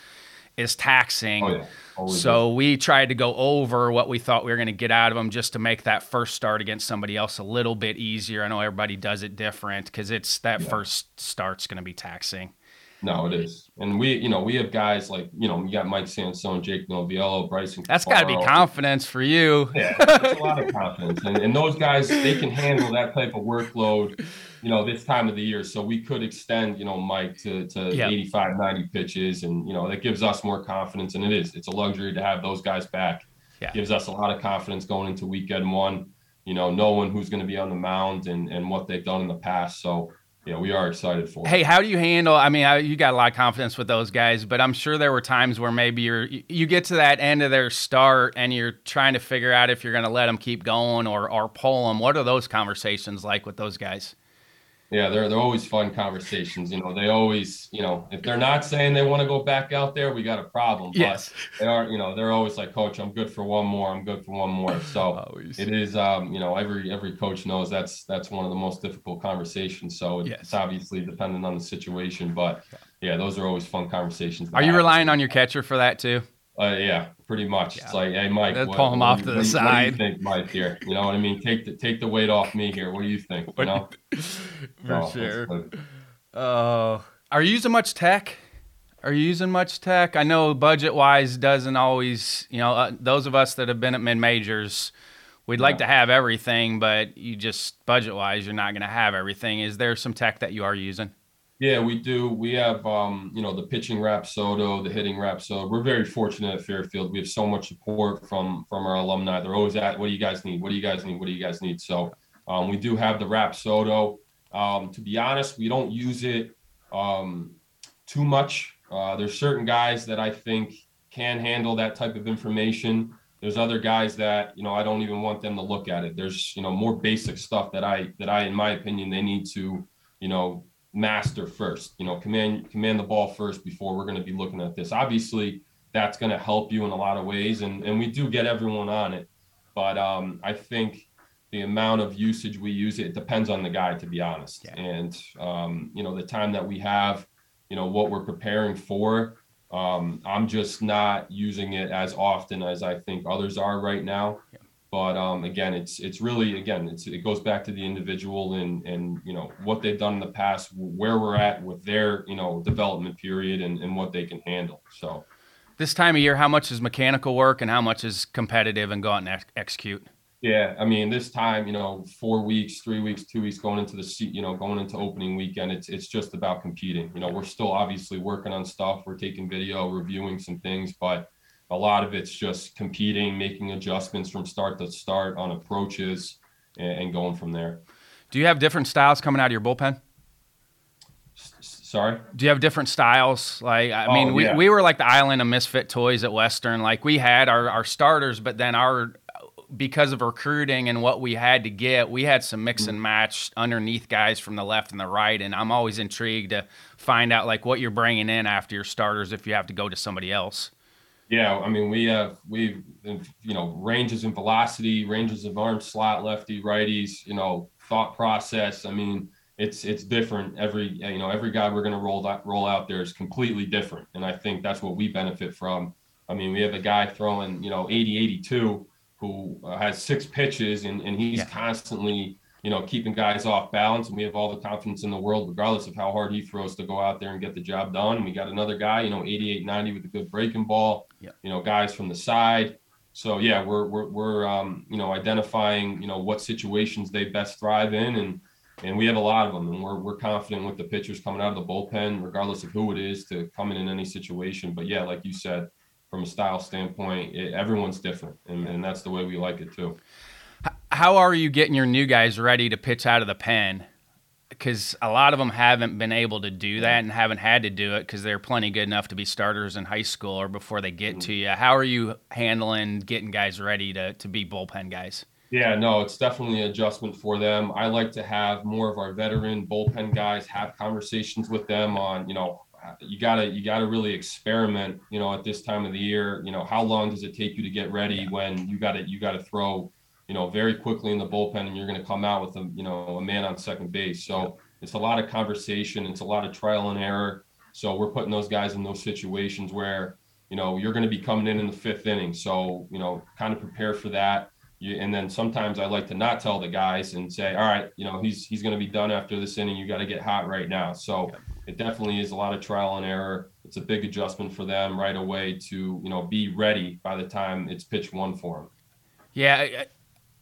is 0.56 0.76
taxing 0.76 1.44
oh, 1.44 1.56
yeah. 1.56 1.66
So 2.08 2.50
is. 2.50 2.56
we 2.56 2.76
tried 2.76 3.08
to 3.08 3.14
go 3.14 3.34
over 3.34 3.90
what 3.90 4.08
we 4.08 4.18
thought 4.18 4.44
we 4.44 4.50
were 4.50 4.56
going 4.56 4.66
to 4.66 4.72
get 4.72 4.90
out 4.90 5.12
of 5.12 5.16
them 5.16 5.30
just 5.30 5.54
to 5.54 5.58
make 5.58 5.84
that 5.84 6.02
first 6.02 6.34
start 6.34 6.60
against 6.60 6.86
somebody 6.86 7.16
else 7.16 7.38
a 7.38 7.44
little 7.44 7.74
bit 7.74 7.96
easier 7.96 8.44
i 8.44 8.48
know 8.48 8.60
everybody 8.60 8.96
does 8.96 9.22
it 9.22 9.36
different 9.36 9.86
because 9.86 10.10
it's 10.10 10.38
that 10.38 10.60
yeah. 10.60 10.68
first 10.68 11.20
start's 11.20 11.66
going 11.66 11.76
to 11.76 11.82
be 11.82 11.94
taxing 11.94 12.52
no, 13.02 13.26
it 13.26 13.34
is. 13.34 13.70
And 13.78 13.98
we, 13.98 14.14
you 14.14 14.28
know, 14.28 14.42
we 14.42 14.56
have 14.56 14.72
guys 14.72 15.10
like, 15.10 15.30
you 15.36 15.48
know, 15.48 15.62
you 15.62 15.70
got 15.70 15.86
Mike 15.86 16.06
Sansone, 16.06 16.62
Jake 16.62 16.88
Noviello, 16.88 17.48
Bryson. 17.48 17.84
That's 17.86 18.04
got 18.04 18.20
to 18.20 18.26
be 18.26 18.42
confidence 18.44 19.06
for 19.06 19.22
you. 19.22 19.70
Yeah, 19.74 19.94
a 19.98 20.42
lot 20.42 20.62
of 20.62 20.72
confidence. 20.72 21.20
And, 21.24 21.38
and 21.38 21.54
those 21.54 21.76
guys, 21.76 22.08
they 22.08 22.38
can 22.38 22.50
handle 22.50 22.90
that 22.92 23.12
type 23.12 23.34
of 23.34 23.42
workload, 23.42 24.26
you 24.66 24.72
know, 24.72 24.84
this 24.84 25.04
time 25.04 25.28
of 25.28 25.36
the 25.36 25.42
year. 25.42 25.62
So 25.62 25.80
we 25.80 26.02
could 26.02 26.24
extend, 26.24 26.76
you 26.76 26.84
know, 26.84 26.96
Mike 26.96 27.38
to, 27.42 27.68
to 27.68 27.94
yep. 27.94 28.10
85, 28.10 28.56
90 28.58 28.88
pitches. 28.88 29.44
And, 29.44 29.64
you 29.64 29.72
know, 29.72 29.88
that 29.88 30.02
gives 30.02 30.24
us 30.24 30.42
more 30.42 30.64
confidence. 30.64 31.14
And 31.14 31.22
it 31.22 31.32
is, 31.32 31.54
it's 31.54 31.68
a 31.68 31.70
luxury 31.70 32.12
to 32.12 32.20
have 32.20 32.42
those 32.42 32.62
guys 32.62 32.84
back. 32.84 33.22
Yeah. 33.62 33.70
Gives 33.70 33.92
us 33.92 34.08
a 34.08 34.10
lot 34.10 34.34
of 34.34 34.42
confidence 34.42 34.84
going 34.84 35.08
into 35.08 35.24
weekend 35.24 35.70
one, 35.70 36.06
you 36.46 36.52
know, 36.52 36.72
knowing 36.72 37.12
who's 37.12 37.28
going 37.28 37.42
to 37.42 37.46
be 37.46 37.56
on 37.56 37.68
the 37.68 37.76
mound 37.76 38.26
and, 38.26 38.48
and 38.48 38.68
what 38.68 38.88
they've 38.88 39.04
done 39.04 39.20
in 39.20 39.28
the 39.28 39.36
past. 39.36 39.80
So, 39.80 40.12
yeah, 40.44 40.58
we 40.58 40.72
are 40.72 40.88
excited 40.88 41.30
for. 41.30 41.46
Hey, 41.46 41.62
how 41.62 41.80
do 41.80 41.86
you 41.86 41.98
handle? 41.98 42.34
I 42.34 42.48
mean, 42.48 42.64
I, 42.64 42.78
you 42.78 42.96
got 42.96 43.14
a 43.14 43.16
lot 43.16 43.30
of 43.30 43.36
confidence 43.36 43.78
with 43.78 43.86
those 43.86 44.10
guys, 44.10 44.44
but 44.44 44.60
I'm 44.60 44.72
sure 44.72 44.98
there 44.98 45.12
were 45.12 45.20
times 45.20 45.60
where 45.60 45.70
maybe 45.70 46.02
you're 46.02 46.24
you 46.24 46.66
get 46.66 46.86
to 46.86 46.96
that 46.96 47.20
end 47.20 47.44
of 47.44 47.52
their 47.52 47.70
start 47.70 48.34
and 48.36 48.52
you're 48.52 48.72
trying 48.72 49.14
to 49.14 49.20
figure 49.20 49.52
out 49.52 49.70
if 49.70 49.84
you're 49.84 49.92
going 49.92 50.04
to 50.04 50.10
let 50.10 50.26
them 50.26 50.38
keep 50.38 50.64
going 50.64 51.06
or 51.06 51.30
or 51.30 51.48
pull 51.48 51.86
them. 51.86 52.00
What 52.00 52.16
are 52.16 52.24
those 52.24 52.48
conversations 52.48 53.24
like 53.24 53.46
with 53.46 53.56
those 53.56 53.76
guys? 53.76 54.16
Yeah, 54.90 55.08
they're 55.08 55.28
they're 55.28 55.38
always 55.38 55.66
fun 55.66 55.92
conversations. 55.92 56.70
You 56.70 56.80
know, 56.80 56.94
they 56.94 57.08
always, 57.08 57.68
you 57.72 57.82
know, 57.82 58.06
if 58.12 58.22
they're 58.22 58.36
not 58.36 58.64
saying 58.64 58.94
they 58.94 59.04
want 59.04 59.20
to 59.20 59.26
go 59.26 59.42
back 59.42 59.72
out 59.72 59.94
there, 59.96 60.14
we 60.14 60.22
got 60.22 60.38
a 60.38 60.44
problem. 60.44 60.92
But 60.92 61.00
yes. 61.00 61.32
they 61.58 61.66
are, 61.66 61.88
you 61.88 61.98
know, 61.98 62.14
they're 62.14 62.30
always 62.30 62.56
like, 62.56 62.72
Coach, 62.72 63.00
I'm 63.00 63.12
good 63.12 63.28
for 63.28 63.42
one 63.42 63.66
more. 63.66 63.90
I'm 63.90 64.04
good 64.04 64.24
for 64.24 64.32
one 64.32 64.50
more. 64.50 64.80
So 64.80 65.00
always. 65.28 65.58
it 65.58 65.72
is, 65.72 65.96
um, 65.96 66.32
you 66.32 66.38
know, 66.38 66.56
every 66.56 66.92
every 66.92 67.16
coach 67.16 67.46
knows 67.46 67.68
that's 67.68 68.04
that's 68.04 68.30
one 68.30 68.44
of 68.44 68.50
the 68.50 68.56
most 68.56 68.80
difficult 68.80 69.20
conversations. 69.20 69.98
So 69.98 70.20
it's 70.20 70.28
yes. 70.28 70.54
obviously 70.54 71.00
dependent 71.00 71.44
on 71.44 71.58
the 71.58 71.64
situation, 71.64 72.32
but 72.32 72.62
yeah, 73.00 73.16
those 73.16 73.38
are 73.38 73.46
always 73.46 73.66
fun 73.66 73.90
conversations. 73.90 74.50
Are 74.52 74.62
you 74.62 74.74
relying 74.74 75.08
on 75.08 75.18
your 75.18 75.28
catcher 75.28 75.62
for 75.62 75.76
that 75.76 75.98
too? 75.98 76.22
Uh, 76.58 76.76
yeah, 76.78 77.08
pretty 77.26 77.46
much. 77.46 77.76
Yeah. 77.76 77.84
It's 77.84 77.94
like, 77.94 78.12
hey, 78.12 78.28
Mike, 78.28 78.56
what, 78.56 78.76
pull 78.76 78.92
him 78.92 79.00
what, 79.00 79.06
off 79.06 79.22
to 79.22 79.28
what, 79.28 79.36
the 79.36 79.44
side. 79.44 79.64
What 79.64 79.98
do 79.98 80.04
you 80.04 80.10
think, 80.10 80.22
Mike? 80.22 80.50
Here, 80.50 80.78
you 80.82 80.94
know 80.94 81.02
what 81.02 81.14
I 81.14 81.18
mean? 81.18 81.40
Take 81.40 81.64
the 81.64 81.76
take 81.76 82.00
the 82.00 82.08
weight 82.08 82.30
off 82.30 82.54
me 82.54 82.72
here. 82.72 82.90
What 82.90 83.02
do 83.02 83.08
you 83.08 83.18
think? 83.18 83.50
You 83.58 83.64
know, 83.66 83.88
for 84.86 85.10
sure. 85.12 85.68
Uh, 86.32 87.00
are 87.30 87.42
you 87.42 87.52
using 87.52 87.72
much 87.72 87.94
tech? 87.94 88.36
Are 89.02 89.12
you 89.12 89.22
using 89.22 89.50
much 89.50 89.80
tech? 89.80 90.16
I 90.16 90.22
know 90.22 90.54
budget 90.54 90.94
wise 90.94 91.36
doesn't 91.36 91.76
always. 91.76 92.46
You 92.50 92.58
know, 92.58 92.72
uh, 92.72 92.92
those 92.98 93.26
of 93.26 93.34
us 93.34 93.54
that 93.54 93.68
have 93.68 93.80
been 93.80 93.94
at 93.94 94.00
mid 94.00 94.16
majors, 94.16 94.92
we'd 95.46 95.60
yeah. 95.60 95.64
like 95.64 95.78
to 95.78 95.86
have 95.86 96.08
everything, 96.08 96.78
but 96.78 97.18
you 97.18 97.36
just 97.36 97.84
budget 97.84 98.14
wise, 98.14 98.46
you're 98.46 98.54
not 98.54 98.72
going 98.72 98.82
to 98.82 98.88
have 98.88 99.14
everything. 99.14 99.60
Is 99.60 99.76
there 99.76 99.94
some 99.94 100.14
tech 100.14 100.38
that 100.38 100.52
you 100.52 100.64
are 100.64 100.74
using? 100.74 101.10
Yeah, 101.58 101.80
we 101.80 101.98
do. 101.98 102.28
We 102.28 102.52
have, 102.54 102.84
um, 102.84 103.32
you 103.34 103.40
know, 103.40 103.54
the 103.54 103.62
pitching 103.62 103.98
rap 103.98 104.24
Rapsodo, 104.24 104.84
the 104.84 104.90
hitting 104.90 105.18
rap 105.18 105.38
Rapsodo. 105.38 105.70
We're 105.70 105.82
very 105.82 106.04
fortunate 106.04 106.54
at 106.54 106.60
Fairfield. 106.60 107.12
We 107.12 107.18
have 107.18 107.28
so 107.28 107.46
much 107.46 107.68
support 107.68 108.28
from 108.28 108.66
from 108.68 108.86
our 108.86 108.96
alumni. 108.96 109.40
They're 109.40 109.54
always 109.54 109.74
at, 109.74 109.98
"What 109.98 110.08
do 110.08 110.12
you 110.12 110.18
guys 110.18 110.44
need? 110.44 110.60
What 110.60 110.68
do 110.68 110.74
you 110.74 110.82
guys 110.82 111.06
need? 111.06 111.18
What 111.18 111.26
do 111.26 111.32
you 111.32 111.42
guys 111.42 111.62
need?" 111.62 111.80
So 111.80 112.12
um, 112.46 112.68
we 112.68 112.76
do 112.76 112.94
have 112.94 113.18
the 113.18 113.24
Rapsodo. 113.24 114.18
Um, 114.52 114.92
to 114.92 115.00
be 115.00 115.16
honest, 115.16 115.58
we 115.58 115.68
don't 115.68 115.90
use 115.90 116.24
it 116.24 116.50
um, 116.92 117.52
too 118.06 118.24
much. 118.24 118.74
Uh, 118.90 119.16
there's 119.16 119.38
certain 119.38 119.64
guys 119.64 120.04
that 120.06 120.20
I 120.20 120.30
think 120.30 120.74
can 121.10 121.38
handle 121.38 121.74
that 121.76 121.94
type 121.94 122.16
of 122.16 122.26
information. 122.26 123.14
There's 123.40 123.56
other 123.56 123.78
guys 123.78 124.14
that 124.16 124.52
you 124.58 124.62
know 124.62 124.74
I 124.74 124.82
don't 124.82 125.00
even 125.00 125.22
want 125.22 125.40
them 125.40 125.56
to 125.56 125.62
look 125.62 125.88
at 125.88 126.04
it. 126.04 126.16
There's 126.16 126.54
you 126.54 126.62
know 126.62 126.70
more 126.70 126.96
basic 126.96 127.38
stuff 127.38 127.72
that 127.72 127.82
I 127.82 128.12
that 128.18 128.28
I, 128.28 128.42
in 128.42 128.52
my 128.52 128.72
opinion, 128.72 129.08
they 129.08 129.22
need 129.22 129.46
to 129.54 129.88
you 130.20 130.28
know 130.28 130.66
master 130.96 131.46
first. 131.46 131.94
You 131.98 132.06
know, 132.06 132.16
command 132.16 132.70
command 132.70 132.98
the 132.98 133.04
ball 133.04 133.28
first 133.34 133.64
before 133.64 133.96
we're 133.96 134.06
going 134.06 134.16
to 134.16 134.24
be 134.24 134.32
looking 134.32 134.60
at 134.60 134.74
this. 134.74 134.90
Obviously, 134.90 135.60
that's 135.92 136.18
going 136.18 136.30
to 136.30 136.38
help 136.38 136.72
you 136.72 136.84
in 136.84 136.90
a 136.90 136.96
lot 136.96 137.16
of 137.16 137.24
ways, 137.24 137.62
and 137.62 137.84
and 137.84 137.98
we 137.98 138.06
do 138.06 138.28
get 138.28 138.46
everyone 138.46 138.88
on 138.88 139.12
it. 139.12 139.28
But 139.74 139.98
um, 139.98 140.40
I 140.42 140.54
think 140.54 141.06
the 141.52 141.60
amount 141.60 142.00
of 142.00 142.14
usage 142.14 142.58
we 142.58 142.72
use 142.72 142.98
it, 142.98 143.06
it 143.06 143.14
depends 143.14 143.50
on 143.50 143.62
the 143.62 143.70
guy, 143.70 143.94
to 143.94 144.06
be 144.06 144.20
honest. 144.20 144.64
Yeah. 144.64 144.80
And 144.80 145.16
um, 145.38 145.90
you 145.94 146.02
know, 146.02 146.16
the 146.16 146.22
time 146.22 146.50
that 146.52 146.66
we 146.66 146.78
have, 146.80 147.26
you 147.68 147.76
know, 147.76 147.86
what 147.86 148.10
we're 148.10 148.24
preparing 148.24 148.74
for. 148.74 149.36
Um, 149.72 150.22
I'm 150.24 150.46
just 150.46 150.80
not 150.80 151.30
using 151.30 151.72
it 151.72 151.90
as 151.90 152.14
often 152.14 152.62
as 152.62 152.84
I 152.84 153.00
think 153.00 153.26
others 153.28 153.58
are 153.58 153.80
right 153.80 154.04
now. 154.04 154.38
Yeah 154.52 154.60
but 154.90 155.16
um, 155.16 155.44
again, 155.44 155.74
it's 155.74 156.00
it's 156.00 156.20
really 156.20 156.58
again 156.58 156.88
it's 156.88 157.06
it 157.06 157.18
goes 157.18 157.40
back 157.40 157.64
to 157.64 157.72
the 157.72 157.84
individual 157.84 158.54
and 158.54 158.86
and 158.86 159.20
you 159.24 159.32
know 159.32 159.52
what 159.64 159.82
they've 159.82 159.98
done 159.98 160.14
in 160.14 160.20
the 160.20 160.28
past, 160.28 160.70
where 160.74 161.18
we're 161.18 161.36
at 161.36 161.62
with 161.62 161.84
their 161.84 162.24
you 162.26 162.36
know 162.36 162.62
development 162.64 163.16
period 163.18 163.60
and, 163.62 163.78
and 163.82 163.96
what 163.96 164.12
they 164.12 164.24
can 164.24 164.40
handle. 164.40 164.82
So 164.98 165.24
this 165.76 165.92
time 165.92 166.16
of 166.16 166.22
year, 166.22 166.36
how 166.36 166.48
much 166.48 166.70
is 166.70 166.80
mechanical 166.80 167.34
work 167.34 167.60
and 167.60 167.70
how 167.70 167.80
much 167.80 168.04
is 168.04 168.24
competitive 168.24 168.90
and 168.90 169.02
go 169.02 169.12
out 169.12 169.18
and 169.18 169.28
ex- 169.28 169.44
execute? 169.56 170.06
Yeah, 170.40 170.76
I 170.78 170.84
mean 170.84 171.10
this 171.10 171.30
time, 171.30 171.66
you 171.66 171.72
know, 171.72 172.04
four 172.20 172.42
weeks, 172.42 172.80
three 172.80 173.00
weeks, 173.00 173.24
two 173.24 173.42
weeks 173.42 173.58
going 173.58 173.78
into 173.78 173.96
the 173.96 174.04
seat, 174.04 174.34
you 174.34 174.42
know, 174.42 174.54
going 174.54 174.78
into 174.78 174.96
opening 174.96 175.34
weekend, 175.34 175.72
it's 175.72 175.88
it's 175.88 176.06
just 176.06 176.34
about 176.34 176.62
competing. 176.62 177.10
You 177.14 177.20
know, 177.20 177.28
we're 177.28 177.42
still 177.42 177.72
obviously 177.72 178.18
working 178.18 178.52
on 178.52 178.64
stuff. 178.64 179.02
We're 179.04 179.16
taking 179.16 179.48
video, 179.48 179.88
reviewing 179.88 180.38
some 180.38 180.60
things, 180.60 180.94
but 181.00 181.28
a 181.70 181.76
lot 181.76 182.04
of 182.04 182.14
it's 182.14 182.30
just 182.30 182.76
competing, 182.76 183.36
making 183.36 183.72
adjustments 183.72 184.30
from 184.30 184.46
start 184.46 184.78
to 184.78 184.90
start 184.90 185.36
on 185.36 185.50
approaches, 185.50 186.38
and, 186.78 187.00
and 187.00 187.12
going 187.12 187.36
from 187.36 187.52
there. 187.52 187.80
Do 188.30 188.38
you 188.38 188.46
have 188.46 188.58
different 188.58 188.86
styles 188.86 189.20
coming 189.20 189.40
out 189.40 189.46
of 189.46 189.52
your 189.52 189.60
bullpen? 189.60 190.00
sorry. 191.86 192.20
Do 192.34 192.44
you 192.44 192.48
have 192.48 192.60
different 192.60 192.88
styles? 192.88 193.62
Like, 193.62 193.92
I 193.92 194.06
oh, 194.06 194.12
mean, 194.12 194.34
we, 194.34 194.44
yeah. 194.44 194.56
we 194.56 194.68
were 194.68 194.82
like 194.82 194.98
the 194.98 195.06
island 195.06 195.40
of 195.40 195.48
misfit 195.48 195.88
toys 195.88 196.24
at 196.24 196.32
Western. 196.32 196.82
Like, 196.82 197.04
we 197.04 197.18
had 197.18 197.48
our, 197.48 197.70
our 197.70 197.84
starters, 197.84 198.40
but 198.40 198.58
then 198.58 198.74
our 198.74 199.14
because 199.74 200.12
of 200.12 200.22
recruiting 200.22 200.88
and 200.88 201.02
what 201.02 201.20
we 201.20 201.34
had 201.34 201.64
to 201.64 201.70
get, 201.70 202.08
we 202.08 202.22
had 202.22 202.44
some 202.44 202.62
mix 202.62 202.84
mm. 202.84 202.88
and 202.88 203.02
match 203.02 203.50
underneath 203.56 204.08
guys 204.08 204.38
from 204.38 204.54
the 204.54 204.64
left 204.64 204.92
and 204.92 205.00
the 205.00 205.06
right. 205.06 205.42
And 205.42 205.54
I'm 205.54 205.72
always 205.72 205.98
intrigued 205.98 206.50
to 206.50 206.66
find 206.96 207.32
out 207.32 207.46
like 207.46 207.64
what 207.64 207.80
you're 207.80 207.90
bringing 207.90 208.28
in 208.28 208.46
after 208.46 208.76
your 208.76 208.84
starters 208.84 209.32
if 209.32 209.44
you 209.46 209.54
have 209.54 209.66
to 209.66 209.72
go 209.72 209.88
to 209.88 209.96
somebody 209.96 210.32
else. 210.32 210.70
Yeah, 211.28 211.58
I 211.58 211.68
mean, 211.68 211.90
we 211.90 212.04
have 212.04 212.38
we 212.48 212.82
you 213.02 213.54
know 213.54 213.76
ranges 213.80 214.24
in 214.24 214.32
velocity, 214.32 215.04
ranges 215.04 215.44
of 215.44 215.58
arm 215.58 215.80
slot, 215.80 216.22
lefty, 216.22 216.62
righties, 216.62 217.26
you 217.26 217.34
know, 217.34 217.68
thought 217.88 218.14
process. 218.14 218.84
I 218.84 218.92
mean, 218.92 219.28
it's 219.58 219.84
it's 219.84 220.04
different 220.04 220.58
every 220.58 220.88
you 220.88 221.18
know 221.18 221.30
every 221.30 221.50
guy 221.50 221.72
we're 221.72 221.82
going 221.82 221.94
to 221.94 222.00
roll 222.00 222.22
that 222.22 222.46
roll 222.46 222.66
out 222.66 222.86
there 222.86 223.00
is 223.00 223.12
completely 223.12 223.66
different, 223.66 224.06
and 224.14 224.24
I 224.24 224.36
think 224.36 224.62
that's 224.62 224.82
what 224.82 224.96
we 224.96 225.08
benefit 225.08 225.54
from. 225.54 225.94
I 226.28 226.34
mean, 226.34 226.52
we 226.52 226.60
have 226.62 226.74
a 226.74 226.80
guy 226.80 227.06
throwing 227.06 227.62
you 227.62 227.70
know 227.70 227.88
80, 227.90 228.18
82 228.18 228.86
who 229.16 229.58
has 229.78 230.00
six 230.00 230.26
pitches, 230.26 230.84
and 230.84 231.00
and 231.00 231.18
he's 231.18 231.38
yeah. 231.38 231.46
constantly 231.46 232.38
you 232.66 232.70
know, 232.70 232.82
keeping 232.82 233.12
guys 233.12 233.46
off 233.46 233.70
balance. 233.70 234.08
And 234.08 234.16
we 234.16 234.24
have 234.24 234.34
all 234.34 234.52
the 234.52 234.60
confidence 234.60 235.04
in 235.04 235.10
the 235.12 235.16
world, 235.16 235.48
regardless 235.48 235.86
of 235.86 235.94
how 235.94 236.10
hard 236.10 236.32
he 236.32 236.42
throws 236.42 236.74
to 236.74 236.82
go 236.82 236.98
out 236.98 237.20
there 237.20 237.30
and 237.30 237.40
get 237.40 237.54
the 237.54 237.60
job 237.60 237.94
done. 237.94 238.16
And 238.16 238.24
we 238.24 238.32
got 238.32 238.48
another 238.48 238.76
guy, 238.76 239.02
you 239.02 239.10
know, 239.10 239.22
88, 239.22 239.64
90 239.64 239.92
with 239.92 240.04
a 240.04 240.08
good 240.08 240.28
breaking 240.32 240.64
ball, 240.64 241.06
yeah. 241.20 241.30
you 241.44 241.50
know, 241.50 241.62
guys 241.62 241.94
from 241.94 242.08
the 242.08 242.14
side. 242.16 242.78
So 243.12 243.38
yeah, 243.38 243.64
we're, 243.64 243.86
we're, 243.86 244.08
we're, 244.08 244.46
um, 244.48 244.84
you 244.90 244.96
know, 244.96 245.12
identifying, 245.12 246.02
you 246.02 246.08
know, 246.08 246.18
what 246.18 246.40
situations 246.40 247.12
they 247.12 247.26
best 247.26 247.60
thrive 247.60 247.94
in. 247.94 248.16
And, 248.16 248.40
and 248.82 248.98
we 248.98 249.06
have 249.06 249.14
a 249.14 249.20
lot 249.20 249.46
of 249.46 249.54
them 249.54 249.72
and 249.72 249.80
we're, 249.80 250.00
we're 250.00 250.16
confident 250.16 250.66
with 250.66 250.76
the 250.76 250.82
pitchers 250.82 251.20
coming 251.20 251.40
out 251.40 251.56
of 251.56 251.64
the 251.64 251.72
bullpen, 251.72 252.20
regardless 252.20 252.64
of 252.64 252.70
who 252.70 252.90
it 252.90 252.98
is 252.98 253.26
to 253.26 253.48
come 253.54 253.70
in 253.70 253.76
in 253.76 253.88
any 253.88 254.04
situation. 254.04 254.74
But 254.74 254.88
yeah, 254.88 255.04
like 255.04 255.24
you 255.24 255.32
said, 255.32 255.68
from 256.10 256.24
a 256.24 256.26
style 256.26 256.58
standpoint, 256.58 257.32
it, 257.32 257.54
everyone's 257.54 258.00
different 258.00 258.36
and, 258.46 258.66
and 258.66 258.82
that's 258.82 259.02
the 259.02 259.10
way 259.10 259.24
we 259.24 259.36
like 259.36 259.60
it 259.60 259.72
too 259.72 259.96
how 260.96 261.18
are 261.18 261.34
you 261.34 261.50
getting 261.50 261.74
your 261.74 261.84
new 261.84 262.06
guys 262.06 262.40
ready 262.40 262.70
to 262.70 262.76
pitch 262.78 263.04
out 263.04 263.20
of 263.20 263.28
the 263.28 263.34
pen? 263.34 263.84
Because 264.48 264.96
a 265.02 265.10
lot 265.10 265.34
of 265.34 265.38
them 265.38 265.50
haven't 265.50 265.98
been 265.98 266.10
able 266.10 266.40
to 266.40 266.50
do 266.50 266.80
that 266.80 267.00
and 267.00 267.12
haven't 267.12 267.36
had 267.36 267.64
to 267.64 267.70
do 267.70 267.96
it 267.96 268.00
because 268.00 268.22
they're 268.22 268.38
plenty 268.38 268.70
good 268.70 268.84
enough 268.84 269.08
to 269.08 269.14
be 269.14 269.26
starters 269.26 269.76
in 269.76 269.84
high 269.84 270.02
school 270.02 270.40
or 270.40 270.48
before 270.48 270.80
they 270.80 270.90
get 270.90 271.10
mm-hmm. 271.10 271.18
to 271.20 271.32
you. 271.34 271.48
How 271.50 271.76
are 271.76 271.84
you 271.84 272.14
handling 272.30 273.00
getting 273.00 273.30
guys 273.30 273.60
ready 273.60 273.92
to, 273.92 274.14
to 274.14 274.26
be 274.26 274.46
bullpen 274.46 274.90
guys? 274.90 275.26
Yeah, 275.50 275.74
no, 275.74 276.00
it's 276.00 276.16
definitely 276.16 276.62
an 276.62 276.70
adjustment 276.70 277.14
for 277.14 277.38
them. 277.38 277.72
I 277.76 277.88
like 277.88 278.10
to 278.12 278.22
have 278.22 278.64
more 278.64 278.90
of 278.90 278.96
our 278.96 279.12
veteran 279.12 279.66
bullpen 279.66 280.14
guys 280.14 280.46
have 280.46 280.78
conversations 280.78 281.50
with 281.50 281.66
them 281.66 281.98
on, 281.98 282.26
you 282.26 282.34
know, 282.34 282.62
you 283.00 283.18
gotta 283.18 283.46
you 283.46 283.64
gotta 283.64 283.86
really 283.86 284.14
experiment, 284.14 285.00
you 285.10 285.18
know, 285.18 285.34
at 285.34 285.44
this 285.44 285.62
time 285.62 285.84
of 285.84 285.92
the 285.92 285.98
year. 285.98 286.40
You 286.44 286.52
know, 286.52 286.64
how 286.64 286.82
long 286.82 287.10
does 287.10 287.22
it 287.22 287.34
take 287.34 287.56
you 287.56 287.62
to 287.62 287.70
get 287.70 287.92
ready 287.92 288.26
when 288.28 288.68
you 288.68 288.78
gotta 288.78 289.02
you 289.02 289.20
gotta 289.20 289.42
throw, 289.42 289.92
you 290.28 290.34
know, 290.34 290.48
very 290.50 290.74
quickly 290.74 291.12
in 291.12 291.18
the 291.18 291.26
bullpen 291.26 291.66
and 291.66 291.76
you're 291.76 291.86
gonna 291.86 292.04
come 292.04 292.24
out 292.24 292.46
with 292.46 292.56
a 292.56 292.68
you 292.74 292.82
know 292.82 293.18
a 293.18 293.22
man 293.22 293.44
on 293.44 293.56
second 293.56 293.92
base. 293.92 294.24
So 294.24 294.58
it's 294.82 294.94
a 294.94 294.98
lot 294.98 295.22
of 295.22 295.30
conversation, 295.30 296.06
it's 296.06 296.20
a 296.20 296.24
lot 296.24 296.44
of 296.44 296.52
trial 296.52 296.90
and 296.90 296.98
error. 296.98 297.44
So 297.72 297.94
we're 297.96 298.10
putting 298.10 298.30
those 298.30 298.48
guys 298.48 298.74
in 298.74 298.82
those 298.82 299.02
situations 299.02 299.72
where 299.72 300.16
you 300.50 300.56
know 300.56 300.78
you're 300.78 300.92
going 300.92 301.04
to 301.04 301.08
be 301.08 301.18
coming 301.18 301.46
in 301.46 301.58
in 301.60 301.66
the 301.66 301.72
fifth 301.72 302.06
inning. 302.06 302.32
So 302.32 302.86
you 302.90 302.98
know 302.98 303.22
kind 303.38 303.52
of 303.52 303.60
prepare 303.60 303.94
for 303.94 304.08
that. 304.10 304.50
You, 304.78 304.96
and 304.96 305.14
then 305.14 305.30
sometimes 305.30 305.78
i 305.78 305.86
like 305.86 306.06
to 306.08 306.14
not 306.14 306.38
tell 306.38 306.60
the 306.60 306.68
guys 306.68 307.14
and 307.14 307.32
say 307.32 307.54
all 307.54 307.66
right 307.66 307.90
you 307.96 308.04
know 308.04 308.20
he's 308.20 308.46
he's 308.46 308.62
going 308.62 308.74
to 308.74 308.78
be 308.78 308.90
done 308.90 309.10
after 309.10 309.40
this 309.40 309.56
inning. 309.58 309.76
You 309.76 309.86
got 309.86 309.98
to 309.98 310.06
get 310.06 310.20
hot 310.20 310.48
right 310.48 310.68
now. 310.68 310.92
So 310.92 311.30
it 311.66 311.78
definitely 311.78 312.20
is 312.20 312.32
a 312.32 312.36
lot 312.36 312.52
of 312.52 312.60
trial 312.60 312.96
and 312.96 313.06
error. 313.06 313.50
It's 313.64 313.78
a 313.78 313.80
big 313.80 314.04
adjustment 314.04 314.52
for 314.52 314.64
them 314.64 314.98
right 314.98 315.16
away 315.16 315.58
to 315.70 316.00
you 316.02 316.10
know 316.10 316.22
be 316.22 316.54
ready 316.54 317.00
by 317.02 317.16
the 317.16 317.28
time 317.28 317.68
it's 317.68 317.84
pitch 317.84 318.12
one 318.12 318.36
for 318.36 318.58
them 318.58 318.70
yeah 319.36 319.84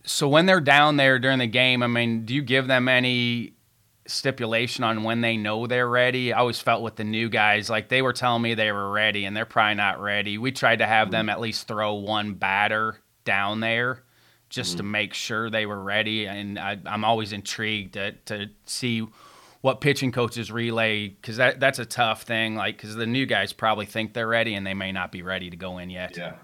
so 0.05 0.29
when 0.29 0.47
they're 0.47 0.61
down 0.61 0.97
there 0.97 1.19
during 1.19 1.39
the 1.39 1.47
game 1.47 1.83
i 1.83 1.87
mean 1.87 2.25
do 2.25 2.35
you 2.35 2.43
give 2.43 2.67
them 2.67 2.89
any 2.89 3.55
stipulation 4.07 4.85
on 4.85 5.03
when 5.03 5.21
they 5.21 5.37
know 5.37 5.67
they're 5.67 5.89
ready. 5.89 6.33
I 6.33 6.39
always 6.41 6.61
felt 6.61 6.83
with 6.83 6.97
the 6.97 7.05
new 7.05 7.29
guys, 7.29 7.71
like 7.71 7.89
they 7.89 8.03
were 8.03 8.13
telling 8.13 8.43
me 8.43 8.55
they 8.55 8.73
were 8.73 8.91
ready 8.91 9.25
and 9.25 9.37
they're 9.37 9.45
probably 9.47 9.77
not 9.77 10.01
ready. 10.01 10.39
We 10.39 10.53
tried 10.53 10.81
to 10.81 10.87
have 10.87 11.11
them 11.11 11.29
at 11.29 11.41
least 11.41 11.67
throw 11.67 11.95
one 11.95 12.35
batter 12.35 12.99
down 13.25 13.61
there 13.61 14.03
just 14.51 14.73
mm-hmm. 14.73 14.77
to 14.79 14.83
make 14.83 15.15
sure 15.15 15.51
they 15.51 15.67
were 15.67 15.83
ready. 15.83 16.27
And 16.27 16.59
I, 16.59 16.79
am 16.87 17.05
always 17.05 17.33
intrigued 17.33 17.95
to, 17.95 18.13
to 18.27 18.49
see 18.67 19.07
what 19.63 19.81
pitching 19.81 20.13
coaches 20.13 20.53
relay 20.53 21.09
because 21.09 21.39
that, 21.39 21.59
that's 21.59 21.79
a 21.79 21.87
tough 21.87 22.23
thing. 22.23 22.55
Like, 22.55 22.77
because 22.77 22.95
the 22.95 23.07
new 23.07 23.25
guys 23.25 23.53
probably 23.53 23.87
think 23.87 24.13
they're 24.13 24.29
ready 24.29 24.55
and 24.55 24.67
they 24.67 24.75
may 24.75 24.93
not 24.93 25.13
be 25.13 25.23
ready 25.23 25.49
to 25.49 25.57
go 25.57 25.79
in 25.79 25.89
yet. 25.89 26.17
Yeah. 26.17 26.35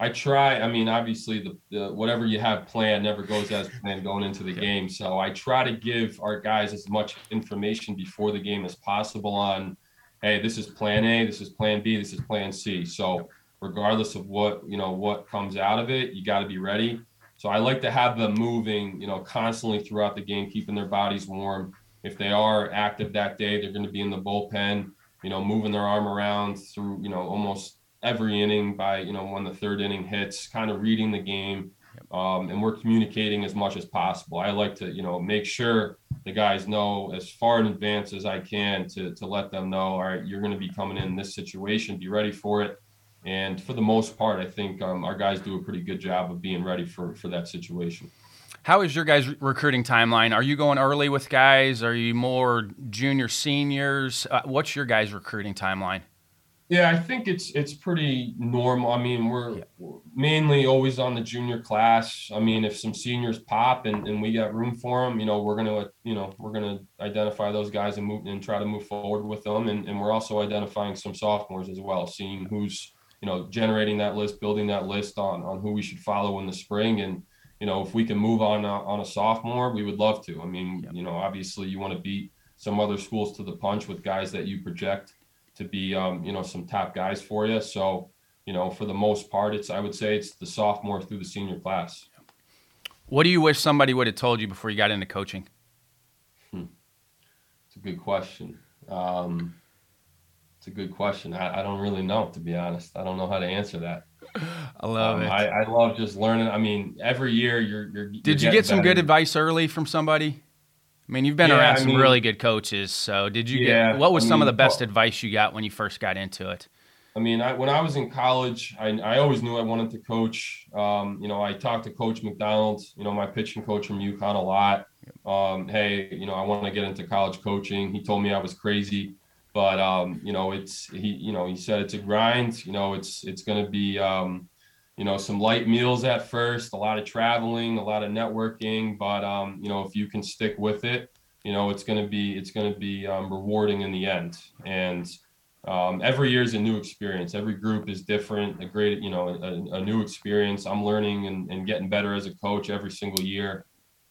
I 0.00 0.10
try. 0.10 0.60
I 0.60 0.68
mean, 0.68 0.88
obviously, 0.88 1.40
the, 1.40 1.58
the, 1.70 1.92
whatever 1.92 2.24
you 2.24 2.38
have 2.38 2.66
planned 2.66 3.02
never 3.04 3.22
goes 3.22 3.50
as 3.50 3.68
planned 3.80 4.04
going 4.04 4.22
into 4.22 4.44
the 4.44 4.52
game. 4.52 4.88
So 4.88 5.18
I 5.18 5.30
try 5.30 5.64
to 5.64 5.72
give 5.72 6.20
our 6.20 6.40
guys 6.40 6.72
as 6.72 6.88
much 6.88 7.16
information 7.30 7.96
before 7.96 8.30
the 8.30 8.38
game 8.38 8.64
as 8.64 8.76
possible 8.76 9.34
on, 9.34 9.76
hey, 10.22 10.40
this 10.40 10.56
is 10.56 10.66
Plan 10.66 11.04
A, 11.04 11.26
this 11.26 11.40
is 11.40 11.48
Plan 11.50 11.82
B, 11.82 11.96
this 11.96 12.12
is 12.12 12.20
Plan 12.20 12.52
C. 12.52 12.84
So 12.84 13.28
regardless 13.60 14.14
of 14.14 14.26
what 14.26 14.62
you 14.68 14.76
know 14.76 14.92
what 14.92 15.28
comes 15.28 15.56
out 15.56 15.78
of 15.78 15.90
it, 15.90 16.12
you 16.12 16.24
got 16.24 16.40
to 16.40 16.46
be 16.46 16.58
ready. 16.58 17.00
So 17.36 17.48
I 17.48 17.58
like 17.58 17.80
to 17.82 17.90
have 17.90 18.18
them 18.18 18.34
moving, 18.34 19.00
you 19.00 19.06
know, 19.06 19.20
constantly 19.20 19.80
throughout 19.80 20.16
the 20.16 20.22
game, 20.22 20.50
keeping 20.50 20.74
their 20.74 20.86
bodies 20.86 21.26
warm. 21.26 21.72
If 22.02 22.18
they 22.18 22.30
are 22.30 22.72
active 22.72 23.12
that 23.12 23.38
day, 23.38 23.60
they're 23.60 23.72
going 23.72 23.86
to 23.86 23.92
be 23.92 24.00
in 24.00 24.10
the 24.10 24.18
bullpen, 24.18 24.90
you 25.22 25.30
know, 25.30 25.44
moving 25.44 25.72
their 25.72 25.82
arm 25.82 26.06
around 26.06 26.56
through, 26.56 27.00
you 27.02 27.08
know, 27.08 27.20
almost 27.20 27.77
every 28.02 28.40
inning 28.42 28.76
by 28.76 29.00
you 29.00 29.12
know 29.12 29.24
when 29.26 29.44
the 29.44 29.54
third 29.54 29.80
inning 29.80 30.04
hits, 30.04 30.46
kind 30.46 30.70
of 30.70 30.80
reading 30.80 31.10
the 31.10 31.18
game, 31.18 31.70
um, 32.10 32.48
and 32.50 32.62
we're 32.62 32.76
communicating 32.76 33.44
as 33.44 33.54
much 33.54 33.76
as 33.76 33.84
possible. 33.84 34.38
I 34.38 34.50
like 34.50 34.74
to 34.76 34.88
you 34.88 35.02
know 35.02 35.18
make 35.18 35.44
sure 35.44 35.98
the 36.24 36.32
guys 36.32 36.68
know 36.68 37.12
as 37.14 37.30
far 37.30 37.60
in 37.60 37.66
advance 37.66 38.12
as 38.12 38.24
I 38.24 38.40
can 38.40 38.88
to 38.88 39.14
to 39.14 39.26
let 39.26 39.50
them 39.50 39.70
know, 39.70 39.78
all 39.78 40.02
right, 40.04 40.24
you're 40.24 40.40
going 40.40 40.52
to 40.52 40.58
be 40.58 40.70
coming 40.70 40.96
in 40.96 41.16
this 41.16 41.34
situation, 41.34 41.96
be 41.98 42.08
ready 42.08 42.32
for 42.32 42.62
it. 42.62 42.78
And 43.24 43.60
for 43.60 43.72
the 43.72 43.82
most 43.82 44.16
part, 44.16 44.40
I 44.40 44.48
think 44.48 44.80
um, 44.80 45.04
our 45.04 45.16
guys 45.16 45.40
do 45.40 45.56
a 45.56 45.62
pretty 45.62 45.82
good 45.82 46.00
job 46.00 46.30
of 46.30 46.40
being 46.40 46.62
ready 46.64 46.86
for 46.86 47.14
for 47.14 47.28
that 47.28 47.48
situation. 47.48 48.10
How 48.62 48.82
is 48.82 48.94
your 48.94 49.04
guys' 49.04 49.28
recruiting 49.40 49.82
timeline? 49.82 50.34
Are 50.34 50.42
you 50.42 50.56
going 50.56 50.78
early 50.78 51.08
with 51.08 51.28
guys? 51.28 51.82
Are 51.82 51.94
you 51.94 52.14
more 52.14 52.68
junior 52.90 53.28
seniors? 53.28 54.26
Uh, 54.30 54.42
what's 54.44 54.76
your 54.76 54.84
guys' 54.84 55.12
recruiting 55.12 55.54
timeline? 55.54 56.02
Yeah, 56.68 56.90
I 56.90 56.98
think 56.98 57.28
it's 57.28 57.50
it's 57.52 57.72
pretty 57.72 58.34
normal. 58.38 58.92
I 58.92 59.02
mean, 59.02 59.30
we're, 59.30 59.58
yeah. 59.58 59.64
mainly 60.14 60.66
always 60.66 60.98
on 60.98 61.14
the 61.14 61.22
junior 61.22 61.60
class. 61.60 62.30
I 62.34 62.40
mean, 62.40 62.62
if 62.62 62.76
some 62.76 62.92
seniors 62.92 63.38
pop 63.38 63.86
and, 63.86 64.06
and 64.06 64.20
we 64.20 64.34
got 64.34 64.54
room 64.54 64.74
for 64.74 65.08
them, 65.08 65.18
you 65.18 65.24
know, 65.24 65.42
we're 65.42 65.56
gonna 65.56 65.86
you 66.04 66.14
know 66.14 66.34
we're 66.36 66.52
gonna 66.52 66.80
identify 67.00 67.50
those 67.50 67.70
guys 67.70 67.96
and 67.96 68.06
move 68.06 68.26
and 68.26 68.42
try 68.42 68.58
to 68.58 68.66
move 68.66 68.86
forward 68.86 69.24
with 69.24 69.44
them. 69.44 69.68
And, 69.68 69.88
and 69.88 69.98
we're 69.98 70.12
also 70.12 70.40
identifying 70.40 70.94
some 70.94 71.14
sophomores 71.14 71.70
as 71.70 71.80
well, 71.80 72.06
seeing 72.06 72.44
who's 72.44 72.92
you 73.22 73.26
know 73.26 73.48
generating 73.48 73.96
that 73.98 74.14
list, 74.14 74.38
building 74.38 74.66
that 74.66 74.86
list 74.86 75.18
on 75.18 75.42
on 75.42 75.60
who 75.60 75.72
we 75.72 75.80
should 75.80 76.00
follow 76.00 76.38
in 76.38 76.46
the 76.46 76.52
spring. 76.52 77.00
And 77.00 77.22
you 77.60 77.66
know, 77.66 77.80
if 77.80 77.94
we 77.94 78.04
can 78.04 78.18
move 78.18 78.42
on 78.42 78.66
uh, 78.66 78.68
on 78.68 79.00
a 79.00 79.06
sophomore, 79.06 79.72
we 79.72 79.84
would 79.84 79.98
love 79.98 80.22
to. 80.26 80.42
I 80.42 80.44
mean, 80.44 80.82
yeah. 80.84 80.90
you 80.92 81.02
know, 81.02 81.12
obviously 81.12 81.66
you 81.66 81.78
want 81.78 81.94
to 81.94 81.98
beat 81.98 82.30
some 82.56 82.78
other 82.78 82.98
schools 82.98 83.38
to 83.38 83.42
the 83.42 83.52
punch 83.52 83.88
with 83.88 84.02
guys 84.02 84.30
that 84.32 84.46
you 84.46 84.60
project 84.62 85.14
to 85.58 85.64
be 85.64 85.94
um, 85.94 86.24
you 86.24 86.32
know 86.32 86.42
some 86.42 86.66
top 86.66 86.94
guys 86.94 87.20
for 87.20 87.46
you. 87.46 87.60
So 87.60 88.10
you 88.46 88.52
know 88.52 88.70
for 88.70 88.86
the 88.86 88.94
most 88.94 89.30
part, 89.30 89.54
it's 89.54 89.68
I 89.68 89.80
would 89.80 89.94
say 89.94 90.16
it's 90.16 90.34
the 90.36 90.46
sophomore 90.46 91.02
through 91.02 91.18
the 91.18 91.24
senior 91.24 91.58
class. 91.60 92.08
What 93.06 93.24
do 93.24 93.30
you 93.30 93.40
wish 93.40 93.58
somebody 93.58 93.92
would 93.94 94.06
have 94.06 94.16
told 94.16 94.40
you 94.40 94.48
before 94.48 94.70
you 94.70 94.76
got 94.76 94.90
into 94.90 95.06
coaching? 95.06 95.48
Hmm. 96.52 96.64
It's 97.66 97.76
a 97.76 97.78
good 97.78 97.98
question. 97.98 98.58
Um, 98.88 99.54
it's 100.58 100.66
a 100.66 100.70
good 100.70 100.94
question. 100.94 101.32
I, 101.34 101.60
I, 101.60 101.62
don't 101.62 101.78
really 101.78 102.02
know, 102.02 102.30
to 102.34 102.40
be 102.40 102.54
honest. 102.54 102.96
I 102.98 103.04
don't 103.04 103.16
know 103.16 103.26
how 103.26 103.38
to 103.38 103.46
answer 103.46 103.78
that. 103.78 104.04
I 104.80 104.86
love 104.86 105.18
um, 105.18 105.22
it. 105.22 105.28
I, 105.28 105.46
I, 105.46 105.68
love 105.68 105.96
just 105.96 106.16
learning. 106.16 106.48
I 106.48 106.58
mean, 106.58 106.98
every 107.02 107.32
year 107.32 107.60
you're. 107.60 107.88
you're 107.88 108.10
Did 108.10 108.42
you're 108.42 108.52
you 108.52 108.58
get 108.58 108.66
some 108.66 108.78
better. 108.78 108.90
good 108.90 108.98
advice 108.98 109.36
early 109.36 109.68
from 109.68 109.86
somebody? 109.86 110.42
I 111.08 111.12
mean, 111.12 111.24
you've 111.24 111.36
been 111.36 111.50
yeah, 111.50 111.58
around 111.58 111.76
I 111.76 111.78
some 111.78 111.92
mean, 111.92 111.96
really 111.96 112.20
good 112.20 112.38
coaches. 112.38 112.92
So, 112.92 113.28
did 113.28 113.48
you 113.48 113.58
yeah, 113.58 113.92
get 113.92 113.96
what 113.96 114.12
was 114.12 114.24
I 114.24 114.28
some 114.28 114.40
mean, 114.40 114.42
of 114.42 114.46
the 114.46 114.52
best 114.52 114.80
well, 114.80 114.88
advice 114.88 115.22
you 115.22 115.32
got 115.32 115.54
when 115.54 115.64
you 115.64 115.70
first 115.70 116.00
got 116.00 116.16
into 116.16 116.50
it? 116.50 116.68
I 117.16 117.20
mean, 117.20 117.40
I, 117.40 117.52
when 117.54 117.68
I 117.68 117.80
was 117.80 117.96
in 117.96 118.10
college, 118.10 118.76
I, 118.78 118.90
I 119.00 119.18
always 119.18 119.42
knew 119.42 119.56
I 119.56 119.62
wanted 119.62 119.90
to 119.90 119.98
coach. 119.98 120.66
Um, 120.72 121.18
you 121.20 121.26
know, 121.26 121.42
I 121.42 121.52
talked 121.52 121.84
to 121.84 121.90
Coach 121.90 122.22
MacDonald, 122.22 122.82
you 122.96 123.02
know, 123.02 123.12
my 123.12 123.26
pitching 123.26 123.64
coach 123.64 123.86
from 123.86 123.98
UConn 123.98 124.36
a 124.36 124.38
lot. 124.38 124.86
Um, 125.26 125.68
hey, 125.68 126.08
you 126.12 126.26
know, 126.26 126.34
I 126.34 126.42
want 126.42 126.64
to 126.66 126.70
get 126.70 126.84
into 126.84 127.06
college 127.06 127.42
coaching. 127.42 127.92
He 127.92 128.04
told 128.04 128.22
me 128.22 128.32
I 128.32 128.38
was 128.38 128.54
crazy, 128.54 129.16
but 129.52 129.80
um, 129.80 130.20
you 130.22 130.32
know, 130.32 130.52
it's 130.52 130.86
he, 130.90 131.08
you 131.08 131.32
know, 131.32 131.46
he 131.46 131.56
said 131.56 131.80
it's 131.82 131.94
a 131.94 131.98
grind. 131.98 132.64
You 132.64 132.72
know, 132.72 132.94
it's 132.94 133.24
it's 133.24 133.42
going 133.42 133.64
to 133.64 133.70
be 133.70 133.98
um, 133.98 134.48
you 134.98 135.04
know 135.04 135.16
some 135.16 135.40
light 135.40 135.68
meals 135.68 136.04
at 136.04 136.28
first 136.28 136.74
a 136.74 136.76
lot 136.76 136.98
of 136.98 137.04
traveling 137.04 137.78
a 137.78 137.82
lot 137.82 138.02
of 138.02 138.10
networking 138.10 138.98
but 138.98 139.24
um, 139.24 139.58
you 139.62 139.68
know 139.68 139.82
if 139.82 139.96
you 139.96 140.06
can 140.06 140.22
stick 140.22 140.54
with 140.58 140.84
it 140.84 141.10
you 141.44 141.52
know 141.52 141.70
it's 141.70 141.82
going 141.82 142.00
to 142.02 142.08
be 142.08 142.36
it's 142.36 142.50
going 142.50 142.72
to 142.72 142.78
be 142.78 143.06
um, 143.06 143.32
rewarding 143.32 143.80
in 143.82 143.92
the 143.92 144.04
end. 144.04 144.36
And 144.66 145.10
um, 145.66 146.00
every 146.02 146.30
year 146.30 146.42
is 146.42 146.54
a 146.54 146.58
new 146.58 146.76
experience. 146.76 147.34
Every 147.34 147.54
group 147.54 147.88
is 147.88 148.02
different. 148.02 148.62
A 148.62 148.66
great 148.66 149.00
you 149.02 149.10
know 149.10 149.28
a, 149.28 149.76
a 149.76 149.80
new 149.80 150.02
experience. 150.02 150.66
I'm 150.66 150.84
learning 150.84 151.26
and, 151.26 151.50
and, 151.50 151.66
getting 151.66 151.88
better 151.88 152.14
as 152.14 152.26
a 152.26 152.34
coach 152.36 152.70
every 152.70 152.90
single 152.90 153.24
year. 153.24 153.64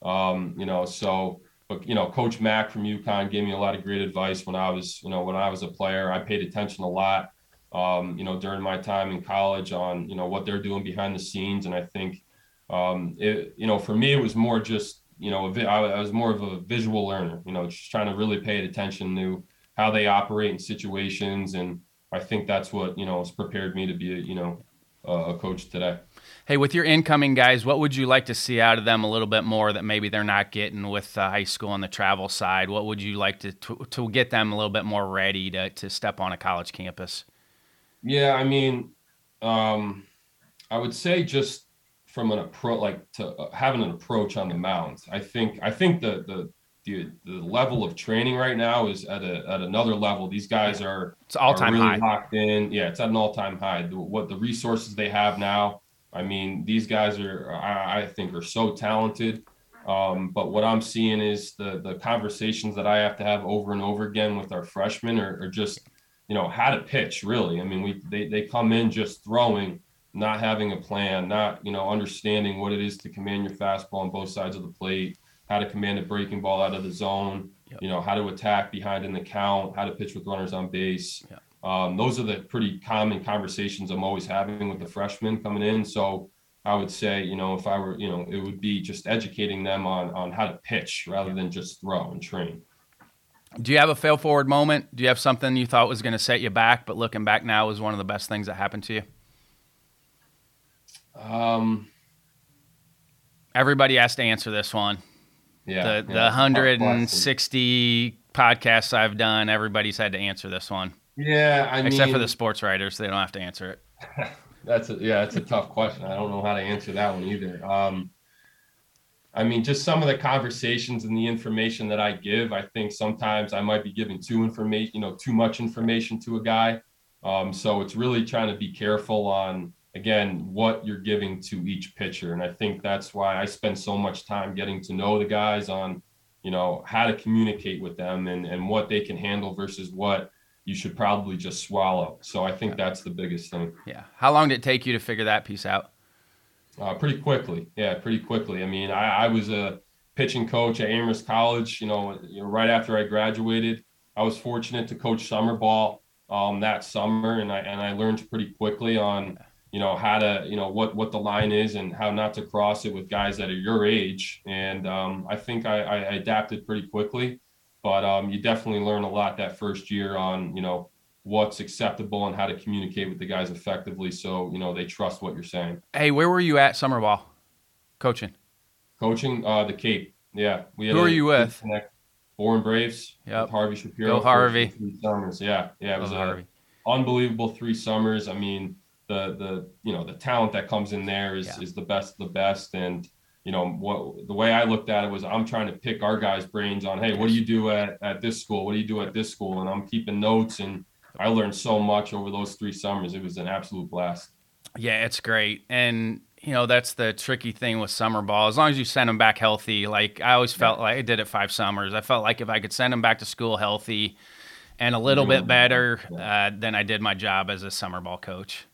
Um, 0.03 0.55
you 0.57 0.65
know 0.65 0.85
so 0.85 1.41
but 1.69 1.87
you 1.87 1.95
know 1.95 2.09
coach 2.09 2.39
mack 2.39 2.69
from 2.71 2.83
UConn 2.83 3.29
gave 3.29 3.43
me 3.43 3.51
a 3.51 3.57
lot 3.57 3.75
of 3.75 3.83
great 3.83 4.01
advice 4.01 4.45
when 4.45 4.55
i 4.55 4.69
was 4.69 5.01
you 5.03 5.09
know 5.09 5.21
when 5.23 5.35
i 5.35 5.49
was 5.49 5.63
a 5.63 5.67
player. 5.67 6.11
I 6.11 6.19
paid 6.19 6.41
attention 6.41 6.83
a 6.83 6.89
lot 6.89 7.29
um, 7.71 8.17
you 8.17 8.23
know, 8.23 8.39
during 8.39 8.61
my 8.61 8.77
time 8.77 9.11
in 9.11 9.21
college 9.21 9.73
on, 9.73 10.09
you 10.09 10.15
know, 10.15 10.27
what 10.27 10.45
they're 10.45 10.61
doing 10.61 10.83
behind 10.83 11.15
the 11.15 11.19
scenes. 11.19 11.65
And 11.65 11.75
I 11.75 11.83
think, 11.83 12.23
um, 12.69 13.15
it, 13.19 13.53
you 13.57 13.67
know, 13.67 13.79
for 13.79 13.95
me, 13.95 14.13
it 14.13 14.21
was 14.21 14.35
more 14.35 14.59
just, 14.59 15.03
you 15.19 15.31
know, 15.31 15.47
I 15.47 15.99
was 15.99 16.13
more 16.13 16.31
of 16.31 16.41
a 16.41 16.59
visual 16.59 17.07
learner, 17.07 17.41
you 17.45 17.51
know, 17.51 17.67
just 17.67 17.89
trying 17.91 18.07
to 18.07 18.15
really 18.15 18.39
pay 18.39 18.65
attention 18.65 19.15
to 19.15 19.43
how 19.75 19.91
they 19.91 20.07
operate 20.07 20.51
in 20.51 20.59
situations. 20.59 21.53
And 21.55 21.81
I 22.11 22.19
think 22.19 22.47
that's 22.47 22.71
what, 22.71 22.97
you 22.97 23.05
know, 23.05 23.19
has 23.19 23.31
prepared 23.31 23.75
me 23.75 23.85
to 23.87 23.93
be, 23.93 24.13
a, 24.13 24.17
you 24.17 24.35
know, 24.35 24.63
a 25.05 25.37
coach 25.37 25.69
today. 25.69 25.99
Hey, 26.45 26.57
with 26.57 26.73
your 26.73 26.83
incoming 26.83 27.33
guys, 27.33 27.65
what 27.65 27.79
would 27.79 27.95
you 27.95 28.05
like 28.05 28.25
to 28.25 28.35
see 28.35 28.59
out 28.59 28.77
of 28.77 28.83
them 28.83 29.05
a 29.05 29.09
little 29.09 29.27
bit 29.27 29.45
more 29.45 29.71
that 29.71 29.85
maybe 29.85 30.09
they're 30.09 30.23
not 30.23 30.51
getting 30.51 30.89
with 30.89 31.17
uh, 31.17 31.29
high 31.29 31.45
school 31.45 31.69
on 31.69 31.79
the 31.79 31.87
travel 31.87 32.27
side? 32.27 32.69
What 32.69 32.85
would 32.87 33.01
you 33.01 33.15
like 33.15 33.39
to, 33.39 33.53
to, 33.53 33.85
to 33.91 34.09
get 34.09 34.31
them 34.31 34.51
a 34.51 34.55
little 34.55 34.69
bit 34.69 34.83
more 34.83 35.07
ready 35.07 35.49
to, 35.51 35.69
to 35.69 35.89
step 35.89 36.19
on 36.19 36.33
a 36.33 36.37
college 36.37 36.73
campus? 36.73 37.23
Yeah, 38.03 38.33
I 38.33 38.43
mean, 38.43 38.91
um, 39.41 40.05
I 40.69 40.77
would 40.77 40.93
say 40.93 41.23
just 41.23 41.67
from 42.05 42.31
an 42.31 42.39
approach, 42.39 42.79
like 42.79 43.11
to 43.13 43.27
uh, 43.27 43.51
having 43.55 43.83
an 43.83 43.91
approach 43.91 44.37
on 44.37 44.49
the 44.49 44.55
mound. 44.55 44.99
I 45.11 45.19
think 45.19 45.59
I 45.61 45.71
think 45.71 46.01
the 46.01 46.23
the 46.27 46.49
the, 46.85 47.11
the 47.25 47.33
level 47.33 47.83
of 47.83 47.95
training 47.95 48.37
right 48.37 48.55
now 48.55 48.87
is 48.87 49.05
at 49.05 49.21
a 49.23 49.43
at 49.47 49.61
another 49.61 49.93
level. 49.93 50.27
These 50.27 50.47
guys 50.47 50.81
are 50.81 51.17
it's 51.25 51.35
all 51.35 51.53
time 51.53 51.73
really 51.73 51.85
high. 51.85 51.97
locked 51.97 52.33
in. 52.33 52.71
Yeah, 52.71 52.87
it's 52.87 52.99
at 52.99 53.09
an 53.09 53.15
all 53.15 53.33
time 53.33 53.59
high. 53.59 53.83
The, 53.83 53.97
what 53.97 54.29
the 54.29 54.37
resources 54.37 54.95
they 54.95 55.09
have 55.09 55.37
now. 55.37 55.81
I 56.13 56.23
mean, 56.23 56.63
these 56.65 56.87
guys 56.87 57.19
are 57.19 57.51
I, 57.51 58.01
I 58.01 58.05
think 58.07 58.33
are 58.33 58.41
so 58.41 58.73
talented. 58.73 59.43
Um, 59.85 60.31
but 60.31 60.51
what 60.51 60.63
I'm 60.63 60.81
seeing 60.81 61.21
is 61.21 61.53
the 61.53 61.81
the 61.83 61.95
conversations 61.95 62.75
that 62.75 62.87
I 62.87 62.97
have 62.97 63.17
to 63.17 63.23
have 63.23 63.45
over 63.45 63.73
and 63.73 63.81
over 63.81 64.05
again 64.05 64.37
with 64.37 64.51
our 64.51 64.63
freshmen 64.63 65.19
are, 65.19 65.39
are 65.41 65.49
just 65.49 65.81
you 66.27 66.35
know 66.35 66.47
how 66.47 66.69
to 66.69 66.81
pitch 66.81 67.23
really 67.23 67.59
i 67.61 67.63
mean 67.63 67.81
we 67.81 68.01
they, 68.09 68.27
they 68.27 68.41
come 68.43 68.71
in 68.71 68.91
just 68.91 69.23
throwing 69.23 69.79
not 70.17 70.39
having 70.39 70.71
a 70.71 70.77
plan, 70.77 71.27
not 71.27 71.63
you 71.65 71.71
know 71.71 71.89
understanding 71.89 72.59
what 72.59 72.71
it 72.71 72.81
is 72.81 72.97
to 72.97 73.09
command 73.09 73.43
your 73.43 73.53
fastball 73.53 74.01
on 74.01 74.09
both 74.09 74.29
sides 74.29 74.55
of 74.55 74.63
the 74.63 74.67
plate, 74.69 75.17
how 75.47 75.59
to 75.59 75.69
command 75.69 75.99
a 75.99 76.01
breaking 76.01 76.41
ball 76.41 76.61
out 76.61 76.73
of 76.73 76.83
the 76.83 76.91
zone, 76.91 77.49
yep. 77.69 77.79
you 77.81 77.87
know 77.87 78.01
how 78.01 78.15
to 78.15 78.27
attack 78.27 78.71
behind 78.71 79.05
in 79.05 79.13
the 79.13 79.21
count, 79.21 79.75
how 79.75 79.85
to 79.85 79.91
pitch 79.91 80.15
with 80.15 80.25
runners 80.25 80.53
on 80.53 80.69
base. 80.69 81.23
Yep. 81.29 81.43
Um, 81.63 81.97
those 81.97 82.19
are 82.19 82.23
the 82.23 82.39
pretty 82.49 82.79
common 82.79 83.23
conversations 83.23 83.91
I'm 83.91 84.03
always 84.03 84.25
having 84.25 84.69
with 84.69 84.79
the 84.79 84.87
freshmen 84.87 85.41
coming 85.41 85.63
in. 85.63 85.83
So 85.83 86.29
I 86.65 86.75
would 86.75 86.91
say, 86.91 87.23
you 87.23 87.35
know, 87.35 87.55
if 87.55 87.67
I 87.67 87.77
were, 87.77 87.97
you 87.97 88.09
know, 88.09 88.25
it 88.29 88.37
would 88.37 88.61
be 88.61 88.81
just 88.81 89.07
educating 89.07 89.63
them 89.63 89.85
on 89.85 90.09
on 90.11 90.31
how 90.31 90.47
to 90.47 90.59
pitch 90.63 91.05
rather 91.07 91.33
than 91.33 91.51
just 91.51 91.79
throw 91.79 92.11
and 92.11 92.21
train. 92.21 92.61
Do 93.61 93.71
you 93.71 93.79
have 93.79 93.89
a 93.89 93.95
fail 93.95 94.17
forward 94.17 94.47
moment? 94.47 94.95
Do 94.95 95.03
you 95.03 95.09
have 95.09 95.19
something 95.19 95.55
you 95.55 95.65
thought 95.65 95.87
was 95.87 96.01
going 96.01 96.13
to 96.13 96.19
set 96.19 96.41
you 96.41 96.49
back, 96.49 96.85
but 96.85 96.97
looking 96.97 97.23
back 97.25 97.43
now 97.43 97.67
was 97.67 97.81
one 97.81 97.93
of 97.93 97.97
the 97.97 98.03
best 98.05 98.29
things 98.29 98.47
that 98.47 98.55
happened 98.55 98.83
to 98.83 98.93
you? 98.93 99.01
Um, 101.15 101.87
everybody 103.55 103.95
has 103.95 104.15
to 104.15 104.23
answer 104.23 104.51
this 104.51 104.73
one. 104.73 104.99
Yeah, 105.65 106.01
the, 106.01 106.07
yeah, 106.07 106.13
the 106.13 106.23
160 106.23 108.19
podcasts 108.33 108.93
I've 108.93 109.17
done, 109.17 109.49
everybody's 109.49 109.97
had 109.97 110.13
to 110.13 110.17
answer 110.17 110.49
this 110.49 110.69
one. 110.69 110.93
Yeah, 111.17 111.67
I 111.69 111.79
except 111.79 112.07
mean, 112.07 112.13
for 112.13 112.19
the 112.19 112.27
sports 112.27 112.63
writers, 112.63 112.97
they 112.97 113.07
don't 113.07 113.15
have 113.15 113.31
to 113.33 113.41
answer 113.41 113.71
it. 113.71 114.31
that's 114.63 114.89
a, 114.89 114.93
yeah, 114.93 115.21
that's 115.21 115.35
a 115.35 115.41
tough 115.41 115.69
question. 115.69 116.05
I 116.05 116.15
don't 116.15 116.29
know 116.29 116.41
how 116.41 116.53
to 116.53 116.61
answer 116.61 116.91
that 116.93 117.13
one 117.13 117.23
either. 117.23 117.65
Um, 117.65 118.11
I 119.33 119.43
mean, 119.43 119.63
just 119.63 119.83
some 119.83 120.01
of 120.01 120.07
the 120.07 120.17
conversations 120.17 121.03
and 121.05 121.15
the 121.15 121.27
information 121.27 121.87
that 121.89 121.99
I 121.99 122.13
give, 122.13 122.53
I 122.53 122.63
think 122.73 122.91
sometimes 122.91 123.53
I 123.53 123.61
might 123.61 123.83
be 123.83 123.91
giving 123.91 124.19
too 124.19 124.43
information, 124.43 124.91
you 124.95 125.01
know, 125.01 125.15
too 125.15 125.33
much 125.33 125.59
information 125.59 126.19
to 126.21 126.37
a 126.37 126.41
guy. 126.41 126.81
Um, 127.23 127.53
so 127.53 127.81
it's 127.81 127.95
really 127.95 128.25
trying 128.25 128.47
to 128.51 128.57
be 128.57 128.71
careful 128.71 129.27
on 129.27 129.73
again 129.95 130.45
what 130.53 130.85
you're 130.85 130.99
giving 130.99 131.41
to 131.41 131.67
each 131.67 131.95
pitcher, 131.95 132.33
and 132.33 132.41
I 132.41 132.53
think 132.53 132.81
that's 132.81 133.13
why 133.13 133.41
I 133.41 133.45
spend 133.45 133.77
so 133.77 133.97
much 133.97 134.25
time 134.25 134.55
getting 134.55 134.81
to 134.83 134.93
know 134.93 135.19
the 135.19 135.25
guys 135.25 135.69
on, 135.69 136.01
you 136.43 136.51
know, 136.51 136.83
how 136.85 137.07
to 137.07 137.15
communicate 137.15 137.81
with 137.81 137.97
them 137.97 138.27
and 138.27 138.45
and 138.45 138.69
what 138.69 138.89
they 138.89 139.01
can 139.01 139.17
handle 139.17 139.55
versus 139.55 139.91
what 139.91 140.31
you 140.65 140.75
should 140.75 140.95
probably 140.95 141.37
just 141.37 141.63
swallow. 141.63 142.19
So 142.21 142.43
I 142.43 142.51
think 142.51 142.75
that's 142.75 143.01
the 143.01 143.09
biggest 143.09 143.49
thing. 143.49 143.73
Yeah. 143.85 144.03
How 144.15 144.33
long 144.33 144.49
did 144.49 144.55
it 144.59 144.63
take 144.63 144.85
you 144.85 144.93
to 144.93 144.99
figure 144.99 145.23
that 145.23 145.45
piece 145.45 145.65
out? 145.65 145.91
Uh, 146.79 146.93
pretty 146.93 147.19
quickly. 147.19 147.67
Yeah, 147.75 147.95
pretty 147.95 148.19
quickly. 148.19 148.63
I 148.63 148.67
mean, 148.67 148.91
I, 148.91 149.25
I 149.25 149.27
was 149.27 149.49
a 149.49 149.79
pitching 150.15 150.47
coach 150.47 150.79
at 150.79 150.89
Amherst 150.89 151.25
College. 151.25 151.81
You 151.81 151.87
know, 151.87 152.19
you 152.27 152.41
know, 152.41 152.47
right 152.47 152.69
after 152.69 152.97
I 152.97 153.03
graduated, 153.03 153.83
I 154.15 154.23
was 154.23 154.37
fortunate 154.37 154.87
to 154.89 154.95
coach 154.95 155.27
summer 155.27 155.55
ball 155.55 156.03
um, 156.29 156.59
that 156.59 156.83
summer, 156.83 157.39
and 157.39 157.51
I 157.51 157.59
and 157.59 157.81
I 157.81 157.93
learned 157.93 158.29
pretty 158.29 158.51
quickly 158.51 158.97
on 158.97 159.37
you 159.71 159.79
know 159.79 159.95
how 159.95 160.19
to 160.19 160.45
you 160.47 160.55
know 160.55 160.69
what 160.69 160.95
what 160.95 161.11
the 161.11 161.19
line 161.19 161.51
is 161.51 161.75
and 161.75 161.93
how 161.93 162.11
not 162.11 162.33
to 162.35 162.41
cross 162.41 162.85
it 162.85 162.93
with 162.93 163.09
guys 163.09 163.37
that 163.37 163.49
are 163.49 163.53
your 163.53 163.85
age. 163.85 164.41
And 164.45 164.87
um, 164.87 165.25
I 165.29 165.35
think 165.35 165.65
I, 165.65 165.81
I 165.81 165.97
adapted 166.15 166.65
pretty 166.65 166.87
quickly, 166.87 167.39
but 167.83 168.03
um, 168.03 168.29
you 168.29 168.41
definitely 168.41 168.81
learn 168.81 169.03
a 169.03 169.09
lot 169.09 169.37
that 169.37 169.57
first 169.57 169.89
year 169.89 170.15
on 170.15 170.55
you 170.55 170.61
know 170.61 170.89
what's 171.27 171.59
acceptable 171.59 172.25
and 172.27 172.35
how 172.35 172.47
to 172.47 172.57
communicate 172.57 173.09
with 173.09 173.19
the 173.19 173.25
guys 173.25 173.51
effectively. 173.51 174.11
So 174.11 174.49
you 174.51 174.59
know 174.59 174.73
they 174.73 174.85
trust 174.85 175.21
what 175.21 175.33
you're 175.33 175.43
saying. 175.43 175.81
Hey 175.93 176.09
where 176.11 176.29
were 176.29 176.39
you 176.39 176.57
at 176.57 176.77
summer 176.77 177.01
ball? 177.01 177.29
Coaching. 177.99 178.33
Coaching 178.99 179.45
uh 179.45 179.65
the 179.65 179.73
cape. 179.73 180.15
Yeah 180.33 180.63
we 180.77 180.89
who 180.89 180.99
are 180.99 181.09
you 181.09 181.25
with? 181.25 181.61
Bourne 182.37 182.63
Braves 182.63 183.17
yeah 183.25 183.45
harvey 183.47 183.75
shapiro. 183.75 184.17
Go 184.17 184.23
harvey. 184.23 184.67
Three 184.67 184.97
summers. 185.01 185.41
Yeah 185.41 185.69
yeah 185.81 185.97
it 185.97 186.01
was 186.01 186.13
a 186.13 186.45
unbelievable 186.87 187.49
three 187.49 187.73
summers. 187.73 188.29
I 188.29 188.33
mean 188.33 188.77
the 189.09 189.35
the 189.37 189.69
you 189.83 189.91
know 189.91 190.05
the 190.05 190.13
talent 190.13 190.53
that 190.53 190.69
comes 190.69 190.93
in 190.93 191.05
there 191.05 191.35
is 191.35 191.47
yeah. 191.47 191.61
is 191.61 191.73
the 191.73 191.81
best 191.81 192.13
of 192.13 192.27
the 192.27 192.33
best. 192.33 192.73
And 192.73 193.07
you 193.43 193.51
know 193.51 193.65
what 193.65 194.27
the 194.27 194.33
way 194.33 194.51
i 194.51 194.65
looked 194.65 194.89
at 194.89 195.05
it 195.05 195.07
was 195.09 195.23
i'm 195.23 195.45
trying 195.45 195.67
to 195.67 195.71
pick 195.71 196.03
our 196.03 196.17
guys 196.19 196.45
brains 196.45 196.83
on 196.83 196.99
hey 196.99 197.15
what 197.15 197.29
do 197.29 197.33
you 197.33 197.45
do 197.45 197.69
at, 197.69 197.97
at 198.01 198.19
this 198.19 198.41
school? 198.41 198.65
What 198.65 198.73
do 198.73 198.77
you 198.77 198.85
do 198.85 198.99
at 198.99 199.13
this 199.13 199.29
school? 199.29 199.61
And 199.61 199.69
i'm 199.69 199.87
keeping 199.87 200.19
notes 200.19 200.59
and 200.59 200.83
I 201.19 201.27
learned 201.27 201.55
so 201.55 201.79
much 201.79 202.13
over 202.13 202.29
those 202.29 202.55
three 202.55 202.71
summers. 202.71 203.13
It 203.13 203.23
was 203.23 203.37
an 203.37 203.47
absolute 203.47 203.89
blast. 203.89 204.31
Yeah, 204.77 205.05
it's 205.05 205.19
great. 205.19 205.65
And 205.69 206.21
you 206.41 206.53
know 206.53 206.65
that's 206.65 206.93
the 206.93 207.13
tricky 207.13 207.51
thing 207.51 207.79
with 207.79 207.89
summer 207.89 208.21
ball. 208.21 208.47
As 208.47 208.57
long 208.57 208.69
as 208.69 208.77
you 208.77 208.85
send 208.85 209.09
them 209.09 209.17
back 209.17 209.37
healthy, 209.37 209.87
like 209.87 210.21
I 210.21 210.33
always 210.33 210.53
felt 210.53 210.79
like 210.79 210.97
I 210.97 211.01
did 211.01 211.19
it 211.19 211.27
five 211.27 211.51
summers. 211.51 211.93
I 211.93 212.01
felt 212.01 212.23
like 212.23 212.41
if 212.41 212.49
I 212.49 212.59
could 212.59 212.73
send 212.73 212.91
them 212.91 213.01
back 213.01 213.19
to 213.19 213.25
school 213.25 213.57
healthy 213.57 214.17
and 214.79 214.93
a 214.93 214.99
little 214.99 215.25
bit 215.25 215.47
better, 215.47 215.99
uh, 216.17 216.51
then 216.53 216.75
I 216.75 216.83
did 216.83 217.01
my 217.01 217.15
job 217.15 217.49
as 217.49 217.63
a 217.63 217.71
summer 217.71 218.01
ball 218.01 218.17
coach. 218.17 218.65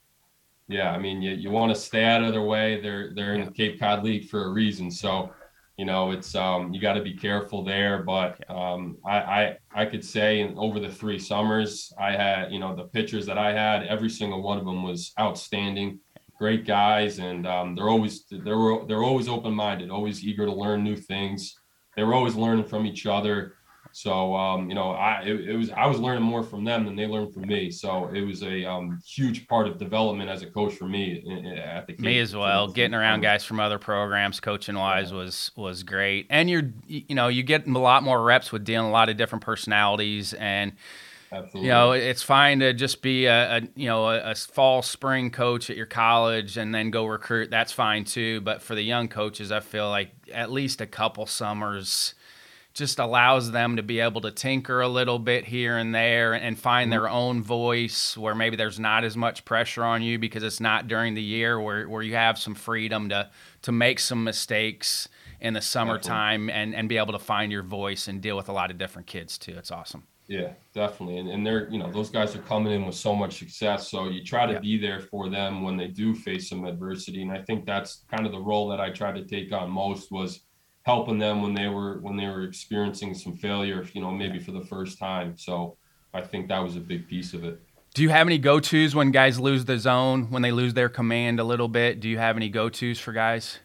Yeah, 0.68 0.91
I 0.91 0.98
mean, 0.98 1.22
you, 1.22 1.32
you 1.32 1.52
want 1.52 1.74
to 1.74 1.80
stay 1.80 2.04
out 2.06 2.24
of 2.24 2.32
their 2.32 2.41
way. 2.41 2.82
They're 2.82 3.14
they're 3.14 3.34
in 3.34 3.41
yeah. 3.41 3.46
the 3.46 3.52
Cape 3.52 3.80
Cod 3.80 4.04
League 4.04 4.30
for 4.30 4.46
a 4.46 4.50
reason. 4.50 4.91
So 4.91 5.32
you 5.78 5.86
know 5.86 6.11
it's 6.11 6.36
um, 6.36 6.74
you 6.74 6.80
got 6.80 6.93
to 6.93 7.01
be 7.01 7.13
careful 7.13 7.63
there 7.63 8.03
but 8.03 8.38
um, 8.49 8.97
I, 9.05 9.17
I 9.17 9.57
i 9.74 9.86
could 9.86 10.05
say 10.05 10.41
in, 10.41 10.57
over 10.57 10.80
the 10.80 10.89
three 10.89 11.19
summers 11.19 11.91
i 11.99 12.11
had 12.11 12.51
you 12.51 12.59
know 12.59 12.76
the 12.76 12.86
pitchers 12.86 13.26
that 13.26 13.38
i 13.38 13.51
had 13.51 13.84
every 13.84 14.09
single 14.09 14.41
one 14.41 14.57
of 14.57 14.65
them 14.65 14.84
was 14.84 15.13
outstanding 15.19 15.99
great 16.38 16.65
guys 16.65 17.19
and 17.19 17.47
um, 17.47 17.76
they're 17.76 17.89
always 17.89 18.26
they 18.30 18.51
were 18.51 18.86
they're 18.86 19.03
always 19.03 19.28
open-minded 19.28 19.89
always 19.89 20.24
eager 20.24 20.45
to 20.45 20.53
learn 20.53 20.84
new 20.84 20.97
things. 20.97 21.55
They 21.95 22.03
were 22.03 22.15
always 22.15 22.36
learning 22.36 22.65
from 22.65 22.86
each 22.86 23.05
other 23.05 23.53
so 23.96 24.36
um, 24.36 24.70
you 24.70 24.76
know, 24.76 24.89
I 24.89 25.22
it, 25.22 25.50
it, 25.50 25.56
was 25.56 25.70
I 25.70 25.86
was 25.86 26.00
learning 26.00 26.24
more 26.24 26.41
from 26.41 26.64
them 26.64 26.86
than 26.86 26.96
they 26.96 27.06
learned 27.06 27.32
from 27.32 27.44
me. 27.44 27.70
So 27.70 28.08
it 28.08 28.22
was 28.22 28.41
a 28.41 28.66
um, 28.66 29.00
huge 29.06 29.48
part 29.48 29.68
of 29.68 29.78
development 29.78 30.32
as 30.32 30.41
a 30.41 30.48
coach 30.48 30.74
for 30.74 30.86
me 30.86 31.24
at 31.64 31.86
the 31.86 31.96
me 32.00 32.18
as 32.18 32.36
well. 32.36 32.68
Getting 32.68 32.96
around 32.96 33.22
guys 33.22 33.44
from 33.46 33.60
other 33.60 33.78
programs, 33.78 34.39
coaching 34.39 34.76
wise, 34.76 35.12
yeah. 35.12 35.18
was 35.18 35.52
was 35.56 35.84
great. 35.84 36.26
And 36.32 36.50
you're 36.50 36.72
you 36.88 37.14
know 37.14 37.28
you 37.28 37.44
get 37.44 37.68
a 37.68 37.80
lot 37.80 38.02
more 38.02 38.24
reps 38.24 38.52
with 38.52 38.64
dealing 38.64 38.89
a 38.89 38.91
lot 38.91 39.10
of 39.10 39.16
different 39.18 39.44
personalities 39.44 40.34
and. 40.34 40.74
Absolutely. 41.32 41.62
You 41.62 41.68
know, 41.70 41.91
it's 41.94 42.22
fine 42.22 42.60
to 42.60 42.74
just 42.74 43.02
be 43.02 43.26
a, 43.26 43.58
a 43.58 43.62
you 43.76 43.88
know 43.88 44.08
a, 44.08 44.20
a, 44.20 44.36
fall 44.36 44.84
spring 44.84 45.32
coach 45.32 45.72
at 45.72 45.76
your 45.76 45.88
college 45.88 46.58
and 46.58 46.76
then 46.76 46.91
go 46.91 47.08
recruit. 47.08 47.50
That's 47.50 47.72
fine 47.72 48.04
too. 48.04 48.41
But 48.41 48.62
for 48.62 48.76
the 48.76 48.84
young 48.84 49.08
coaches, 49.08 49.52
I 49.52 49.60
feel 49.60 49.89
like 49.89 50.12
at 50.32 50.52
least 50.52 50.80
a 50.80 50.86
couple 50.86 51.26
summers 51.26 52.14
just 52.74 52.97
allows 52.97 53.51
them 53.51 53.76
to 53.76 53.84
be 53.84 53.99
able 53.99 54.21
to 54.21 54.32
tinker 54.32 54.82
a 54.82 54.88
little 54.88 55.19
bit 55.19 55.45
here 55.45 55.78
and 55.78 55.93
there 55.93 56.34
and 56.34 56.57
find 56.57 56.91
their 56.91 57.01
mm-hmm. 57.01 57.15
own 57.15 57.43
voice 57.43 58.17
where 58.17 58.34
maybe 58.34 58.55
there's 58.55 58.80
not 58.80 59.03
as 59.03 59.15
much 59.15 59.45
pressure 59.45 59.84
on 59.84 60.01
you 60.01 60.17
because 60.17 60.41
it's 60.41 60.59
not 60.59 60.88
during 60.88 61.13
the 61.13 61.21
year 61.21 61.59
where, 61.59 61.88
where 61.88 62.01
you 62.01 62.15
have 62.15 62.38
some 62.38 62.55
freedom 62.55 63.09
to 63.09 63.30
to 63.61 63.71
make 63.71 63.99
some 63.99 64.24
mistakes 64.24 65.07
in 65.39 65.53
the 65.53 65.61
summertime 65.61 66.49
and, 66.49 66.74
and 66.74 66.89
be 66.89 66.97
able 66.97 67.13
to 67.13 67.19
find 67.19 67.51
your 67.51 67.63
voice 67.63 68.07
and 68.07 68.21
deal 68.21 68.36
with 68.36 68.49
a 68.49 68.51
lot 68.51 68.71
of 68.71 68.78
different 68.78 69.07
kids 69.07 69.38
too. 69.38 69.53
It's 69.57 69.71
awesome. 69.71 70.03
Yeah, 70.28 70.53
definitely. 70.74 71.17
And, 71.17 71.30
and 71.30 71.45
they're, 71.45 71.69
you 71.69 71.78
know, 71.78 71.91
those 71.91 72.09
guys 72.09 72.36
are 72.36 72.41
coming 72.41 72.74
in 72.74 72.86
with 72.86 72.95
so 72.95 73.13
much 73.13 73.38
success. 73.38 73.89
So 73.89 74.09
you 74.09 74.24
try 74.24 74.45
to 74.45 74.53
yeah. 74.53 74.59
be 74.59 74.78
there 74.78 75.01
for 75.01 75.30
them 75.30 75.63
when 75.63 75.78
they 75.78 75.88
do 75.88 76.15
face 76.15 76.49
some 76.49 76.65
adversity. 76.65 77.21
And 77.21 77.32
I 77.32 77.41
think 77.41 77.65
that's 77.65 78.03
kind 78.09 78.26
of 78.26 78.32
the 78.32 78.39
role 78.39 78.67
that 78.69 78.80
I 78.80 78.89
tried 78.89 79.15
to 79.15 79.26
take 79.26 79.53
on 79.53 79.69
most 79.69 80.11
was– 80.11 80.39
helping 80.84 81.17
them 81.17 81.41
when 81.41 81.53
they 81.53 81.67
were 81.67 81.99
when 81.99 82.15
they 82.15 82.27
were 82.27 82.43
experiencing 82.43 83.13
some 83.13 83.36
failure, 83.36 83.86
you 83.93 84.01
know, 84.01 84.11
maybe 84.11 84.39
for 84.39 84.51
the 84.51 84.65
first 84.65 84.99
time. 84.99 85.38
So 85.38 85.77
I 86.13 86.21
think 86.21 86.47
that 86.49 86.59
was 86.59 86.75
a 86.75 86.81
big 86.81 87.07
piece 87.07 87.34
of 87.34 87.43
it. 87.43 87.59
Do 87.93 88.01
you 88.01 88.09
have 88.09 88.27
any 88.27 88.38
go 88.38 88.59
tos 88.59 88.95
when 88.95 89.11
guys 89.11 89.39
lose 89.39 89.65
the 89.65 89.77
zone, 89.77 90.31
when 90.31 90.41
they 90.41 90.51
lose 90.51 90.73
their 90.73 90.89
command 90.89 91.39
a 91.39 91.43
little 91.43 91.67
bit? 91.67 91.99
Do 91.99 92.09
you 92.09 92.17
have 92.17 92.36
any 92.36 92.49
go 92.49 92.69
tos 92.69 92.99
for 92.99 93.13
guys? 93.13 93.59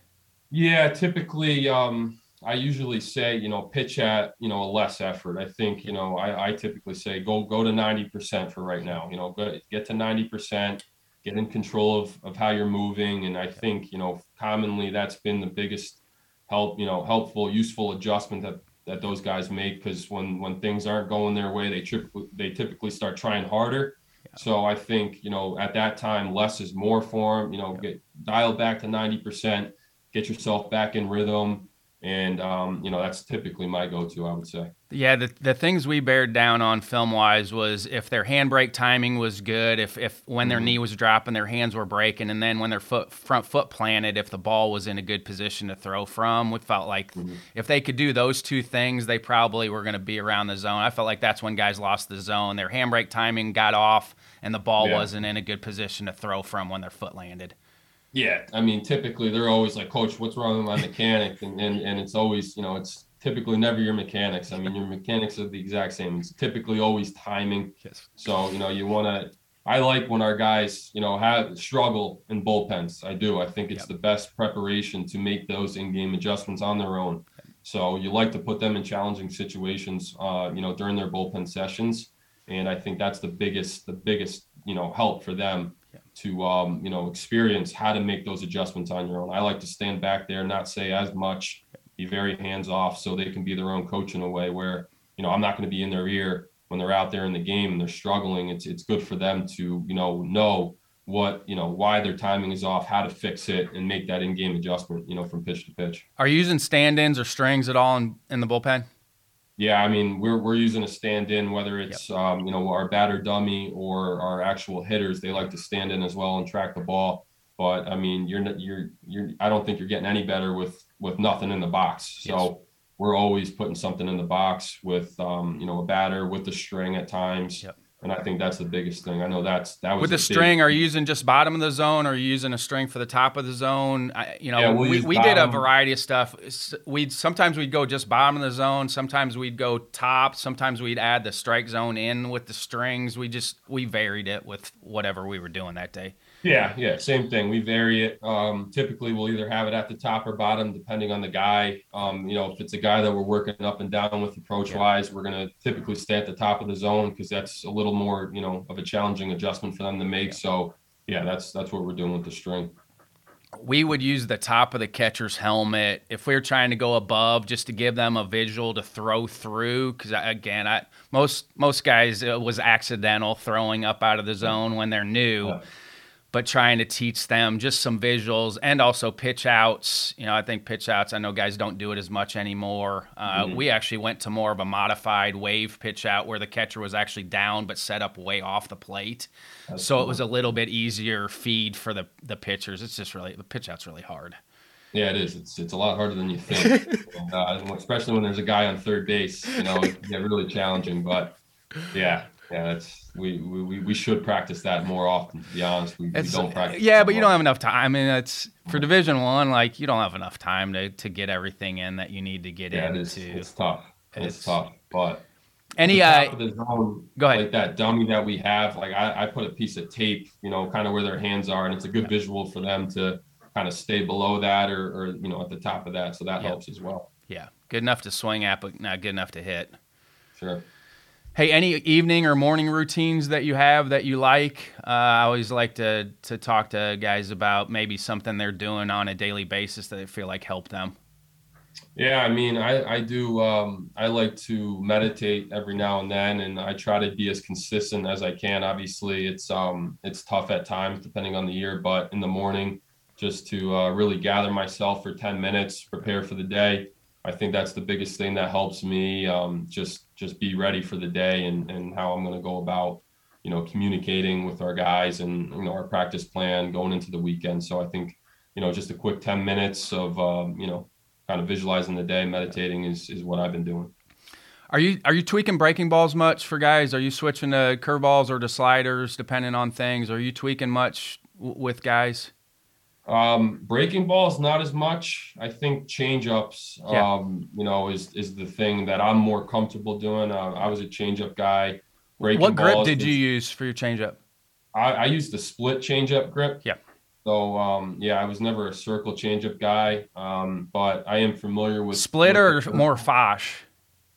Yeah, 0.50 0.88
typically, 0.90 1.68
um, 1.68 2.20
I 2.42 2.54
usually 2.54 3.00
say, 3.00 3.36
you 3.36 3.48
know, 3.48 3.62
pitch 3.62 3.98
at, 3.98 4.34
you 4.38 4.48
know, 4.48 4.62
a 4.62 4.70
less 4.70 5.00
effort. 5.00 5.38
I 5.38 5.46
think, 5.46 5.84
you 5.84 5.92
know, 5.92 6.18
I, 6.18 6.48
I 6.48 6.52
typically 6.52 6.94
say 6.94 7.20
go 7.20 7.44
go 7.44 7.64
to 7.64 7.70
90% 7.70 8.52
for 8.52 8.62
right 8.62 8.84
now. 8.84 9.08
You 9.10 9.16
know, 9.16 9.30
go, 9.32 9.58
get 9.70 9.86
to 9.86 9.92
90%, 9.92 10.82
get 11.24 11.36
in 11.36 11.46
control 11.46 12.00
of, 12.00 12.16
of 12.22 12.36
how 12.36 12.50
you're 12.50 12.66
moving. 12.66 13.24
And 13.24 13.36
I 13.36 13.50
think, 13.50 13.92
you 13.92 13.98
know, 13.98 14.20
commonly 14.38 14.90
that's 14.90 15.16
been 15.16 15.40
the 15.40 15.46
biggest 15.46 16.02
help 16.48 16.78
you 16.78 16.86
know 16.86 17.04
helpful 17.04 17.50
useful 17.50 17.92
adjustment 17.92 18.42
that 18.42 18.60
that 18.86 19.02
those 19.02 19.20
guys 19.20 19.50
make 19.50 19.82
because 19.82 20.10
when 20.10 20.38
when 20.38 20.60
things 20.60 20.86
aren't 20.86 21.08
going 21.08 21.34
their 21.34 21.52
way 21.52 21.68
they 21.68 21.82
trip 21.82 22.10
they 22.34 22.50
typically 22.50 22.90
start 22.90 23.16
trying 23.16 23.44
harder 23.44 23.96
yeah. 24.24 24.30
so 24.36 24.64
i 24.64 24.74
think 24.74 25.22
you 25.22 25.30
know 25.30 25.58
at 25.58 25.74
that 25.74 25.96
time 25.96 26.34
less 26.34 26.60
is 26.60 26.74
more 26.74 27.02
for 27.02 27.42
them 27.42 27.52
you 27.52 27.58
know 27.58 27.74
yeah. 27.74 27.90
get 27.90 28.02
dialed 28.24 28.58
back 28.58 28.78
to 28.78 28.86
90% 28.86 29.72
get 30.12 30.28
yourself 30.28 30.70
back 30.70 30.96
in 30.96 31.08
rhythm 31.08 31.67
and 32.02 32.40
um, 32.40 32.82
you 32.84 32.90
know 32.90 33.00
that's 33.00 33.24
typically 33.24 33.66
my 33.66 33.86
go-to 33.86 34.26
i 34.26 34.32
would 34.32 34.46
say 34.46 34.70
yeah, 34.90 35.16
the, 35.16 35.30
the 35.40 35.52
things 35.52 35.86
we 35.86 36.00
bared 36.00 36.32
down 36.32 36.62
on 36.62 36.80
film 36.80 37.10
wise 37.10 37.52
was 37.52 37.84
if 37.84 38.08
their 38.08 38.24
handbrake 38.24 38.72
timing 38.72 39.18
was 39.18 39.42
good, 39.42 39.78
if, 39.78 39.98
if 39.98 40.22
when 40.24 40.48
their 40.48 40.58
mm-hmm. 40.58 40.64
knee 40.64 40.78
was 40.78 40.96
dropping, 40.96 41.34
their 41.34 41.46
hands 41.46 41.74
were 41.74 41.84
breaking, 41.84 42.30
and 42.30 42.42
then 42.42 42.58
when 42.58 42.70
their 42.70 42.80
foot 42.80 43.12
front 43.12 43.44
foot 43.44 43.68
planted, 43.68 44.16
if 44.16 44.30
the 44.30 44.38
ball 44.38 44.72
was 44.72 44.86
in 44.86 44.96
a 44.96 45.02
good 45.02 45.26
position 45.26 45.68
to 45.68 45.76
throw 45.76 46.06
from. 46.06 46.50
We 46.50 46.58
felt 46.60 46.88
like 46.88 47.12
mm-hmm. 47.12 47.34
if 47.54 47.66
they 47.66 47.82
could 47.82 47.96
do 47.96 48.14
those 48.14 48.40
two 48.40 48.62
things, 48.62 49.04
they 49.04 49.18
probably 49.18 49.68
were 49.68 49.82
going 49.82 49.92
to 49.92 49.98
be 49.98 50.18
around 50.18 50.46
the 50.46 50.56
zone. 50.56 50.80
I 50.80 50.88
felt 50.88 51.04
like 51.04 51.20
that's 51.20 51.42
when 51.42 51.54
guys 51.54 51.78
lost 51.78 52.08
the 52.08 52.20
zone. 52.20 52.56
Their 52.56 52.70
handbrake 52.70 53.10
timing 53.10 53.52
got 53.52 53.74
off, 53.74 54.16
and 54.40 54.54
the 54.54 54.58
ball 54.58 54.88
yeah. 54.88 54.94
wasn't 54.94 55.26
in 55.26 55.36
a 55.36 55.42
good 55.42 55.60
position 55.60 56.06
to 56.06 56.14
throw 56.14 56.42
from 56.42 56.70
when 56.70 56.80
their 56.80 56.88
foot 56.88 57.14
landed. 57.14 57.54
Yeah, 58.18 58.38
I 58.52 58.60
mean, 58.60 58.82
typically 58.82 59.30
they're 59.30 59.48
always 59.56 59.76
like, 59.76 59.90
Coach, 59.90 60.18
what's 60.20 60.36
wrong 60.36 60.56
with 60.58 60.66
my 60.66 60.76
mechanic? 60.88 61.42
And 61.42 61.60
and, 61.60 61.80
and 61.88 62.00
it's 62.02 62.14
always, 62.14 62.56
you 62.56 62.62
know, 62.62 62.74
it's 62.76 63.06
typically 63.20 63.56
never 63.56 63.80
your 63.80 63.94
mechanics. 63.94 64.52
I 64.52 64.58
mean, 64.58 64.74
your 64.74 64.86
mechanics 64.86 65.38
are 65.38 65.48
the 65.48 65.60
exact 65.60 65.92
same. 65.92 66.18
It's 66.20 66.32
typically 66.32 66.80
always 66.80 67.12
timing. 67.12 67.72
Yes. 67.84 68.08
So 68.16 68.50
you 68.52 68.58
know, 68.58 68.70
you 68.70 68.86
want 68.86 69.06
to. 69.06 69.36
I 69.66 69.80
like 69.80 70.08
when 70.08 70.22
our 70.22 70.34
guys, 70.34 70.90
you 70.94 71.02
know, 71.02 71.18
have 71.18 71.58
struggle 71.58 72.22
in 72.30 72.42
bullpens. 72.42 73.04
I 73.04 73.12
do. 73.26 73.30
I 73.44 73.46
think 73.54 73.70
it's 73.70 73.82
Yep. 73.82 73.88
the 73.88 74.00
best 74.10 74.24
preparation 74.34 75.04
to 75.12 75.18
make 75.18 75.46
those 75.46 75.76
in-game 75.76 76.14
adjustments 76.14 76.62
on 76.62 76.78
their 76.78 76.94
own. 77.04 77.16
So 77.62 77.96
you 78.02 78.10
like 78.10 78.32
to 78.32 78.38
put 78.38 78.60
them 78.60 78.76
in 78.78 78.82
challenging 78.82 79.28
situations, 79.28 80.16
uh, 80.18 80.46
you 80.54 80.62
know, 80.62 80.74
during 80.74 80.96
their 80.96 81.10
bullpen 81.10 81.46
sessions, 81.46 82.12
and 82.54 82.66
I 82.66 82.76
think 82.80 82.98
that's 82.98 83.18
the 83.26 83.28
biggest, 83.28 83.84
the 83.84 83.92
biggest, 83.92 84.48
you 84.64 84.74
know, 84.74 84.90
help 85.00 85.22
for 85.22 85.34
them. 85.34 85.58
To, 86.22 86.44
um, 86.44 86.80
you 86.84 86.90
know, 86.90 87.08
experience 87.08 87.72
how 87.72 87.92
to 87.92 88.00
make 88.00 88.24
those 88.24 88.42
adjustments 88.42 88.90
on 88.90 89.08
your 89.08 89.20
own. 89.22 89.30
I 89.30 89.40
like 89.40 89.60
to 89.60 89.66
stand 89.66 90.00
back 90.00 90.28
there, 90.28 90.44
not 90.44 90.68
say 90.68 90.92
as 90.92 91.14
much, 91.14 91.64
be 91.96 92.06
very 92.06 92.36
hands 92.36 92.68
off, 92.68 92.98
so 92.98 93.14
they 93.14 93.30
can 93.30 93.44
be 93.44 93.54
their 93.54 93.70
own 93.70 93.86
coach 93.86 94.14
in 94.14 94.22
a 94.22 94.28
way 94.28 94.50
where, 94.50 94.88
you 95.16 95.22
know, 95.22 95.30
I'm 95.30 95.40
not 95.40 95.56
going 95.56 95.68
to 95.68 95.76
be 95.76 95.82
in 95.82 95.90
their 95.90 96.08
ear 96.08 96.48
when 96.68 96.78
they're 96.78 96.92
out 96.92 97.10
there 97.10 97.24
in 97.24 97.32
the 97.32 97.42
game 97.42 97.72
and 97.72 97.80
they're 97.80 97.88
struggling. 97.88 98.50
It's 98.50 98.66
it's 98.66 98.84
good 98.84 99.02
for 99.02 99.16
them 99.16 99.46
to, 99.56 99.84
you 99.86 99.94
know, 99.94 100.22
know 100.22 100.76
what, 101.06 101.42
you 101.46 101.56
know, 101.56 101.68
why 101.68 102.00
their 102.00 102.16
timing 102.16 102.52
is 102.52 102.62
off, 102.62 102.86
how 102.86 103.02
to 103.02 103.08
fix 103.08 103.48
it, 103.48 103.72
and 103.72 103.88
make 103.88 104.06
that 104.06 104.20
in-game 104.20 104.54
adjustment, 104.54 105.08
you 105.08 105.14
know, 105.14 105.24
from 105.24 105.42
pitch 105.42 105.64
to 105.64 105.72
pitch. 105.74 106.06
Are 106.18 106.28
you 106.28 106.36
using 106.36 106.58
stand-ins 106.58 107.18
or 107.18 107.24
strings 107.24 107.68
at 107.70 107.76
all 107.76 107.96
in, 107.96 108.16
in 108.28 108.40
the 108.40 108.46
bullpen? 108.46 108.84
Yeah, 109.58 109.82
I 109.82 109.88
mean, 109.88 110.20
we're 110.20 110.38
we're 110.38 110.54
using 110.54 110.84
a 110.84 110.88
stand-in, 110.88 111.50
whether 111.50 111.80
it's 111.80 112.08
um, 112.10 112.46
you 112.46 112.52
know 112.52 112.68
our 112.68 112.88
batter 112.88 113.20
dummy 113.20 113.72
or 113.74 114.20
our 114.22 114.40
actual 114.40 114.84
hitters. 114.84 115.20
They 115.20 115.32
like 115.32 115.50
to 115.50 115.58
stand 115.58 115.90
in 115.90 116.02
as 116.04 116.14
well 116.14 116.38
and 116.38 116.46
track 116.46 116.76
the 116.76 116.80
ball. 116.80 117.26
But 117.58 117.88
I 117.88 117.96
mean, 117.96 118.28
you're 118.28 118.40
you're 118.56 118.90
you're. 119.04 119.30
I 119.40 119.48
don't 119.48 119.66
think 119.66 119.80
you're 119.80 119.88
getting 119.88 120.06
any 120.06 120.22
better 120.22 120.54
with 120.54 120.80
with 121.00 121.18
nothing 121.18 121.50
in 121.50 121.60
the 121.60 121.66
box. 121.66 122.18
So 122.20 122.36
Yes. 122.36 122.56
we're 122.98 123.16
always 123.16 123.50
putting 123.50 123.74
something 123.74 124.06
in 124.08 124.16
the 124.16 124.22
box 124.22 124.78
with 124.84 125.18
um, 125.18 125.58
you 125.58 125.66
know 125.66 125.80
a 125.80 125.84
batter 125.84 126.28
with 126.28 126.44
the 126.44 126.52
string 126.52 126.94
at 126.94 127.08
times. 127.08 127.64
Yep. 127.64 127.76
And 128.00 128.12
I 128.12 128.22
think 128.22 128.38
that's 128.38 128.58
the 128.58 128.64
biggest 128.64 129.04
thing. 129.04 129.22
I 129.22 129.26
know 129.26 129.42
that's 129.42 129.76
that 129.78 129.94
was 129.94 130.02
With 130.02 130.10
a 130.10 130.12
the 130.12 130.16
big- 130.18 130.20
string, 130.36 130.60
are 130.60 130.70
you 130.70 130.78
using 130.80 131.04
just 131.04 131.26
bottom 131.26 131.54
of 131.54 131.60
the 131.60 131.72
zone, 131.72 132.06
or 132.06 132.10
are 132.10 132.14
you 132.14 132.28
using 132.28 132.52
a 132.52 132.58
string 132.58 132.86
for 132.86 133.00
the 133.00 133.06
top 133.06 133.36
of 133.36 133.44
the 133.44 133.52
zone? 133.52 134.12
I, 134.14 134.36
you 134.40 134.52
know, 134.52 134.60
Yeah, 134.60 134.70
we'll 134.70 134.88
we, 134.88 135.00
we 135.00 135.18
did 135.18 135.36
a 135.36 135.48
variety 135.48 135.90
of 135.90 135.98
stuff. 135.98 136.36
We'd 136.86 137.12
sometimes 137.12 137.56
we'd 137.58 137.72
go 137.72 137.86
just 137.86 138.08
bottom 138.08 138.36
of 138.36 138.42
the 138.42 138.52
zone. 138.52 138.88
Sometimes 138.88 139.36
we'd 139.36 139.56
go 139.56 139.78
top. 139.78 140.36
Sometimes 140.36 140.80
we'd 140.80 140.98
add 140.98 141.24
the 141.24 141.32
strike 141.32 141.68
zone 141.68 141.96
in 141.96 142.30
with 142.30 142.46
the 142.46 142.54
strings. 142.54 143.18
We 143.18 143.26
just 143.28 143.56
we 143.66 143.84
varied 143.84 144.28
it 144.28 144.46
with 144.46 144.70
whatever 144.80 145.26
we 145.26 145.40
were 145.40 145.48
doing 145.48 145.74
that 145.74 145.92
day. 145.92 146.14
Yeah, 146.44 146.72
yeah, 146.76 146.96
same 146.98 147.28
thing. 147.28 147.48
We 147.48 147.60
vary 147.60 148.04
it. 148.04 148.18
Um, 148.22 148.70
typically, 148.72 149.12
we'll 149.12 149.28
either 149.28 149.50
have 149.50 149.66
it 149.66 149.74
at 149.74 149.88
the 149.88 149.96
top 149.96 150.24
or 150.26 150.36
bottom, 150.36 150.72
depending 150.72 151.10
on 151.10 151.20
the 151.20 151.28
guy. 151.28 151.82
Um, 151.92 152.28
you 152.28 152.36
know, 152.36 152.52
if 152.52 152.60
it's 152.60 152.74
a 152.74 152.78
guy 152.78 153.02
that 153.02 153.12
we're 153.12 153.22
working 153.22 153.56
up 153.60 153.80
and 153.80 153.90
down 153.90 154.22
with 154.22 154.36
approach 154.36 154.72
wise, 154.72 155.12
we're 155.12 155.24
gonna 155.24 155.48
typically 155.62 155.96
stay 155.96 156.14
at 156.14 156.26
the 156.26 156.34
top 156.34 156.60
of 156.60 156.68
the 156.68 156.76
zone 156.76 157.10
because 157.10 157.28
that's 157.28 157.64
a 157.64 157.70
little 157.70 157.94
more, 157.94 158.30
you 158.32 158.40
know, 158.40 158.64
of 158.70 158.78
a 158.78 158.82
challenging 158.82 159.32
adjustment 159.32 159.76
for 159.76 159.82
them 159.82 159.98
to 159.98 160.04
make. 160.04 160.32
So, 160.32 160.74
yeah, 161.08 161.24
that's 161.24 161.50
that's 161.50 161.72
what 161.72 161.84
we're 161.84 161.92
doing 161.94 162.12
with 162.12 162.24
the 162.24 162.30
string. 162.30 162.70
we 163.62 163.82
would 163.82 164.02
use 164.02 164.26
the 164.26 164.36
top 164.38 164.74
of 164.74 164.80
the 164.80 164.86
catcher's 164.86 165.38
helmet 165.38 166.04
if 166.10 166.26
we 166.26 166.34
are 166.34 166.40
trying 166.40 166.70
to 166.70 166.76
go 166.76 166.94
above 166.96 167.46
just 167.46 167.66
to 167.66 167.72
give 167.72 167.94
them 167.94 168.16
a 168.16 168.24
visual 168.24 168.74
to 168.74 168.82
throw 168.82 169.26
through 169.26 169.94
because 169.94 170.12
again 170.14 170.66
I, 170.66 170.84
most 171.12 171.46
most 171.56 171.82
guys 171.82 172.22
it 172.22 172.38
was 172.40 172.58
accidental 172.60 173.34
throwing 173.34 173.86
up 173.86 174.02
out 174.02 174.18
of 174.18 174.26
the 174.26 174.34
zone 174.34 174.76
when 174.76 174.90
they're 174.90 175.02
new 175.04 175.48
Yeah. 175.48 175.60
But 176.30 176.44
trying 176.46 176.76
to 176.78 176.84
teach 176.84 177.26
them 177.28 177.58
just 177.58 177.80
some 177.80 177.98
visuals 177.98 178.58
and 178.62 178.80
also 178.82 179.10
pitch 179.10 179.46
outs 179.46 180.12
you 180.18 180.26
know 180.26 180.34
i 180.34 180.42
think 180.42 180.64
pitch 180.66 180.88
outs 180.88 181.12
i 181.12 181.18
know 181.18 181.32
guys 181.32 181.56
don't 181.56 181.78
do 181.78 181.90
it 181.92 181.98
as 181.98 182.10
much 182.10 182.36
anymore 182.36 183.08
uh, 183.16 183.44
Mhm. 183.46 183.56
we 183.56 183.70
actually 183.70 183.98
went 183.98 184.20
to 184.20 184.30
more 184.30 184.52
of 184.52 184.60
a 184.60 184.64
modified 184.64 185.34
wave 185.36 185.78
pitch 185.80 186.04
out 186.04 186.26
where 186.26 186.38
the 186.38 186.46
catcher 186.46 186.80
was 186.80 186.92
actually 186.94 187.22
down 187.22 187.64
but 187.66 187.78
set 187.78 188.02
up 188.02 188.18
way 188.18 188.40
off 188.42 188.68
the 188.68 188.76
plate 188.76 189.28
That's 189.68 189.84
so 189.84 190.02
it 190.02 190.08
was 190.08 190.20
a 190.20 190.26
little 190.26 190.52
bit 190.52 190.68
easier 190.68 191.28
feed 191.28 191.76
for 191.76 191.94
the 191.94 192.06
the 192.22 192.36
pitchers. 192.36 192.82
It's 192.82 192.96
just 192.96 193.14
really 193.14 193.34
the 193.34 193.44
pitch 193.44 193.68
out's 193.68 193.86
really 193.86 194.02
hard. 194.02 194.34
Yeah, 194.92 195.10
it 195.10 195.16
is. 195.16 195.36
It's 195.36 195.58
it's 195.58 195.72
a 195.72 195.76
lot 195.76 195.96
harder 195.96 196.14
than 196.14 196.30
you 196.30 196.38
think, 196.38 197.14
and, 197.18 197.34
uh, 197.34 197.60
especially 197.76 198.14
when 198.14 198.22
there's 198.22 198.38
a 198.38 198.42
guy 198.42 198.64
on 198.66 198.78
third 198.78 199.06
base. 199.06 199.46
You 199.56 199.62
know, 199.62 199.76
it 199.82 200.00
can 200.02 200.10
get 200.10 200.22
really 200.22 200.46
challenging. 200.46 201.02
But 201.02 201.36
yeah, 201.94 202.24
yeah, 202.50 202.72
that's 202.72 203.10
we 203.16 203.38
we, 203.40 203.80
we- 203.80 203.94
should 203.94 204.24
practice 204.24 204.62
that 204.62 204.86
more 204.86 205.06
often. 205.06 205.42
To 205.42 205.48
be 205.54 205.62
honest, 205.62 205.98
we, 205.98 206.08
we 206.10 206.22
don't 206.22 206.52
practice. 206.52 206.80
yeah, 206.82 207.04
but 207.04 207.14
you 207.14 207.20
don't 207.20 207.30
have 207.30 207.40
enough 207.40 207.58
time. 207.58 207.74
I 207.74 207.88
mean, 207.88 208.06
it's 208.06 208.48
for 208.70 208.78
Division 208.78 209.20
One. 209.20 209.50
Like 209.50 209.78
you 209.80 209.86
don't 209.86 210.02
have 210.02 210.14
enough 210.14 210.38
time 210.38 210.72
to, 210.72 210.90
to 210.90 211.08
get 211.08 211.28
everything 211.28 211.78
in 211.78 211.96
that 211.96 212.10
you 212.10 212.22
need 212.22 212.42
to 212.44 212.52
get 212.52 212.72
Yeah, 212.72 212.90
it 212.90 212.96
is. 212.96 213.16
into. 213.16 213.38
It's 213.38 213.52
tough. 213.52 213.84
It's, 214.14 214.26
It's- 214.38 214.44
tough. 214.44 214.72
But 214.90 215.22
Any 215.76 216.00
uh, 216.00 216.30
zone, 216.30 217.08
go 217.18 217.26
ahead. 217.26 217.40
like 217.42 217.52
that 217.52 217.76
dummy 217.76 218.06
that 218.06 218.24
we 218.24 218.38
have, 218.38 218.76
like 218.76 218.92
I, 218.94 219.24
I 219.24 219.26
put 219.26 219.44
a 219.44 219.50
piece 219.50 219.76
of 219.76 219.90
tape, 219.90 220.30
you 220.42 220.48
know, 220.50 220.70
kind 220.70 220.86
of 220.86 220.94
where 220.94 221.02
their 221.02 221.18
hands 221.18 221.48
are, 221.50 221.66
and 221.66 221.74
it's 221.74 221.84
a 221.84 221.88
good 221.88 222.08
visual 222.08 222.50
for 222.50 222.60
them 222.62 222.88
to 222.92 223.20
kind 223.54 223.68
of 223.68 223.74
stay 223.74 224.02
below 224.04 224.40
that 224.40 224.70
or, 224.70 224.92
or 224.98 225.06
you 225.08 225.28
know 225.28 225.42
at 225.42 225.50
the 225.50 225.56
top 225.58 225.86
of 225.86 225.92
that. 225.92 226.16
So 226.16 226.24
that 226.24 226.40
Yep. 226.42 226.48
helps 226.50 226.68
as 226.70 226.80
well. 226.80 227.12
yeah, 227.28 227.48
good 227.68 227.82
enough 227.82 228.00
to 228.02 228.10
swing 228.10 228.44
at, 228.44 228.60
but 228.62 228.80
not 228.80 229.02
good 229.02 229.10
enough 229.10 229.32
to 229.32 229.42
hit. 229.42 229.74
Sure. 230.38 230.62
Hey, 231.38 231.52
any 231.52 231.74
evening 231.74 232.26
or 232.26 232.34
morning 232.34 232.68
routines 232.68 233.28
that 233.28 233.44
you 233.44 233.54
have 233.54 233.90
that 233.90 234.04
you 234.04 234.16
like? 234.16 234.72
Uh, 234.84 234.90
I 234.90 235.22
always 235.22 235.52
like 235.52 235.76
to 235.76 236.10
to 236.22 236.36
talk 236.36 236.70
to 236.70 236.98
guys 237.00 237.30
about 237.30 237.70
maybe 237.70 237.96
something 237.96 238.38
they're 238.38 238.50
doing 238.50 238.90
on 238.90 239.06
a 239.06 239.14
daily 239.14 239.44
basis 239.44 239.86
that 239.86 239.94
they 239.98 240.06
feel 240.06 240.26
like 240.26 240.42
help 240.42 240.66
them. 240.66 240.96
Yeah, 241.94 242.24
I 242.24 242.28
mean, 242.28 242.56
I 242.56 242.94
I 242.94 243.00
do. 243.02 243.40
Um, 243.40 243.88
I 243.96 244.08
like 244.08 244.34
to 244.48 244.82
meditate 244.82 245.52
every 245.52 245.76
now 245.76 246.00
and 246.00 246.10
then, 246.10 246.40
and 246.40 246.58
I 246.58 246.72
try 246.72 246.98
to 246.98 247.14
be 247.14 247.30
as 247.30 247.40
consistent 247.40 248.04
as 248.04 248.20
I 248.24 248.34
can. 248.34 248.64
Obviously, 248.64 249.28
it's 249.28 249.48
um 249.48 249.96
it's 250.02 250.24
tough 250.24 250.50
at 250.50 250.66
times 250.66 250.98
depending 250.98 251.36
on 251.36 251.46
the 251.46 251.52
year, 251.52 251.78
but 251.78 252.12
in 252.12 252.18
the 252.18 252.26
morning, 252.26 252.80
just 253.16 253.46
to 253.46 253.76
uh, 253.76 253.90
really 253.90 254.18
gather 254.18 254.50
myself 254.50 255.04
for 255.04 255.14
ten 255.14 255.40
minutes, 255.40 255.84
prepare 255.84 256.24
for 256.24 256.34
the 256.34 256.42
day. 256.42 256.88
I 257.24 257.30
think 257.30 257.52
that's 257.52 257.74
the 257.74 257.80
biggest 257.80 258.16
thing 258.16 258.34
that 258.34 258.50
helps 258.50 258.82
me. 258.82 259.28
Um, 259.28 259.66
just 259.68 260.07
just 260.18 260.40
be 260.40 260.54
ready 260.54 260.82
for 260.82 260.96
the 260.96 261.06
day 261.06 261.46
and 261.46 261.70
and 261.70 261.94
how 261.94 262.12
I'm 262.12 262.24
going 262.24 262.36
to 262.36 262.42
go 262.42 262.58
about, 262.58 263.02
you 263.44 263.50
know, 263.50 263.62
communicating 263.62 264.44
with 264.44 264.60
our 264.60 264.74
guys 264.74 265.20
and 265.20 265.50
you 265.54 265.62
know 265.62 265.72
our 265.72 265.84
practice 265.84 266.24
plan 266.24 266.72
going 266.72 266.92
into 266.92 267.10
the 267.10 267.18
weekend. 267.18 267.62
So 267.62 267.80
I 267.80 267.86
think, 267.86 268.16
you 268.54 268.60
know, 268.60 268.72
just 268.72 268.90
a 268.90 268.94
quick 268.94 269.20
ten 269.20 269.44
minutes 269.44 269.92
of 269.92 270.18
um, 270.18 270.58
you 270.58 270.66
know 270.66 270.90
kind 271.28 271.40
of 271.40 271.46
visualizing 271.46 271.94
the 271.94 272.02
day, 272.02 272.24
meditating 272.24 272.84
is 272.84 273.08
is 273.08 273.22
what 273.22 273.38
I've 273.38 273.52
been 273.52 273.64
doing. 273.64 273.94
Are 274.70 274.80
you 274.80 275.00
are 275.04 275.14
you 275.14 275.22
tweaking 275.22 275.56
breaking 275.56 275.88
balls 275.88 276.14
much 276.14 276.46
for 276.46 276.58
guys? 276.58 276.92
Are 276.92 277.00
you 277.00 277.10
switching 277.10 277.52
to 277.52 277.78
curveballs 277.80 278.28
or 278.28 278.38
to 278.38 278.48
sliders 278.48 279.16
depending 279.16 279.54
on 279.54 279.70
things? 279.70 280.10
Are 280.10 280.20
you 280.20 280.32
tweaking 280.32 280.68
much 280.68 281.20
w- 281.38 281.58
with 281.58 281.82
guys? 281.82 282.32
Um, 283.08 283.60
breaking 283.62 284.06
balls 284.06 284.38
not 284.38 284.60
as 284.60 284.72
much. 284.74 285.34
I 285.40 285.48
think 285.48 285.88
change 285.88 286.26
ups, 286.28 286.78
Yeah. 286.90 287.14
um, 287.14 287.48
you 287.56 287.64
know, 287.64 287.88
is 287.88 288.12
is 288.14 288.34
the 288.34 288.44
thing 288.44 288.84
that 288.86 289.00
I'm 289.00 289.16
more 289.16 289.46
comfortable 289.46 289.98
doing. 289.98 290.30
Uh, 290.30 290.52
I 290.52 290.66
was 290.68 290.80
a 290.80 290.86
change 290.86 291.20
up 291.22 291.34
guy. 291.34 291.80
Breaking 292.20 292.40
what 292.42 292.54
grip 292.54 292.84
did 292.84 293.00
you 293.02 293.12
use 293.14 293.50
for 293.50 293.64
your 293.64 293.72
changeup? 293.74 294.16
I, 294.74 294.92
I 294.92 295.04
used 295.06 295.32
the 295.32 295.38
split 295.38 295.80
change 295.80 296.12
up 296.12 296.30
grip. 296.30 296.60
Yeah. 296.64 296.74
So 297.24 297.56
um, 297.56 297.96
yeah, 297.98 298.20
I 298.20 298.24
was 298.26 298.40
never 298.40 298.68
a 298.68 298.74
circle 298.74 299.16
change 299.16 299.46
up 299.46 299.58
guy. 299.58 300.04
Um, 300.14 300.68
but 300.72 301.04
I 301.08 301.18
am 301.18 301.34
familiar 301.36 301.82
with 301.84 301.96
Split 301.96 302.36
or 302.36 302.60
more 302.74 302.96
fosh? 302.96 303.64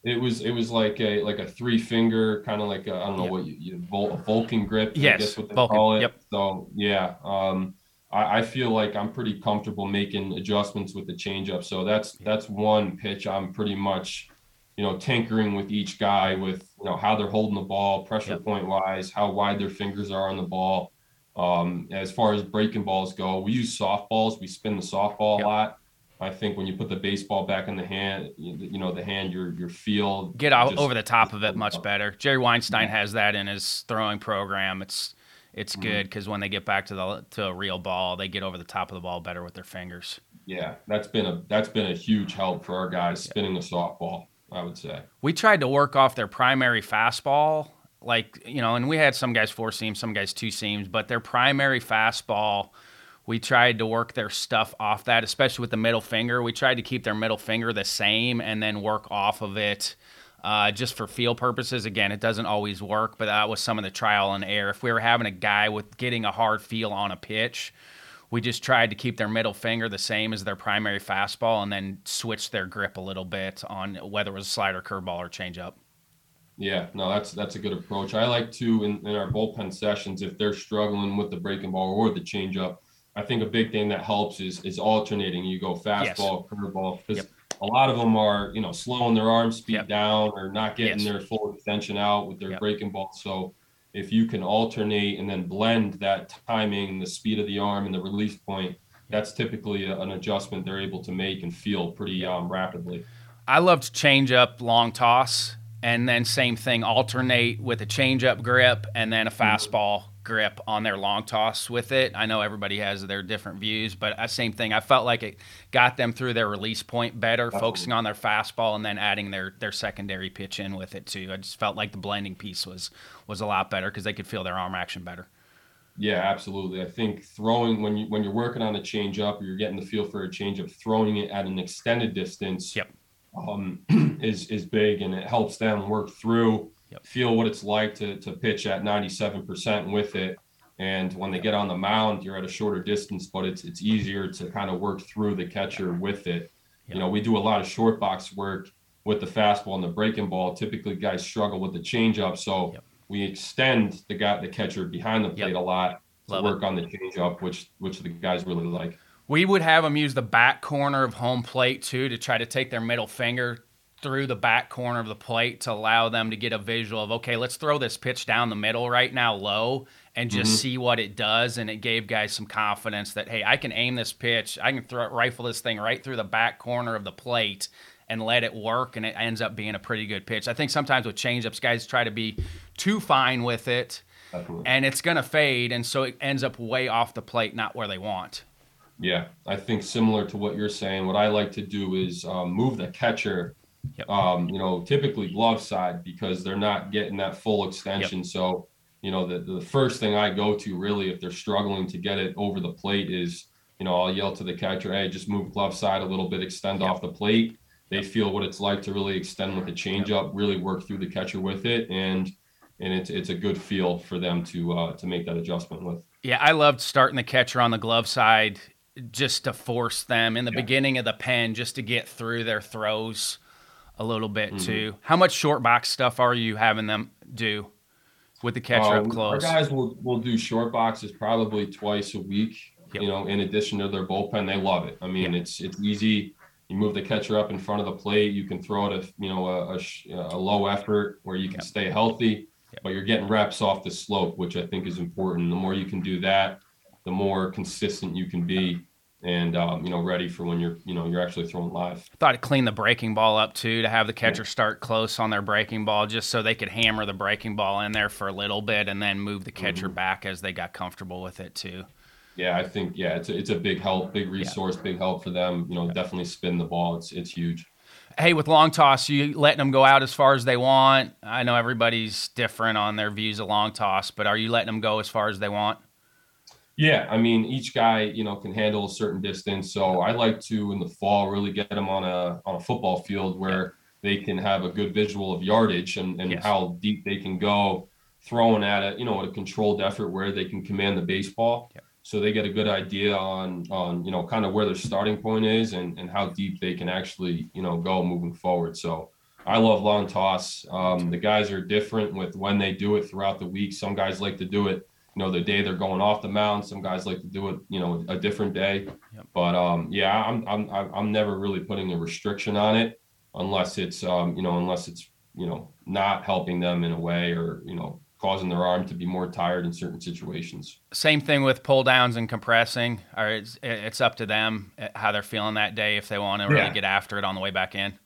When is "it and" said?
140.15-141.13, 211.65-212.31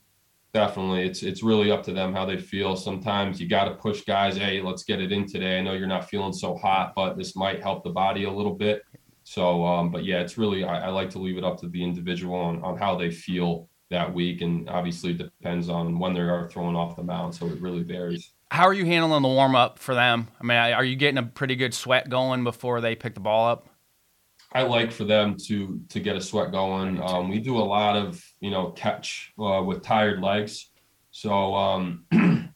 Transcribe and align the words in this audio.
Definitely. 0.56 1.06
It's 1.06 1.22
it's 1.22 1.44
really 1.44 1.70
up 1.70 1.84
to 1.84 1.92
them 1.92 2.14
how 2.14 2.26
they 2.26 2.38
feel. 2.38 2.78
Sometimes 2.78 3.42
you 3.42 3.50
got 3.50 3.66
to 3.66 3.76
push 3.76 4.06
guys, 4.06 4.38
hey, 4.38 4.62
let's 4.62 4.86
get 4.86 5.02
it 5.02 5.12
in 5.12 5.28
today. 5.28 5.60
I 5.60 5.62
know 5.62 5.74
you're 5.74 5.86
not 5.86 6.10
feeling 6.10 6.32
so 6.32 6.56
hot, 6.56 6.94
but 6.96 7.18
this 7.18 7.36
might 7.36 7.62
help 7.62 7.84
the 7.84 7.90
body 7.90 8.24
a 8.24 8.32
little 8.32 8.54
bit. 8.54 8.84
So 9.26 9.66
um, 9.66 9.92
but 9.92 10.06
yeah, 10.06 10.22
it's 10.22 10.38
really 10.38 10.64
I, 10.64 10.86
I, 10.86 10.90
like 10.92 11.10
to 11.10 11.20
leave 11.20 11.38
it 11.38 11.44
up 11.44 11.60
to 11.60 11.68
the 11.68 11.84
individual 11.84 12.40
on, 12.40 12.64
on 12.64 12.78
how 12.78 12.96
they 12.96 13.12
feel 13.12 13.68
that 13.92 14.14
week. 14.14 14.40
And 14.40 14.70
obviously 14.70 15.12
it 15.12 15.18
depends 15.18 15.68
on 15.68 16.00
when 16.00 16.14
they 16.14 16.22
are 16.22 16.48
throwing 16.48 16.78
off 16.78 16.96
the 16.96 17.04
mound. 17.04 17.36
So 17.36 17.48
it 17.48 17.60
really 17.60 17.84
varies. 17.84 18.32
How 18.50 18.64
are 18.64 18.74
you 18.74 18.86
handling 18.86 19.24
the 19.24 19.28
warm 19.28 19.58
up 19.58 19.78
for 19.78 19.94
them? 19.94 20.30
I 20.40 20.46
mean, 20.46 20.56
are 20.56 20.86
you 20.86 20.96
getting 20.96 21.18
a 21.18 21.24
pretty 21.24 21.58
good 21.58 21.74
sweat 21.74 22.08
going 22.08 22.46
before 22.46 22.80
they 22.80 22.96
pick 22.96 23.14
the 23.14 23.20
ball 23.20 23.46
up? 23.50 23.68
I 24.56 24.62
like 24.62 24.94
for 24.94 25.04
them 25.04 25.36
to 25.48 25.82
to 25.90 26.00
get 26.00 26.16
a 26.16 26.22
sweat 26.22 26.54
going. 26.54 27.02
Um, 27.02 27.28
we 27.30 27.40
do 27.40 27.58
a 27.58 27.68
lot 27.78 27.98
of 27.98 28.24
you 28.40 28.52
know 28.52 28.72
catch 28.72 29.34
uh, 29.38 29.62
with 29.62 29.84
tired 29.84 30.22
legs, 30.22 30.72
so 31.12 31.54
um, 31.54 32.06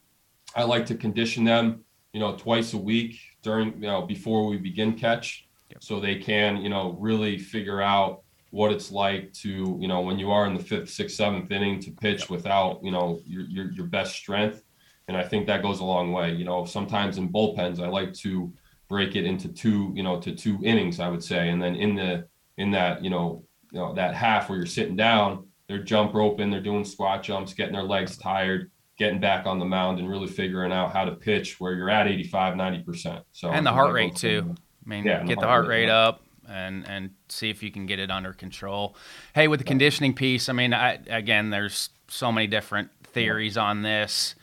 I 0.56 0.64
like 0.64 0.86
to 0.86 0.96
condition 0.96 1.44
them 1.44 1.84
you 2.14 2.22
know 2.22 2.38
twice 2.38 2.74
a 2.74 2.78
week 2.78 3.20
during 3.44 3.74
you 3.74 3.90
know 3.90 4.04
before 4.04 4.48
we 4.48 4.56
begin 4.56 4.94
catch, 4.94 5.46
yep. 5.70 5.84
so 5.84 6.00
they 6.00 6.16
can 6.16 6.58
you 6.58 6.70
know 6.70 6.96
really 7.00 7.38
figure 7.38 7.82
out 7.82 8.22
what 8.52 8.72
it's 8.72 8.92
like 8.92 9.34
to 9.34 9.78
you 9.82 9.88
know 9.90 10.00
when 10.00 10.18
you 10.18 10.32
are 10.32 10.48
in 10.48 10.54
the 10.54 10.64
fifth, 10.64 10.90
sixth, 10.90 11.18
seventh 11.18 11.52
inning 11.52 11.82
to 11.82 11.92
pitch 11.92 12.22
yep. 12.22 12.30
without 12.30 12.80
you 12.82 12.92
know 12.92 13.20
your, 13.26 13.44
your 13.44 13.72
your 13.74 13.86
best 13.88 14.16
strength, 14.16 14.64
and 15.10 15.18
I 15.18 15.24
think 15.24 15.48
that 15.48 15.62
goes 15.62 15.82
a 15.82 15.86
long 15.86 16.14
way. 16.14 16.32
You 16.32 16.46
know 16.46 16.64
sometimes 16.64 17.18
in 17.18 17.28
bullpens 17.28 17.82
I 17.82 17.90
like 17.90 18.14
to 18.14 18.54
break 18.90 19.16
it 19.16 19.26
into 19.26 19.48
two, 19.48 19.92
you 19.96 20.04
know, 20.04 20.20
to 20.20 20.36
two 20.36 20.60
innings, 20.64 21.00
I 21.00 21.08
would 21.08 21.24
say. 21.24 21.50
And 21.50 21.62
then 21.62 21.76
in 21.76 21.96
the 21.96 22.28
in 22.58 22.72
that, 22.72 23.04
you 23.04 23.10
know, 23.10 23.44
you 23.72 23.80
know, 23.80 23.94
that 23.94 24.16
half 24.16 24.50
where 24.50 24.58
you're 24.58 24.66
sitting 24.66 24.96
down, 24.96 25.48
they're 25.68 25.84
jump 25.84 26.14
roping, 26.14 26.50
they're 26.50 26.62
doing 26.62 26.84
squat 26.84 27.24
jumps, 27.24 27.54
getting 27.54 27.74
their 27.74 27.84
legs 27.84 28.18
tired, 28.18 28.72
getting 28.98 29.20
back 29.20 29.46
on 29.46 29.60
the 29.60 29.66
mound 29.66 30.00
and 30.00 30.10
really 30.10 30.28
figuring 30.28 30.72
out 30.72 30.92
how 30.92 31.06
to 31.06 31.12
pitch 31.12 31.60
where 31.60 31.74
you're 31.74 31.90
at 31.90 32.08
85, 32.08 32.56
90%. 32.56 33.24
So 33.32 33.50
And 33.50 33.66
the 33.66 33.72
heart 33.72 33.94
rate 33.94 34.16
too. 34.16 34.56
I 34.86 34.90
mean, 34.90 35.06
yeah, 35.06 35.24
get 35.24 35.40
the 35.40 35.46
heart, 35.46 35.66
heart 35.66 35.68
rate, 35.68 35.84
rate 35.84 35.90
up 35.90 36.22
and 36.50 36.90
and 36.90 37.12
see 37.30 37.50
if 37.50 37.62
you 37.62 37.72
can 37.72 37.86
get 37.86 38.00
it 38.00 38.10
under 38.10 38.34
control. 38.34 38.96
Hey, 39.34 39.48
with 39.48 39.60
the 39.60 39.64
conditioning 39.64 40.14
piece, 40.14 40.50
I 40.50 40.54
mean, 40.54 40.74
I, 40.74 41.00
again, 41.08 41.52
there's 41.52 41.90
so 42.08 42.32
many 42.32 42.48
different 42.48 42.90
theories 43.04 43.58
on 43.58 43.84
this. 43.84 44.36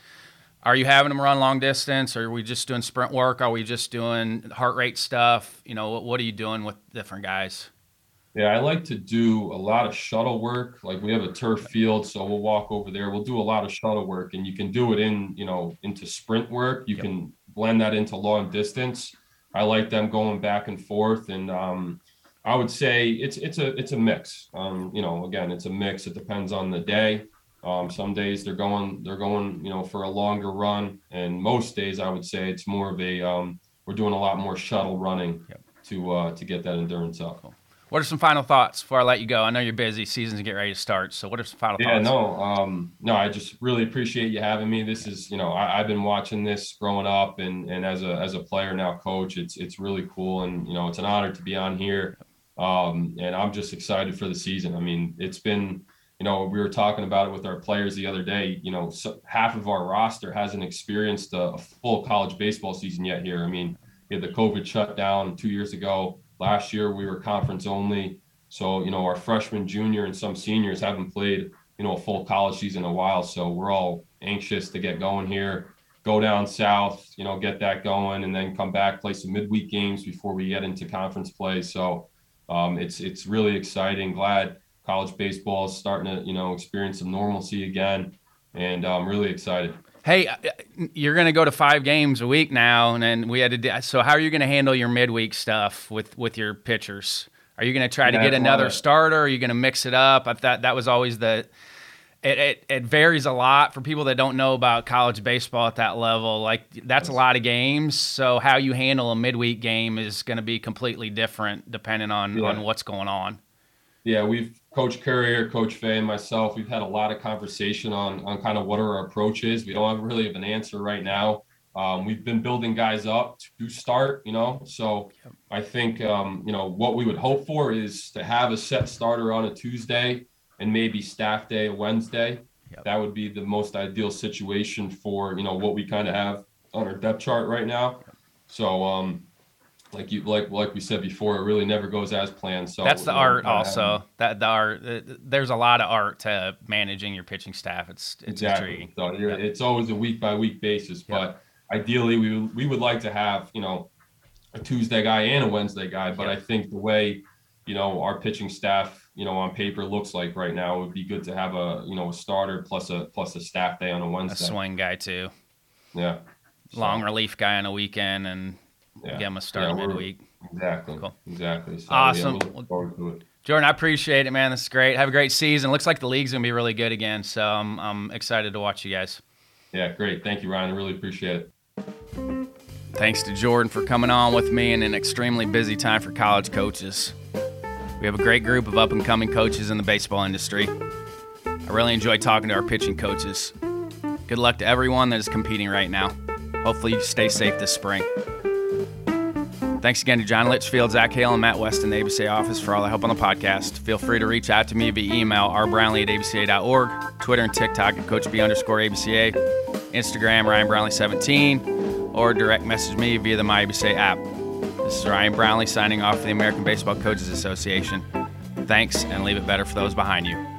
Are 0.67 0.75
you 0.75 0.85
having 0.85 1.11
them 1.11 1.21
run 1.21 1.39
long 1.39 1.61
distance? 1.61 2.17
Or 2.17 2.25
are 2.25 2.31
we 2.31 2.43
just 2.43 2.67
doing 2.67 2.83
sprint 2.83 3.13
work? 3.13 3.41
Are 3.41 3.53
we 3.53 3.63
just 3.63 3.93
doing 3.93 4.51
heart 4.51 4.75
rate 4.75 4.99
stuff? 4.99 5.63
You 5.65 5.77
know, 5.77 5.91
what, 5.91 6.03
what 6.03 6.19
are 6.19 6.25
you 6.25 6.33
doing 6.33 6.65
with 6.65 6.75
different 6.93 7.23
guys? 7.23 7.71
Yeah, 8.35 8.49
I 8.49 8.59
like 8.59 8.83
to 8.87 8.97
do 8.97 9.53
a 9.53 9.55
lot 9.55 9.87
of 9.87 9.95
shuttle 9.95 10.43
work. 10.43 10.81
Like 10.83 11.01
we 11.03 11.13
have 11.13 11.23
a 11.23 11.31
turf 11.31 11.69
field, 11.69 12.05
so 12.05 12.25
we'll 12.25 12.41
walk 12.41 12.73
over 12.73 12.91
there. 12.91 13.11
We'll 13.11 13.23
do 13.23 13.41
a 13.41 13.43
lot 13.43 13.65
of 13.65 13.73
shuttle 13.73 14.09
work, 14.09 14.35
and 14.35 14.45
you 14.45 14.57
can 14.57 14.73
do 14.73 14.93
it 14.93 14.99
in, 14.99 15.35
you 15.37 15.45
know, 15.45 15.77
into 15.85 16.05
sprint 16.05 16.51
work. 16.51 16.83
You 16.89 16.97
yep. 16.97 17.05
can 17.05 17.33
blend 17.51 17.81
that 17.81 17.95
into 17.95 18.17
long 18.17 18.51
distance. 18.51 19.15
I 19.55 19.63
like 19.63 19.89
them 19.89 20.11
going 20.11 20.41
back 20.41 20.67
and 20.67 20.85
forth, 20.85 21.29
and 21.29 21.49
um, 21.49 22.01
I 22.45 22.57
would 22.57 22.73
say 22.73 23.11
it's 23.11 23.37
it's 23.37 23.59
a 23.59 23.69
it's 23.77 23.93
a 23.93 23.97
mix. 23.97 24.49
Um, 24.53 24.91
you 24.93 25.01
know, 25.01 25.27
again, 25.27 25.53
it's 25.53 25.67
a 25.67 25.71
mix. 25.71 26.09
It 26.09 26.15
depends 26.15 26.51
on 26.51 26.73
the 26.73 26.81
day. 26.81 27.27
Um, 27.67 27.91
some 27.91 28.15
days 28.15 28.45
they're 28.45 28.55
going 28.55 29.03
they're 29.03 29.17
going 29.17 29.65
you 29.65 29.71
know 29.71 29.83
for 29.83 30.05
a 30.05 30.09
longer 30.09 30.53
run, 30.53 31.01
and 31.11 31.43
most 31.43 31.75
days 31.75 31.99
I 31.99 32.09
would 32.09 32.25
say 32.25 32.49
it's 32.49 32.67
more 32.67 32.91
of 32.91 33.01
a 33.01 33.21
um, 33.21 33.59
we're 33.87 33.95
doing 33.95 34.13
a 34.13 34.19
lot 34.19 34.39
more 34.39 34.57
shuttle 34.57 34.99
running 34.99 35.45
yep. 35.49 35.61
to 35.87 36.13
uh, 36.13 36.31
to 36.33 36.45
get 36.45 36.63
that 36.63 36.75
endurance 36.75 37.21
up. 37.21 37.43
Cool. 37.43 37.55
What 37.89 38.01
are 38.01 38.05
some 38.05 38.19
final 38.19 38.43
thoughts 38.43 38.83
before 38.83 39.01
I 39.01 39.05
let 39.05 39.21
you 39.21 39.27
go? 39.27 39.43
I 39.43 39.51
know 39.51 39.61
you're 39.61 39.73
busy, 39.73 40.05
seasons 40.05 40.43
get 40.43 40.53
ready 40.53 40.75
to 40.75 40.79
start. 40.79 41.13
So 41.13 41.29
what 41.29 41.39
are 41.39 41.45
some 41.45 41.59
final 41.59 41.77
yeah, 41.81 41.99
thoughts? 41.99 42.05
Yeah, 42.05 42.11
no, 42.11 42.43
um, 42.43 42.93
no, 43.01 43.15
I 43.15 43.29
just 43.29 43.57
really 43.61 43.85
appreciate 43.85 44.33
you 44.33 44.41
having 44.41 44.69
me. 44.69 44.83
This 44.83 45.07
is, 45.07 45.31
you 45.31 45.37
know, 45.37 45.53
I, 45.53 45.79
have 45.79 45.87
been 45.87 46.03
watching 46.03 46.43
this 46.43 46.77
growing 46.81 47.07
up 47.07 47.39
and, 47.39 47.71
and 47.71 47.87
as 47.87 48.03
a, 48.03 48.17
as 48.17 48.35
a 48.35 48.41
player 48.41 48.75
now 48.75 48.99
coach, 48.99 49.37
it's, 49.37 49.57
it's 49.57 49.79
really 49.79 50.09
cool. 50.13 50.43
And, 50.43 50.67
you 50.67 50.75
know, 50.75 50.89
it's 50.89 50.99
an 50.99 51.05
honor 51.05 51.33
to 51.33 51.43
be 51.43 51.55
on 51.55 51.79
here. 51.79 52.19
Um, 52.59 53.15
and 53.21 53.37
I'm 53.37 53.53
just 53.53 53.73
excited 53.73 54.19
for 54.19 54.27
the 54.27 54.35
season. 54.35 54.75
I 54.75 54.81
mean, 54.81 55.15
it's 55.19 55.39
been, 55.39 55.85
you 56.19 56.25
know, 56.25 56.45
we 56.45 56.59
were 56.59 56.69
talking 56.69 57.05
about 57.05 57.29
it 57.29 57.33
with 57.33 57.45
our 57.45 57.61
players 57.61 57.95
the 57.95 58.07
other 58.07 58.23
day. 58.23 58.59
You 58.63 58.73
know, 58.73 58.89
so 58.89 59.21
half 59.25 59.55
of 59.57 59.69
our 59.69 59.87
roster 59.87 60.33
hasn't 60.33 60.65
experienced 60.65 61.35
a, 61.35 61.51
a, 61.51 61.59
full 61.59 62.05
college 62.05 62.39
baseball 62.39 62.73
season 62.73 63.05
yet 63.05 63.23
here. 63.23 63.45
I 63.45 63.49
mean, 63.49 63.77
we 64.09 64.17
had 64.17 64.23
the 64.23 64.33
COVID 64.33 64.65
shutdown 64.65 65.37
two 65.37 65.49
years 65.49 65.73
ago. 65.75 66.21
Last 66.39 66.73
year 66.73 66.95
we 66.95 67.07
were 67.07 67.21
conference 67.21 67.67
only. 67.67 68.19
So, 68.49 68.85
you 68.85 68.91
know, 68.91 69.05
our 69.05 69.17
freshman, 69.17 69.67
junior, 69.67 70.05
and 70.07 70.17
some 70.17 70.37
seniors 70.37 70.81
haven't 70.81 71.13
played, 71.13 71.51
you 71.79 71.85
know, 71.85 71.97
a 71.97 72.01
full 72.01 72.25
college 72.25 72.59
season 72.59 72.85
in 72.85 72.91
a 72.91 72.93
while. 72.93 73.23
So 73.23 73.51
we're 73.51 73.73
all 73.73 74.05
anxious 74.23 74.71
to 74.71 74.79
get 74.79 74.99
going 74.99 75.27
here, 75.27 75.75
go 76.03 76.21
down 76.21 76.47
south, 76.47 77.07
you 77.17 77.25
know, 77.25 77.39
get 77.39 77.61
that 77.61 77.85
going, 77.85 78.25
and 78.25 78.35
then 78.35 78.57
come 78.57 78.73
back, 78.73 79.03
play 79.03 79.13
some 79.13 79.33
midweek 79.33 79.71
games 79.71 80.05
before 80.05 80.33
we 80.33 80.49
get 80.49 80.65
into 80.65 80.87
conference 80.87 81.31
play. 81.31 81.61
So 81.61 82.09
um, 82.49 82.79
it's 82.79 83.01
it's 83.01 83.27
really 83.27 83.55
exciting. 83.57 84.15
Glad 84.15 84.57
college 84.87 85.17
baseball 85.17 85.67
is 85.67 85.77
starting 85.77 86.17
to 86.17 86.23
you 86.23 86.33
know 86.33 86.55
experience 86.55 87.01
some 87.01 87.11
normalcy 87.11 87.65
again, 87.65 88.17
and 88.55 88.85
I'm 88.85 89.07
really 89.07 89.31
excited. 89.31 89.75
Hey, 90.05 90.29
uh, 90.29 90.37
you're 90.95 91.15
going 91.15 91.27
to 91.27 91.33
go 91.33 91.45
to 91.45 91.51
five 91.51 91.83
games 91.83 92.21
a 92.21 92.29
week 92.29 92.53
now, 92.53 92.95
and 92.95 93.03
then 93.03 93.29
we 93.29 93.41
had 93.41 93.61
to. 93.61 93.83
So 93.83 94.03
how 94.03 94.13
are 94.13 94.21
you 94.21 94.31
going 94.31 94.41
to 94.41 94.47
handle 94.47 94.75
your 94.75 94.89
midweek 94.89 95.35
stuff 95.35 95.91
with 95.91 96.17
with 96.17 96.39
your 96.39 96.55
pitchers? 96.55 97.29
Are 97.59 97.65
you 97.65 97.73
going 97.73 97.89
to 97.89 97.93
try 97.93 98.07
yeah, 98.07 98.19
to 98.19 98.25
get 98.25 98.35
another 98.35 98.71
starter? 98.71 99.17
Are 99.17 99.29
you 99.29 99.39
going 99.39 99.49
to 99.49 99.55
mix 99.55 99.87
it 99.87 99.95
up? 99.95 100.29
I 100.29 100.35
thought 100.35 100.63
that 100.63 100.75
was 100.75 100.89
always 100.89 101.19
the. 101.19 101.47
It, 102.23 102.39
it, 102.39 102.65
it 102.69 102.85
varies 102.85 103.27
a 103.27 103.33
lot 103.33 103.73
for 103.73 103.81
people 103.81 104.05
that 104.05 104.17
don't 104.17 104.37
know 104.37 104.55
about 104.55 104.85
college 104.85 105.23
baseball 105.23 105.69
at 105.69 105.77
that 105.77 105.97
level. 105.97 106.41
Like 106.41 106.63
that's 106.85 107.09
a 107.09 107.13
lot 107.13 107.37
of 107.37 107.43
games. 107.43 107.99
So 107.99 108.39
how 108.41 108.57
you 108.57 108.73
handle 108.73 109.13
a 109.13 109.17
midweek 109.17 109.61
game 109.61 109.99
is 109.99 110.23
going 110.23 110.39
to 110.39 110.43
be 110.43 110.59
completely 110.59 111.09
different 111.09 111.71
depending 111.71 112.11
on 112.11 112.39
yeah. 112.39 112.47
on 112.47 112.63
what's 112.63 112.83
going 112.83 113.07
on. 113.07 113.39
Yeah, 114.03 114.25
we've 114.25 114.59
Coach 114.77 115.01
Currier, 115.01 115.49
Coach 115.49 115.75
Fay, 115.75 115.99
and 115.99 116.07
myself, 116.07 116.55
we've 116.55 116.69
had 116.69 116.83
a 116.83 116.87
lot 116.87 117.11
of 117.11 117.21
conversation 117.21 117.93
on 117.93 118.25
on 118.27 118.43
kind 118.43 118.59
of 118.59 118.67
what 118.67 118.79
our 118.79 119.07
approach 119.07 119.43
is. 119.43 119.67
We 119.67 119.73
don't 119.73 119.97
have 119.97 120.05
really 120.05 120.27
have 120.27 120.37
an 120.37 120.45
answer 120.45 120.83
right 120.83 121.03
now. 121.03 121.43
Um, 121.75 122.05
we've 122.05 122.25
been 122.25 122.43
building 122.43 122.75
guys 122.75 123.07
up 123.07 123.39
to 123.59 123.69
start, 123.69 124.23
you 124.25 124.33
know. 124.33 124.63
So. 124.65 125.11
I 125.51 125.63
think 125.63 126.01
um, 126.01 126.43
you 126.45 126.53
know 126.53 126.67
what 126.67 126.97
we 126.97 127.05
would 127.05 127.17
hope 127.17 127.47
for 127.47 127.73
is 127.73 128.11
to 128.13 128.25
have 128.25 128.51
a 128.51 128.57
set 128.57 128.89
starter 128.89 129.33
on 129.33 129.45
a 129.45 129.55
Tuesday 129.55 130.27
and 130.59 130.73
maybe 130.73 131.01
staff 131.01 131.49
day 131.49 131.69
Wednesday. 131.69 132.41
Yep. 132.73 132.85
That 132.85 132.97
would 132.97 133.15
be 133.15 133.29
the 133.29 133.43
most 133.43 133.77
ideal 133.77 134.11
situation 134.11 134.91
for 134.91 135.39
you 135.39 135.45
know 135.45 135.55
what 135.55 135.75
we 135.75 135.87
kind 135.87 136.09
of 136.09 136.15
have 136.15 136.45
on 136.75 136.87
our 136.89 136.97
depth 136.97 137.21
chart 137.21 137.49
right 137.49 137.67
now. 137.67 138.01
So 138.49 138.83
um, 138.83 139.26
like 139.97 140.13
you 140.13 140.23
like 140.23 140.51
like 140.51 140.75
we 140.75 140.81
said 140.81 141.01
before, 141.01 141.37
it 141.37 141.45
really 141.45 141.65
never 141.65 141.89
goes 141.89 142.13
as 142.13 142.31
planned. 142.31 142.69
So 142.69 142.85
that's 142.85 143.05
the 143.05 143.13
art, 143.13 143.45
also. 143.45 144.05
That 144.19 144.39
the 144.41 144.47
art. 144.47 144.87
Uh, 144.87 145.01
there's 145.21 145.51
a 145.51 145.57
lot 145.57 145.81
of 145.81 145.91
art 145.91 146.21
to 146.21 146.57
managing 146.69 147.15
your 147.15 147.25
pitching 147.25 147.53
staff. 147.53 147.89
It's 147.89 148.17
it's 148.21 148.43
exactly. 148.43 148.71
intriguing. 148.71 148.93
So 148.97 149.13
yep. 149.13 149.39
it's 149.39 149.61
always 149.61 149.91
a 149.91 149.95
week 149.95 150.21
by 150.21 150.35
week 150.35 150.61
basis, 150.61 151.05
yep. 151.09 151.09
but 151.09 151.43
ideally 151.73 152.19
we 152.19 152.39
we 152.39 152.67
would 152.67 152.81
like 152.81 153.01
to 153.01 153.13
have 153.13 153.51
you 153.55 153.63
know 153.63 153.91
a 154.53 154.59
Tuesday 154.59 155.03
guy 155.03 155.23
and 155.23 155.45
a 155.45 155.49
Wednesday 155.49 155.89
guy. 155.89 156.11
But 156.11 156.29
yep. 156.29 156.39
I 156.39 156.41
think 156.41 156.71
the 156.71 156.79
way 156.79 157.23
you 157.65 157.75
know 157.75 158.03
our 158.03 158.21
pitching 158.21 158.49
staff 158.49 159.09
you 159.15 159.25
know 159.25 159.33
on 159.33 159.55
paper 159.55 159.85
looks 159.85 160.15
like 160.15 160.37
right 160.37 160.55
now 160.55 160.77
it 160.77 160.85
would 160.85 160.95
be 160.95 161.05
good 161.05 161.25
to 161.25 161.35
have 161.35 161.55
a 161.55 161.83
you 161.87 161.97
know 161.97 162.11
a 162.11 162.13
starter 162.13 162.65
plus 162.69 162.91
a 162.91 163.07
plus 163.15 163.35
a 163.37 163.41
staff 163.41 163.81
day 163.81 163.91
on 163.91 164.03
a 164.03 164.09
Wednesday. 164.09 164.45
A 164.45 164.49
swing 164.49 164.77
guy 164.77 164.97
too. 164.97 165.31
Yeah. 165.95 166.19
Long 166.75 167.01
so. 167.01 167.05
relief 167.05 167.37
guy 167.37 167.57
on 167.57 167.67
a 167.67 167.73
weekend 167.73 168.27
and 168.27 168.59
yeah. 169.05 169.13
get 169.13 169.21
them 169.21 169.37
a 169.37 169.41
start 169.41 169.69
yeah, 169.69 169.87
midweek. 169.87 170.21
Exactly. 170.53 170.99
Cool. 170.99 171.15
Exactly. 171.27 171.79
So, 171.79 171.87
awesome. 171.91 172.35
Yeah, 172.37 172.49
look 172.55 172.69
forward 172.69 172.97
to 172.97 173.09
it. 173.11 173.23
Jordan, 173.43 173.65
I 173.65 173.71
appreciate 173.71 174.27
it, 174.27 174.33
man. 174.33 174.51
This 174.51 174.63
is 174.63 174.69
great. 174.69 174.97
Have 174.97 175.09
a 175.09 175.13
great 175.13 175.31
season. 175.31 175.71
Looks 175.71 175.87
like 175.87 176.01
the 176.01 176.09
league's 176.09 176.33
gonna 176.33 176.43
be 176.43 176.53
really 176.53 176.75
good 176.75 176.93
again. 176.93 177.23
So 177.23 177.45
I'm, 177.45 177.79
I'm 177.79 178.11
excited 178.11 178.53
to 178.53 178.61
watch 178.61 178.85
you 178.85 178.91
guys. 178.91 179.23
Yeah, 179.73 179.93
great. 179.93 180.25
Thank 180.25 180.43
you, 180.43 180.51
Ryan. 180.51 180.71
I 180.71 180.75
really 180.75 180.93
appreciate 180.93 181.49
it. 181.77 182.49
Thanks 182.93 183.23
to 183.25 183.35
Jordan 183.35 183.69
for 183.69 183.85
coming 183.85 184.11
on 184.11 184.33
with 184.33 184.51
me 184.51 184.73
in 184.73 184.83
an 184.83 184.95
extremely 184.95 185.45
busy 185.45 185.77
time 185.77 186.01
for 186.01 186.13
college 186.13 186.51
coaches. 186.51 187.13
We 188.01 188.07
have 188.07 188.15
a 188.15 188.23
great 188.23 188.43
group 188.43 188.67
of 188.67 188.77
up 188.79 188.91
and 188.91 189.05
coming 189.05 189.31
coaches 189.31 189.71
in 189.71 189.77
the 189.77 189.83
baseball 189.83 190.25
industry. 190.25 190.69
I 191.47 191.69
really 191.69 191.95
enjoy 191.95 192.17
talking 192.17 192.49
to 192.49 192.55
our 192.55 192.63
pitching 192.63 192.97
coaches. 192.97 193.53
Good 194.27 194.39
luck 194.39 194.59
to 194.59 194.67
everyone 194.67 195.11
that 195.11 195.21
is 195.21 195.29
competing 195.29 195.69
right 195.69 195.91
now. 195.91 196.17
Hopefully, 196.65 196.93
you 196.93 197.01
stay 197.03 197.29
safe 197.29 197.59
this 197.59 197.73
spring. 197.73 198.03
Thanks 199.87 200.03
again 200.03 200.19
to 200.19 200.25
John 200.25 200.49
Litchfield, 200.49 200.91
Zach 200.91 201.13
Hale, 201.13 201.35
and 201.35 201.41
Matt 201.41 201.61
West 201.61 201.85
in 201.85 201.91
the 201.91 202.03
ABCA 202.03 202.29
office 202.29 202.61
for 202.61 202.75
all 202.75 202.83
the 202.83 202.89
help 202.89 203.05
on 203.05 203.09
the 203.09 203.15
podcast. 203.15 203.79
Feel 203.79 203.99
free 203.99 204.19
to 204.19 204.27
reach 204.27 204.51
out 204.51 204.67
to 204.67 204.77
me 204.77 204.91
via 204.91 205.15
email, 205.15 205.49
rbrownlee 205.51 206.03
at 206.03 206.09
abca.org, 206.09 207.21
Twitter 207.21 207.45
and 207.45 207.55
TikTok 207.55 207.97
at 207.97 208.05
CoachB 208.07 208.43
underscore 208.43 208.79
ABCA, 208.79 209.33
Instagram, 209.93 210.47
Ryan 210.47 210.67
Brownlee17, 210.67 212.13
or 212.17 212.35
direct 212.35 212.65
message 212.65 212.97
me 212.97 213.17
via 213.17 213.37
the 213.37 213.45
MyABCA 213.45 213.95
app. 213.95 214.19
This 214.79 214.99
is 214.99 215.07
Ryan 215.07 215.33
Brownlee 215.35 215.67
signing 215.67 216.03
off 216.03 216.19
for 216.19 216.25
the 216.25 216.33
American 216.33 216.65
Baseball 216.65 216.97
Coaches 216.97 217.29
Association. 217.29 218.03
Thanks, 218.65 219.05
and 219.05 219.23
leave 219.23 219.37
it 219.37 219.47
better 219.47 219.65
for 219.65 219.77
those 219.77 219.95
behind 219.95 220.27
you. 220.27 220.56